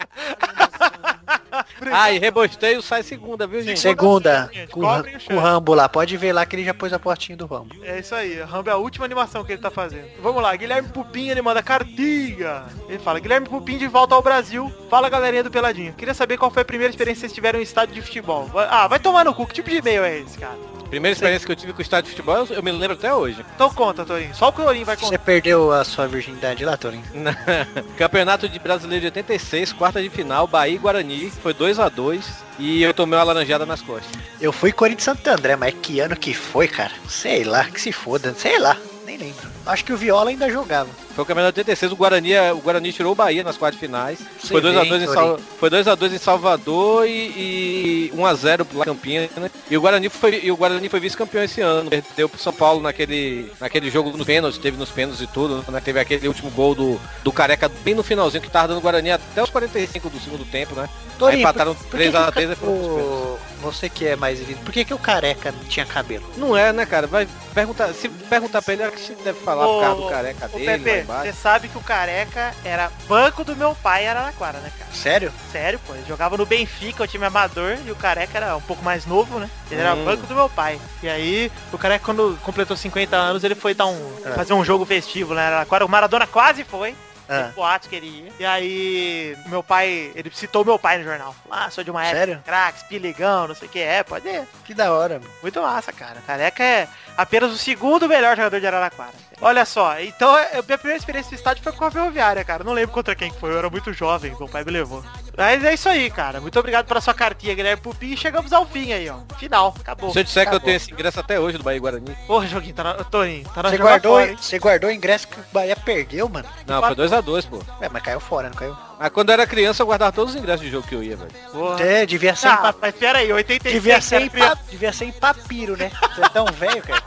Ah, 1.92 2.10
e 2.10 2.18
rebosteio 2.18 2.82
sai 2.82 3.02
segunda, 3.02 3.46
viu, 3.46 3.62
gente? 3.62 3.80
Segunda, 3.80 4.50
gente, 4.52 4.70
com, 4.70 4.80
o 4.80 5.02
com 5.26 5.34
o 5.34 5.38
Rambo 5.38 5.74
lá. 5.74 5.88
Pode 5.88 6.16
ver 6.16 6.32
lá 6.32 6.44
que 6.44 6.56
ele 6.56 6.64
já 6.64 6.74
pôs 6.74 6.92
a 6.92 6.98
portinha 6.98 7.36
do 7.36 7.46
Rambo. 7.46 7.74
É 7.82 7.98
isso 7.98 8.14
aí, 8.14 8.40
a 8.40 8.46
Rambo 8.46 8.70
é 8.70 8.72
a 8.72 8.76
última 8.76 9.04
animação 9.04 9.44
que 9.44 9.52
ele 9.52 9.62
tá 9.62 9.70
fazendo. 9.70 10.08
Vamos 10.20 10.42
lá, 10.42 10.54
Guilherme 10.56 10.88
Pupim, 10.88 11.28
ele 11.28 11.42
manda 11.42 11.62
cartinha. 11.62 12.64
Ele 12.88 12.98
fala, 12.98 13.20
Guilherme 13.20 13.48
Pupim 13.48 13.78
de 13.78 13.86
volta 13.86 14.14
ao 14.14 14.22
Brasil. 14.22 14.72
Fala, 14.90 15.08
galerinha 15.08 15.44
do 15.44 15.50
Peladinho. 15.50 15.92
Queria 15.94 16.14
saber 16.14 16.38
qual 16.38 16.50
foi 16.50 16.62
a 16.62 16.66
primeira 16.66 16.90
experiência 16.90 17.20
que 17.20 17.28
vocês 17.28 17.32
tiveram 17.34 17.58
em 17.58 17.62
estádio 17.62 17.94
de 17.94 18.02
futebol. 18.02 18.50
Ah, 18.54 18.86
vai 18.88 18.98
tomar 18.98 19.24
no 19.24 19.34
cu, 19.34 19.46
que 19.46 19.54
tipo 19.54 19.70
de 19.70 19.76
e-mail 19.76 20.04
é 20.04 20.18
esse, 20.18 20.38
cara? 20.38 20.77
Primeira 20.90 21.12
experiência 21.12 21.44
que 21.44 21.52
eu 21.52 21.56
tive 21.56 21.72
com 21.72 21.78
o 21.78 21.82
estádio 21.82 22.10
de 22.10 22.16
futebol, 22.16 22.36
eu, 22.36 22.56
eu 22.56 22.62
me 22.62 22.72
lembro 22.72 22.96
até 22.96 23.12
hoje. 23.12 23.44
Então 23.54 23.70
conta, 23.70 24.04
Torinho. 24.04 24.34
Só 24.34 24.48
o 24.48 24.52
Torinho 24.52 24.86
vai 24.86 24.96
contar. 24.96 25.08
Você 25.08 25.18
perdeu 25.18 25.70
a 25.70 25.84
sua 25.84 26.06
virgindade 26.06 26.64
lá, 26.64 26.76
Torinho? 26.76 27.04
Campeonato 27.96 28.48
de 28.48 28.58
Brasileiro 28.58 29.02
de 29.02 29.06
86, 29.08 29.72
quarta 29.74 30.02
de 30.02 30.08
final, 30.08 30.46
Bahia 30.46 30.74
e 30.74 30.78
Guarani, 30.78 31.30
foi 31.30 31.52
2 31.52 31.78
a 31.78 31.88
2 31.88 32.26
e 32.58 32.82
eu 32.82 32.94
tomei 32.94 33.18
uma 33.18 33.24
laranjada 33.24 33.66
nas 33.66 33.82
costas. 33.82 34.10
Eu 34.40 34.52
fui 34.52 34.72
Corinthians 34.72 35.04
Santo 35.04 35.28
André, 35.28 35.56
mas 35.56 35.74
que 35.80 36.00
ano 36.00 36.16
que 36.16 36.34
foi, 36.34 36.66
cara? 36.68 36.92
Sei 37.06 37.44
lá, 37.44 37.64
que 37.64 37.80
se 37.80 37.92
foda. 37.92 38.34
Sei 38.34 38.58
lá, 38.58 38.76
nem 39.04 39.16
lembro. 39.18 39.48
Acho 39.66 39.84
que 39.84 39.92
o 39.92 39.96
Viola 39.96 40.30
ainda 40.30 40.50
jogava. 40.50 40.90
Foi 41.18 41.24
o 41.24 41.26
campeonato 41.26 41.54
de 41.54 41.60
86, 41.62 41.90
o 41.90 41.96
Guarani, 41.96 42.30
o 42.54 42.58
Guarani 42.58 42.92
tirou 42.92 43.10
o 43.10 43.14
Bahia 43.16 43.42
nas 43.42 43.56
quartas 43.56 43.80
finais. 43.80 44.20
Foi 44.38 44.60
2 44.60 44.76
a 44.76 44.80
bem, 44.82 44.88
2 44.90 45.02
em. 45.02 45.06
Sal... 45.08 45.40
foi 45.58 45.68
2 45.68 45.88
a 45.88 45.96
2 45.96 46.12
em 46.12 46.18
Salvador 46.18 47.08
e, 47.08 47.10
e 47.10 48.12
1 48.14 48.24
a 48.24 48.34
0 48.34 48.66
lá 48.72 48.82
em 48.82 48.84
Campinas, 48.84 49.30
né? 49.34 49.50
E 49.68 49.76
o 49.76 49.80
Guarani 49.80 50.08
foi 50.08 50.40
e 50.44 50.52
o 50.52 50.56
Guarani 50.56 50.88
foi 50.88 51.00
vice-campeão 51.00 51.42
esse 51.42 51.60
ano. 51.60 51.90
Perdeu 51.90 52.28
pro 52.28 52.38
São 52.38 52.52
Paulo 52.52 52.80
naquele 52.80 53.50
naquele 53.60 53.90
jogo 53.90 54.16
nos 54.16 54.24
pênaltis, 54.24 54.60
teve 54.60 54.76
nos 54.76 54.90
pênaltis 54.90 55.20
e 55.20 55.26
tudo, 55.26 55.64
né? 55.68 55.80
Teve 55.84 55.98
aquele 55.98 56.28
último 56.28 56.52
gol 56.52 56.76
do 56.76 57.00
do 57.24 57.32
Careca 57.32 57.68
bem 57.68 57.96
no 57.96 58.04
finalzinho 58.04 58.40
que 58.40 58.48
tava 58.48 58.68
dando 58.68 58.78
o 58.78 58.80
Guarani 58.80 59.10
até 59.10 59.42
os 59.42 59.50
45 59.50 60.08
do 60.08 60.20
segundo 60.20 60.44
tempo, 60.44 60.76
né? 60.76 60.88
Torinho, 61.18 61.38
Aí 61.38 61.42
empataram 61.42 61.74
por- 61.74 61.84
por 61.86 61.98
que 61.98 62.10
3 62.10 62.10
que 62.12 62.16
a 62.16 62.28
o 62.28 62.32
3 62.32 62.50
e 62.52 62.54
foram. 62.54 63.38
Você 63.60 63.88
que 63.88 64.06
é 64.06 64.14
mais 64.14 64.38
vivo, 64.38 64.60
por 64.62 64.72
que, 64.72 64.84
que 64.84 64.94
o 64.94 64.98
careca 64.98 65.50
não 65.50 65.64
tinha 65.64 65.84
cabelo? 65.84 66.24
Não 66.36 66.56
é, 66.56 66.72
né, 66.72 66.86
cara? 66.86 67.08
Vai 67.08 67.26
perguntar, 67.52 67.92
se 67.92 68.08
perguntar 68.08 68.62
pra 68.62 68.74
ele, 68.74 68.84
acho 68.84 68.94
que 68.94 69.22
deve 69.24 69.40
falar 69.40 69.66
por 69.66 69.80
causa 69.80 70.00
do 70.00 70.08
careca 70.08 70.48
Ô, 70.52 70.56
dele 70.58 70.78
Pepe. 70.78 71.07
Você 71.08 71.32
sabe 71.32 71.68
que 71.68 71.78
o 71.78 71.82
careca 71.82 72.54
era 72.64 72.90
banco 73.08 73.42
do 73.44 73.56
meu 73.56 73.74
pai 73.74 74.04
em 74.04 74.08
Araraquara, 74.08 74.58
né, 74.58 74.70
cara? 74.78 74.90
Sério? 74.92 75.32
Sério, 75.50 75.80
pô. 75.86 75.94
Ele 75.94 76.04
jogava 76.06 76.36
no 76.36 76.44
Benfica, 76.46 77.02
o 77.02 77.06
time 77.06 77.24
amador, 77.24 77.78
e 77.86 77.90
o 77.90 77.96
careca 77.96 78.36
era 78.38 78.56
um 78.56 78.60
pouco 78.60 78.84
mais 78.84 79.06
novo, 79.06 79.38
né? 79.38 79.48
Ele 79.70 79.80
era 79.80 79.94
Hum. 79.94 80.04
banco 80.04 80.26
do 80.26 80.34
meu 80.34 80.48
pai. 80.48 80.80
E 81.02 81.08
aí, 81.08 81.50
o 81.72 81.78
careca, 81.78 82.04
quando 82.04 82.38
completou 82.42 82.76
50 82.76 83.16
anos, 83.16 83.42
ele 83.44 83.54
foi 83.54 83.74
dar 83.74 83.86
um. 83.86 84.18
É. 84.24 84.32
fazer 84.32 84.52
um 84.54 84.64
jogo 84.64 84.84
festivo, 84.84 85.34
né? 85.34 85.46
Araraquara. 85.46 85.84
O 85.84 85.88
Maradona 85.88 86.26
quase 86.26 86.62
foi. 86.64 86.94
Ah. 87.30 87.42
Tem 87.42 87.52
boatos 87.52 87.88
que 87.88 87.94
ele 87.94 88.06
ia. 88.06 88.32
E 88.40 88.46
aí, 88.46 89.36
meu 89.48 89.62
pai, 89.62 90.10
ele 90.14 90.30
citou 90.34 90.64
meu 90.64 90.78
pai 90.78 90.96
no 90.96 91.04
jornal. 91.04 91.36
Ah, 91.50 91.68
sou 91.70 91.84
de 91.84 91.90
uma 91.90 92.02
época, 92.02 92.18
Sério? 92.18 92.42
craques, 92.42 92.82
piligão, 92.84 93.46
não 93.48 93.54
sei 93.54 93.68
o 93.68 93.70
que. 93.70 93.78
É, 93.80 94.02
pode 94.02 94.26
ir. 94.26 94.48
Que 94.64 94.72
da 94.72 94.90
hora, 94.92 95.18
mano. 95.18 95.30
Muito 95.42 95.60
massa, 95.60 95.92
cara. 95.92 96.22
Careca 96.26 96.62
é 96.64 96.88
apenas 97.18 97.52
o 97.52 97.58
segundo 97.58 98.08
melhor 98.08 98.34
jogador 98.34 98.58
de 98.58 98.66
Araraquara. 98.66 99.12
Olha 99.40 99.64
só, 99.64 100.00
então 100.00 100.36
é- 100.36 100.58
a 100.58 100.62
minha 100.62 100.76
primeira 100.78 100.98
experiência 100.98 101.30
no 101.30 101.36
estádio 101.36 101.62
foi 101.62 101.72
com 101.72 101.84
a 101.84 101.90
Ferroviária, 101.90 102.42
cara. 102.44 102.64
Não 102.64 102.72
lembro 102.72 102.92
contra 102.92 103.14
quem 103.14 103.30
que 103.30 103.38
foi, 103.38 103.50
eu 103.52 103.58
era 103.58 103.70
muito 103.70 103.92
jovem, 103.92 104.34
meu 104.36 104.48
pai 104.48 104.64
me 104.64 104.72
levou. 104.72 105.02
Mas 105.36 105.62
é 105.62 105.74
isso 105.74 105.88
aí, 105.88 106.10
cara. 106.10 106.40
Muito 106.40 106.58
obrigado 106.58 106.86
pela 106.86 107.00
sua 107.00 107.14
cartinha, 107.14 107.54
Guilherme 107.54 107.80
Pupi. 107.80 108.12
E 108.12 108.16
chegamos 108.16 108.52
ao 108.52 108.66
fim 108.66 108.92
aí, 108.92 109.08
ó. 109.08 109.18
Final, 109.38 109.72
acabou. 109.78 110.10
Se 110.12 110.18
eu 110.18 110.24
disser 110.24 110.42
que 110.42 110.48
eu 110.48 110.56
Acabou. 110.56 110.64
tenho 110.66 110.76
esse 110.76 110.92
ingresso 110.92 111.20
até 111.20 111.38
hoje 111.38 111.56
do 111.56 111.62
Bahia 111.62 111.78
Guarani. 111.78 112.16
Porra, 112.26 112.46
Joguinho, 112.48 112.74
tá 112.74 112.82
na... 112.82 112.94
Toninho, 113.04 113.44
tá 113.54 113.62
na 113.62 113.70
Você 113.70 113.78
guardou, 113.78 114.18
fora, 114.18 114.36
você 114.36 114.58
guardou 114.58 114.90
o 114.90 114.92
ingresso 114.92 115.28
que 115.28 115.38
o 115.38 115.44
Bahia 115.52 115.76
perdeu, 115.76 116.28
mano? 116.28 116.48
Não, 116.66 116.82
foi 116.82 116.96
2x2, 116.96 117.46
pô. 117.48 117.60
É, 117.80 117.88
mas 117.88 118.02
caiu 118.02 118.18
fora, 118.18 118.48
não 118.48 118.56
caiu? 118.56 118.76
Mas 118.98 119.10
quando 119.10 119.28
eu 119.28 119.34
era 119.34 119.46
criança 119.46 119.80
eu 119.82 119.86
guardava 119.86 120.10
todos 120.10 120.34
os 120.34 120.40
ingressos 120.40 120.62
de 120.66 120.72
jogo 120.72 120.88
que 120.88 120.96
eu 120.96 121.04
ia, 121.04 121.16
velho. 121.16 121.30
Porra. 121.52 121.80
É, 121.84 122.04
devia 122.04 122.34
ser, 122.34 122.48
em 122.48 122.50
Ah, 122.50 122.56
pa- 122.56 122.74
mas 122.82 122.94
pera 122.96 123.18
aí, 123.18 123.32
86 123.32 123.72
devia, 123.74 124.00
ser 124.00 124.22
em 124.22 124.28
pa- 124.28 124.58
devia 124.68 124.92
ser 124.92 125.04
em 125.04 125.12
papiro, 125.12 125.76
né? 125.76 125.92
Você 126.16 126.20
é 126.24 126.28
tão 126.30 126.46
velho, 126.46 126.82
cara. 126.82 127.00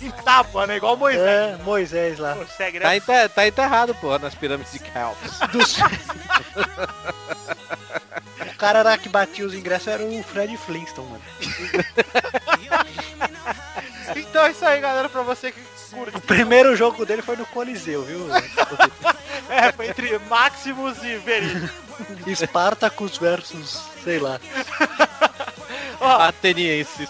Em 0.00 0.10
tábua, 0.24 0.66
né? 0.66 0.76
Igual 0.76 0.96
Moisés. 0.96 1.26
É, 1.26 1.56
Moisés 1.62 2.18
lá. 2.18 2.34
Pô, 2.34 2.44
segue, 2.46 2.78
né? 2.78 2.84
Tá, 2.84 2.96
enter- 2.96 3.28
tá 3.30 3.46
enterrado, 3.46 3.94
porra, 3.94 4.18
nas 4.18 4.34
pirâmides 4.34 4.72
de 4.72 4.78
Kelps. 4.80 5.38
Dos- 5.52 5.76
o 8.52 8.56
cara 8.58 8.82
lá 8.82 8.96
que 8.98 9.08
batia 9.08 9.46
os 9.46 9.54
ingressos 9.54 9.88
era 9.88 10.02
o 10.04 10.22
Fred 10.22 10.56
Flintstone, 10.56 11.08
mano. 11.08 11.22
Então 14.16 14.44
é 14.44 14.50
isso 14.50 14.64
aí, 14.64 14.80
galera, 14.80 15.08
pra 15.08 15.22
você 15.22 15.50
que 15.52 15.60
curte. 15.92 16.16
O 16.16 16.20
primeiro 16.20 16.76
jogo 16.76 17.04
dele 17.06 17.22
foi 17.22 17.36
no 17.36 17.46
Coliseu, 17.46 18.02
viu? 18.04 18.26
É, 19.50 19.70
foi 19.70 19.88
entre 19.88 20.18
Maximus 20.30 21.02
e 21.02 21.16
Veríssimo. 21.18 21.68
Spartacus 22.34 23.18
versus, 23.18 23.82
sei 24.02 24.18
lá. 24.18 24.40
Atenienses. 26.00 27.08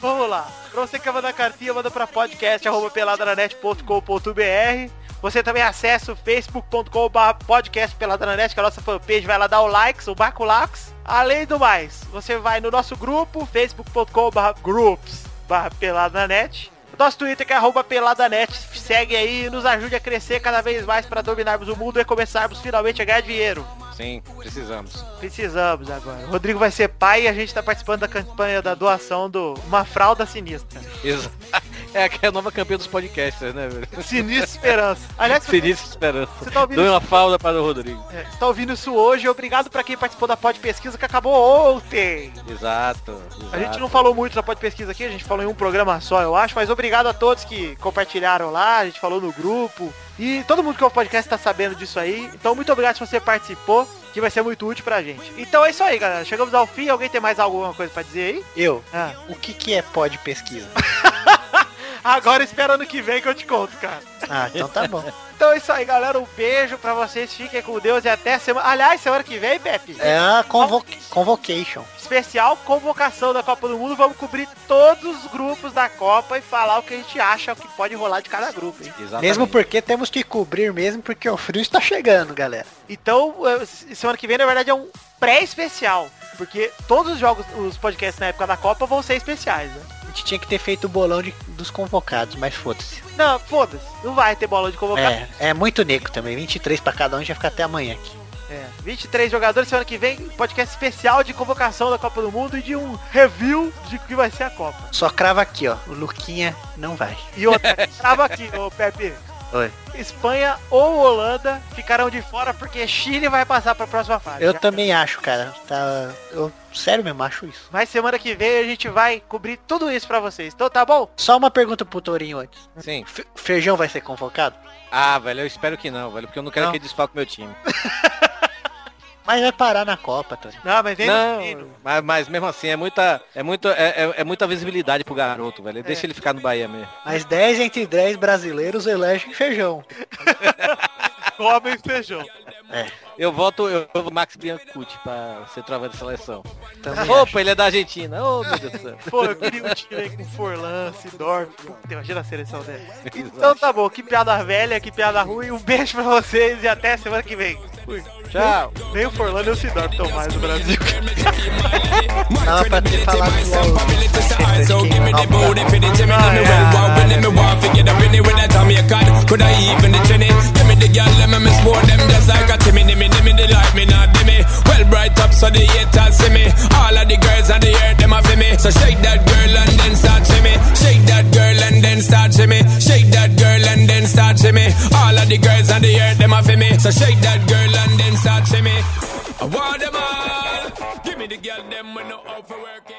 Vamos 0.00 0.28
lá. 0.28 0.48
Pra 0.70 0.82
você 0.82 0.98
que 0.98 1.04
quer 1.04 1.12
mandar 1.12 1.32
cartinha, 1.32 1.72
manda 1.74 1.90
pra 1.90 2.06
podcast.peladranet.com.br 2.06 4.92
Você 5.20 5.42
também 5.42 5.62
acessa 5.62 6.12
o 6.12 6.16
facebook.com.br 6.16 7.44
podcastpeladranet, 7.46 8.54
que 8.54 8.60
é 8.60 8.62
a 8.62 8.64
nossa 8.64 8.80
fanpage, 8.80 9.26
vai 9.26 9.38
lá 9.38 9.48
dar 9.48 9.62
o 9.62 9.66
likes, 9.66 10.06
o 10.06 10.14
Marco. 10.16 10.44
Além 11.04 11.46
do 11.46 11.58
mais, 11.58 12.04
você 12.12 12.38
vai 12.38 12.60
no 12.60 12.70
nosso 12.70 12.96
grupo, 12.96 13.44
facebook.com.br 13.46 14.60
groups 14.62 15.24
barra 15.48 15.70
peladanet. 15.70 16.70
Nosso 16.98 17.18
Twitter 17.18 17.46
que 17.46 17.52
é 17.52 17.56
arroba 17.56 17.82
peladanet. 17.82 18.52
Segue 18.52 19.16
aí 19.16 19.46
e 19.46 19.50
nos 19.50 19.64
ajude 19.64 19.94
a 19.94 20.00
crescer 20.00 20.40
cada 20.40 20.60
vez 20.60 20.84
mais 20.84 21.06
para 21.06 21.22
dominarmos 21.22 21.68
o 21.68 21.76
mundo 21.76 22.00
e 22.00 22.04
começarmos 22.04 22.60
finalmente 22.60 23.00
a 23.00 23.04
ganhar 23.04 23.22
dinheiro. 23.22 23.64
Sim, 23.98 24.22
precisamos. 24.38 25.02
Precisamos 25.18 25.90
agora. 25.90 26.24
O 26.28 26.30
Rodrigo 26.30 26.56
vai 26.56 26.70
ser 26.70 26.86
pai 26.88 27.22
e 27.24 27.28
a 27.28 27.32
gente 27.32 27.52
tá 27.52 27.60
participando 27.60 27.98
da 28.02 28.06
campanha 28.08 28.62
da 28.62 28.72
doação 28.72 29.28
do 29.28 29.54
Uma 29.66 29.84
Fralda 29.84 30.24
Sinistra. 30.24 30.80
Exa- 31.02 31.28
É 31.94 32.04
aqui 32.04 32.24
a 32.26 32.30
nova 32.30 32.52
campeã 32.52 32.76
dos 32.76 32.86
podcasts, 32.86 33.54
né, 33.54 33.68
velho? 33.68 33.88
Sinistra 34.04 34.44
Esperança. 34.44 35.02
Aliás, 35.16 35.44
Sinistra 35.44 35.88
esperança. 35.88 36.32
Você 36.38 36.50
tá 36.50 36.60
ouvindo 36.60 36.76
Dou 36.82 36.90
uma 36.90 37.00
falda 37.00 37.38
para 37.38 37.60
o 37.60 37.64
Rodrigo. 37.64 38.04
É, 38.12 38.24
você 38.24 38.36
tá 38.38 38.46
ouvindo 38.46 38.72
isso 38.74 38.92
hoje, 38.94 39.28
obrigado 39.28 39.70
pra 39.70 39.82
quem 39.82 39.96
participou 39.96 40.28
da 40.28 40.36
pod 40.36 40.58
pesquisa 40.60 40.98
que 40.98 41.04
acabou 41.04 41.32
ontem. 41.76 42.32
Exato. 42.48 43.20
A 43.52 43.56
gente 43.56 43.62
exato. 43.68 43.78
não 43.80 43.88
falou 43.88 44.14
muito 44.14 44.34
da 44.34 44.42
pod 44.42 44.60
pesquisa 44.60 44.92
aqui, 44.92 45.04
a 45.04 45.08
gente 45.08 45.24
falou 45.24 45.42
em 45.44 45.48
um 45.48 45.54
programa 45.54 46.00
só, 46.00 46.20
eu 46.22 46.36
acho, 46.36 46.54
mas 46.54 46.68
obrigado 46.70 47.06
a 47.06 47.14
todos 47.14 47.44
que 47.44 47.74
compartilharam 47.76 48.50
lá, 48.50 48.78
a 48.78 48.84
gente 48.84 49.00
falou 49.00 49.20
no 49.20 49.32
grupo. 49.32 49.92
E 50.18 50.42
todo 50.48 50.64
mundo 50.64 50.76
que 50.76 50.82
ouve 50.82 50.92
o 50.92 50.94
podcast 50.94 51.30
tá 51.30 51.38
sabendo 51.38 51.76
disso 51.76 51.98
aí. 52.00 52.28
Então 52.34 52.52
muito 52.54 52.72
obrigado 52.72 52.94
se 52.94 53.00
você 53.06 53.20
participou, 53.20 53.88
que 54.12 54.20
vai 54.20 54.30
ser 54.30 54.42
muito 54.42 54.66
útil 54.66 54.82
pra 54.84 55.00
gente. 55.00 55.32
Então 55.38 55.64
é 55.64 55.70
isso 55.70 55.82
aí, 55.82 55.96
galera. 55.96 56.24
Chegamos 56.24 56.52
ao 56.52 56.66
fim. 56.66 56.88
Alguém 56.88 57.08
tem 57.08 57.20
mais 57.20 57.38
alguma 57.38 57.72
coisa 57.72 57.92
pra 57.92 58.02
dizer 58.02 58.34
aí? 58.34 58.44
Eu, 58.56 58.82
Ah. 58.92 59.12
o 59.28 59.36
que 59.36 59.54
que 59.54 59.74
é 59.74 59.80
pod 59.82 60.18
pesquisa? 60.18 60.66
Agora 62.08 62.42
espera 62.42 62.74
ano 62.74 62.86
que 62.86 63.02
vem 63.02 63.20
que 63.20 63.28
eu 63.28 63.34
te 63.34 63.44
conto, 63.44 63.76
cara. 63.76 64.00
Ah, 64.28 64.48
então 64.52 64.68
tá 64.68 64.86
bom. 64.88 65.04
Então 65.38 65.52
é 65.52 65.58
isso 65.58 65.70
aí, 65.70 65.84
galera. 65.84 66.18
Um 66.18 66.26
beijo 66.36 66.76
pra 66.78 66.94
vocês. 66.94 67.32
Fiquem 67.32 67.62
com 67.62 67.78
Deus 67.78 68.04
e 68.04 68.08
até 68.08 68.40
semana. 68.40 68.66
Aliás, 68.68 69.00
semana 69.00 69.22
que 69.22 69.38
vem, 69.38 69.60
Pepe. 69.60 69.96
É 70.00 70.18
a 70.18 70.44
convo 70.48 70.84
Convocation. 71.10 71.84
especial 71.96 72.56
convocação 72.64 73.32
da 73.32 73.40
Copa 73.40 73.68
do 73.68 73.78
Mundo. 73.78 73.94
Vamos 73.94 74.16
cobrir 74.16 74.48
todos 74.66 75.24
os 75.24 75.30
grupos 75.30 75.72
da 75.72 75.88
Copa 75.88 76.38
e 76.38 76.40
falar 76.40 76.80
o 76.80 76.82
que 76.82 76.94
a 76.94 76.96
gente 76.96 77.20
acha 77.20 77.54
que 77.54 77.68
pode 77.76 77.94
rolar 77.94 78.20
de 78.20 78.28
cada 78.28 78.50
grupo. 78.50 78.82
Hein? 78.82 78.92
Exatamente. 78.98 79.28
Mesmo 79.28 79.46
porque 79.46 79.80
temos 79.80 80.10
que 80.10 80.24
cobrir 80.24 80.72
mesmo, 80.72 81.02
porque 81.02 81.30
o 81.30 81.36
frio 81.36 81.62
está 81.62 81.80
chegando, 81.80 82.34
galera. 82.34 82.66
Então, 82.88 83.36
eh, 83.46 83.64
semana 83.94 84.18
que 84.18 84.26
vem, 84.26 84.38
na 84.38 84.46
verdade, 84.46 84.70
é 84.70 84.74
um 84.74 84.88
pré-especial. 85.20 86.10
Porque 86.36 86.72
todos 86.88 87.12
os 87.12 87.18
jogos, 87.20 87.46
os 87.56 87.76
podcasts 87.76 88.18
na 88.18 88.26
época 88.26 88.46
da 88.48 88.56
Copa 88.56 88.86
vão 88.86 89.04
ser 89.04 89.14
especiais, 89.14 89.70
né? 89.70 89.82
Gente 90.18 90.24
tinha 90.24 90.38
que 90.40 90.46
ter 90.48 90.58
feito 90.58 90.84
o 90.86 90.88
bolão 90.88 91.22
de- 91.22 91.32
dos 91.48 91.70
convocados, 91.70 92.34
mas 92.36 92.52
foda-se. 92.54 93.02
Não, 93.16 93.38
foda-se. 93.38 93.84
Não 94.02 94.14
vai 94.14 94.34
ter 94.34 94.46
bola 94.48 94.70
de 94.72 94.76
convocação. 94.76 95.10
É, 95.10 95.28
é 95.38 95.54
muito 95.54 95.84
nego 95.84 96.10
também. 96.10 96.34
23 96.34 96.80
pra 96.80 96.92
cada 96.92 97.16
um, 97.16 97.22
já 97.24 97.34
fica 97.36 97.46
até 97.48 97.62
amanhã 97.62 97.94
aqui. 97.94 98.16
É, 98.50 98.64
23 98.82 99.30
jogadores 99.30 99.68
semana 99.68 99.84
que 99.84 99.96
vem, 99.98 100.16
podcast 100.30 100.74
especial 100.74 101.22
de 101.22 101.32
convocação 101.34 101.90
da 101.90 101.98
Copa 101.98 102.20
do 102.22 102.32
Mundo 102.32 102.56
e 102.56 102.62
de 102.62 102.74
um 102.74 102.98
review 103.12 103.72
de 103.88 103.98
que 104.00 104.14
vai 104.16 104.30
ser 104.30 104.44
a 104.44 104.50
Copa. 104.50 104.88
Só 104.90 105.08
crava 105.10 105.40
aqui, 105.42 105.68
ó. 105.68 105.76
O 105.86 105.92
Luquinha 105.92 106.56
não 106.76 106.96
vai. 106.96 107.16
E 107.36 107.46
outra, 107.46 107.76
trava 107.98 108.24
aqui, 108.24 108.50
ô 108.56 108.70
Pepe. 108.70 109.14
Oi. 109.52 109.72
Espanha 109.94 110.56
ou 110.70 110.98
Holanda 110.98 111.60
ficarão 111.74 112.10
de 112.10 112.20
fora 112.20 112.52
porque 112.52 112.86
Chile 112.86 113.28
vai 113.30 113.46
passar 113.46 113.74
pra 113.74 113.86
próxima 113.86 114.20
fase. 114.20 114.44
Eu 114.44 114.52
Já- 114.52 114.58
também 114.58 114.92
acho, 114.92 115.20
cara. 115.20 115.54
Tá. 115.66 116.10
Eu 116.30 116.52
sério 116.72 117.02
mesmo 117.02 117.22
acho 117.22 117.46
isso. 117.46 117.66
Mas 117.72 117.88
semana 117.88 118.18
que 118.18 118.34
vem 118.34 118.58
a 118.58 118.64
gente 118.64 118.88
vai 118.88 119.22
cobrir 119.26 119.58
tudo 119.66 119.90
isso 119.90 120.06
pra 120.06 120.20
vocês. 120.20 120.52
Então 120.54 120.68
tá 120.68 120.84
bom? 120.84 121.08
Só 121.16 121.36
uma 121.36 121.50
pergunta 121.50 121.84
pro 121.84 122.00
Torinho 122.00 122.38
antes. 122.38 122.68
Sim. 122.76 123.04
Fe- 123.06 123.26
Feijão 123.34 123.76
vai 123.76 123.88
ser 123.88 124.02
convocado? 124.02 124.54
Ah, 124.92 125.18
velho, 125.18 125.40
eu 125.40 125.46
espero 125.46 125.78
que 125.78 125.90
não, 125.90 126.10
velho, 126.10 126.26
porque 126.26 126.38
eu 126.38 126.42
não 126.42 126.50
quero 126.50 126.66
Não. 126.66 126.72
que 126.72 126.78
ele 126.78 126.84
desfalque 126.84 127.16
meu 127.16 127.24
time. 127.26 127.54
Mas 129.28 129.42
vai 129.42 129.52
parar 129.52 129.84
na 129.84 129.94
Copa, 129.94 130.38
Torinho. 130.38 130.62
Não, 130.64 130.82
mas 130.82 130.96
vem 130.96 131.06
Não, 131.06 131.68
mas, 131.84 132.02
mas 132.02 132.28
mesmo 132.28 132.46
assim, 132.46 132.68
é 132.68 132.76
muita, 132.76 133.20
é, 133.34 133.42
muito, 133.42 133.68
é, 133.68 133.88
é- 133.88 134.14
é 134.16 134.24
muita 134.24 134.46
visibilidade 134.46 135.04
pro 135.04 135.14
garoto, 135.14 135.62
velho. 135.62 135.82
Deixa 135.82 136.06
ele 136.06 136.14
ficar 136.14 136.32
no 136.32 136.40
Bahia 136.40 136.66
mesmo. 136.66 136.88
Mas 137.04 137.26
10 137.26 137.60
entre 137.60 137.86
10 137.86 138.16
brasileiros 138.16 138.86
elegem 138.86 139.34
feijão. 139.34 139.84
Comem 141.36 141.76
feijão. 141.76 142.24
Eu 143.18 143.32
voto, 143.32 143.68
eu 143.68 143.88
voto 143.92 144.14
Max 144.14 144.36
Biancucci 144.36 144.96
pra 145.02 145.44
ser 145.52 145.64
trovão 145.64 145.88
de 145.88 145.96
seleção. 145.96 146.44
Também 146.80 147.00
acho. 147.00 147.12
Opa, 147.12 147.40
ele 147.40 147.50
é 147.50 147.54
da 147.54 147.64
Argentina. 147.64 148.24
Ô, 148.24 148.44
meu 148.44 148.58
Deus 148.58 148.72
do 148.72 148.78
céu. 148.78 148.98
Pô, 149.10 149.24
eu 149.24 149.34
queria 149.34 149.64
um 149.64 149.74
time 149.74 150.00
aí 150.00 150.10
com 150.10 150.24
Forlan, 150.24 150.92
Sidorf. 150.92 151.50
Puta, 151.56 151.92
imagina 151.94 152.20
a 152.20 152.24
seleção 152.24 152.62
dela. 152.62 152.78
Então 153.18 153.56
tá 153.56 153.72
bom, 153.72 153.88
que 153.90 154.02
piada 154.02 154.42
velha, 154.44 154.78
que 154.78 154.92
piada 154.92 155.22
ruim. 155.22 155.50
Um 155.50 155.58
beijo 155.58 155.94
pra 155.94 156.02
vocês 156.04 156.62
e 156.62 156.68
até 156.68 156.96
semana 156.96 157.22
que 157.22 157.34
vem. 157.34 157.58
Fui. 157.84 158.02
Tchau. 158.30 158.72
Nem 158.92 159.06
o 159.06 159.10
Forlan 159.10 159.42
nem 159.42 159.52
o 159.52 159.56
Sidorf 159.56 159.90
estão 159.90 160.08
mais 160.10 160.32
no 160.32 160.40
Brasil. 160.40 160.76
Tava 162.44 162.64
pra 162.64 162.82
ter 162.82 163.04
falado. 163.04 163.32
Could 169.28 169.42
I 169.42 169.52
even 169.76 169.92
the 169.92 170.00
chinny? 170.08 170.28
Give 170.56 170.66
me 170.66 170.74
the 170.74 170.88
girl, 170.88 171.04
let 171.20 171.28
me 171.28 171.38
miss 171.44 171.62
more 171.62 171.76
them 171.84 172.00
just 172.08 172.28
like 172.28 172.48
a 172.48 172.56
Timmy, 172.56 172.82
nimmy, 173.14 173.32
they 173.36 173.48
like 173.48 173.74
me, 173.74 173.84
not 173.86 174.08
dimmy. 174.14 174.38
Well 174.68 174.84
bright 174.90 175.18
up 175.20 175.32
so 175.32 175.50
the 175.50 175.60
haters 175.60 176.16
see 176.18 176.30
me. 176.30 176.44
All 176.76 176.96
of 176.96 177.06
the 177.08 177.16
girls 177.16 177.50
on 177.50 177.60
the 177.60 177.72
earth, 177.72 177.98
them 177.98 178.12
a 178.12 178.22
for 178.22 178.36
me. 178.36 178.56
So 178.58 178.70
shake 178.70 179.00
that 179.06 179.20
girl 179.26 179.52
and 179.56 179.72
then 179.80 179.94
start 179.96 180.22
shimmy. 180.26 180.54
Shake 180.74 181.04
that 181.10 181.26
girl 181.32 181.58
and 181.68 181.78
then 181.84 182.00
start 182.02 182.34
shimmy. 182.34 182.60
Shake 182.80 183.08
that 183.16 183.30
girl 183.38 183.62
and 183.72 183.88
then 183.88 184.04
start 184.06 184.38
shimmy. 184.38 184.66
All 184.94 185.16
of 185.16 185.26
the 185.28 185.38
girls 185.38 185.70
on 185.70 185.82
the 185.82 185.92
earth, 186.00 186.18
them 186.18 186.32
a 186.32 186.42
for 186.42 186.56
me. 186.56 186.70
So 186.78 186.90
shake 186.90 187.20
that 187.20 187.40
girl 187.48 187.72
and 187.82 187.92
then 188.00 188.14
start 188.16 188.46
shimmy. 188.46 188.78
I 189.40 189.46
want 189.46 189.80
them 189.80 189.94
all. 189.94 191.02
Give 191.04 191.18
me 191.18 191.26
the 191.26 191.36
girl, 191.36 191.62
them 191.70 191.94
when 191.94 192.08
no 192.08 192.20
out 192.26 192.46
for 192.46 192.58
work 192.58 192.90
it. 192.90 192.97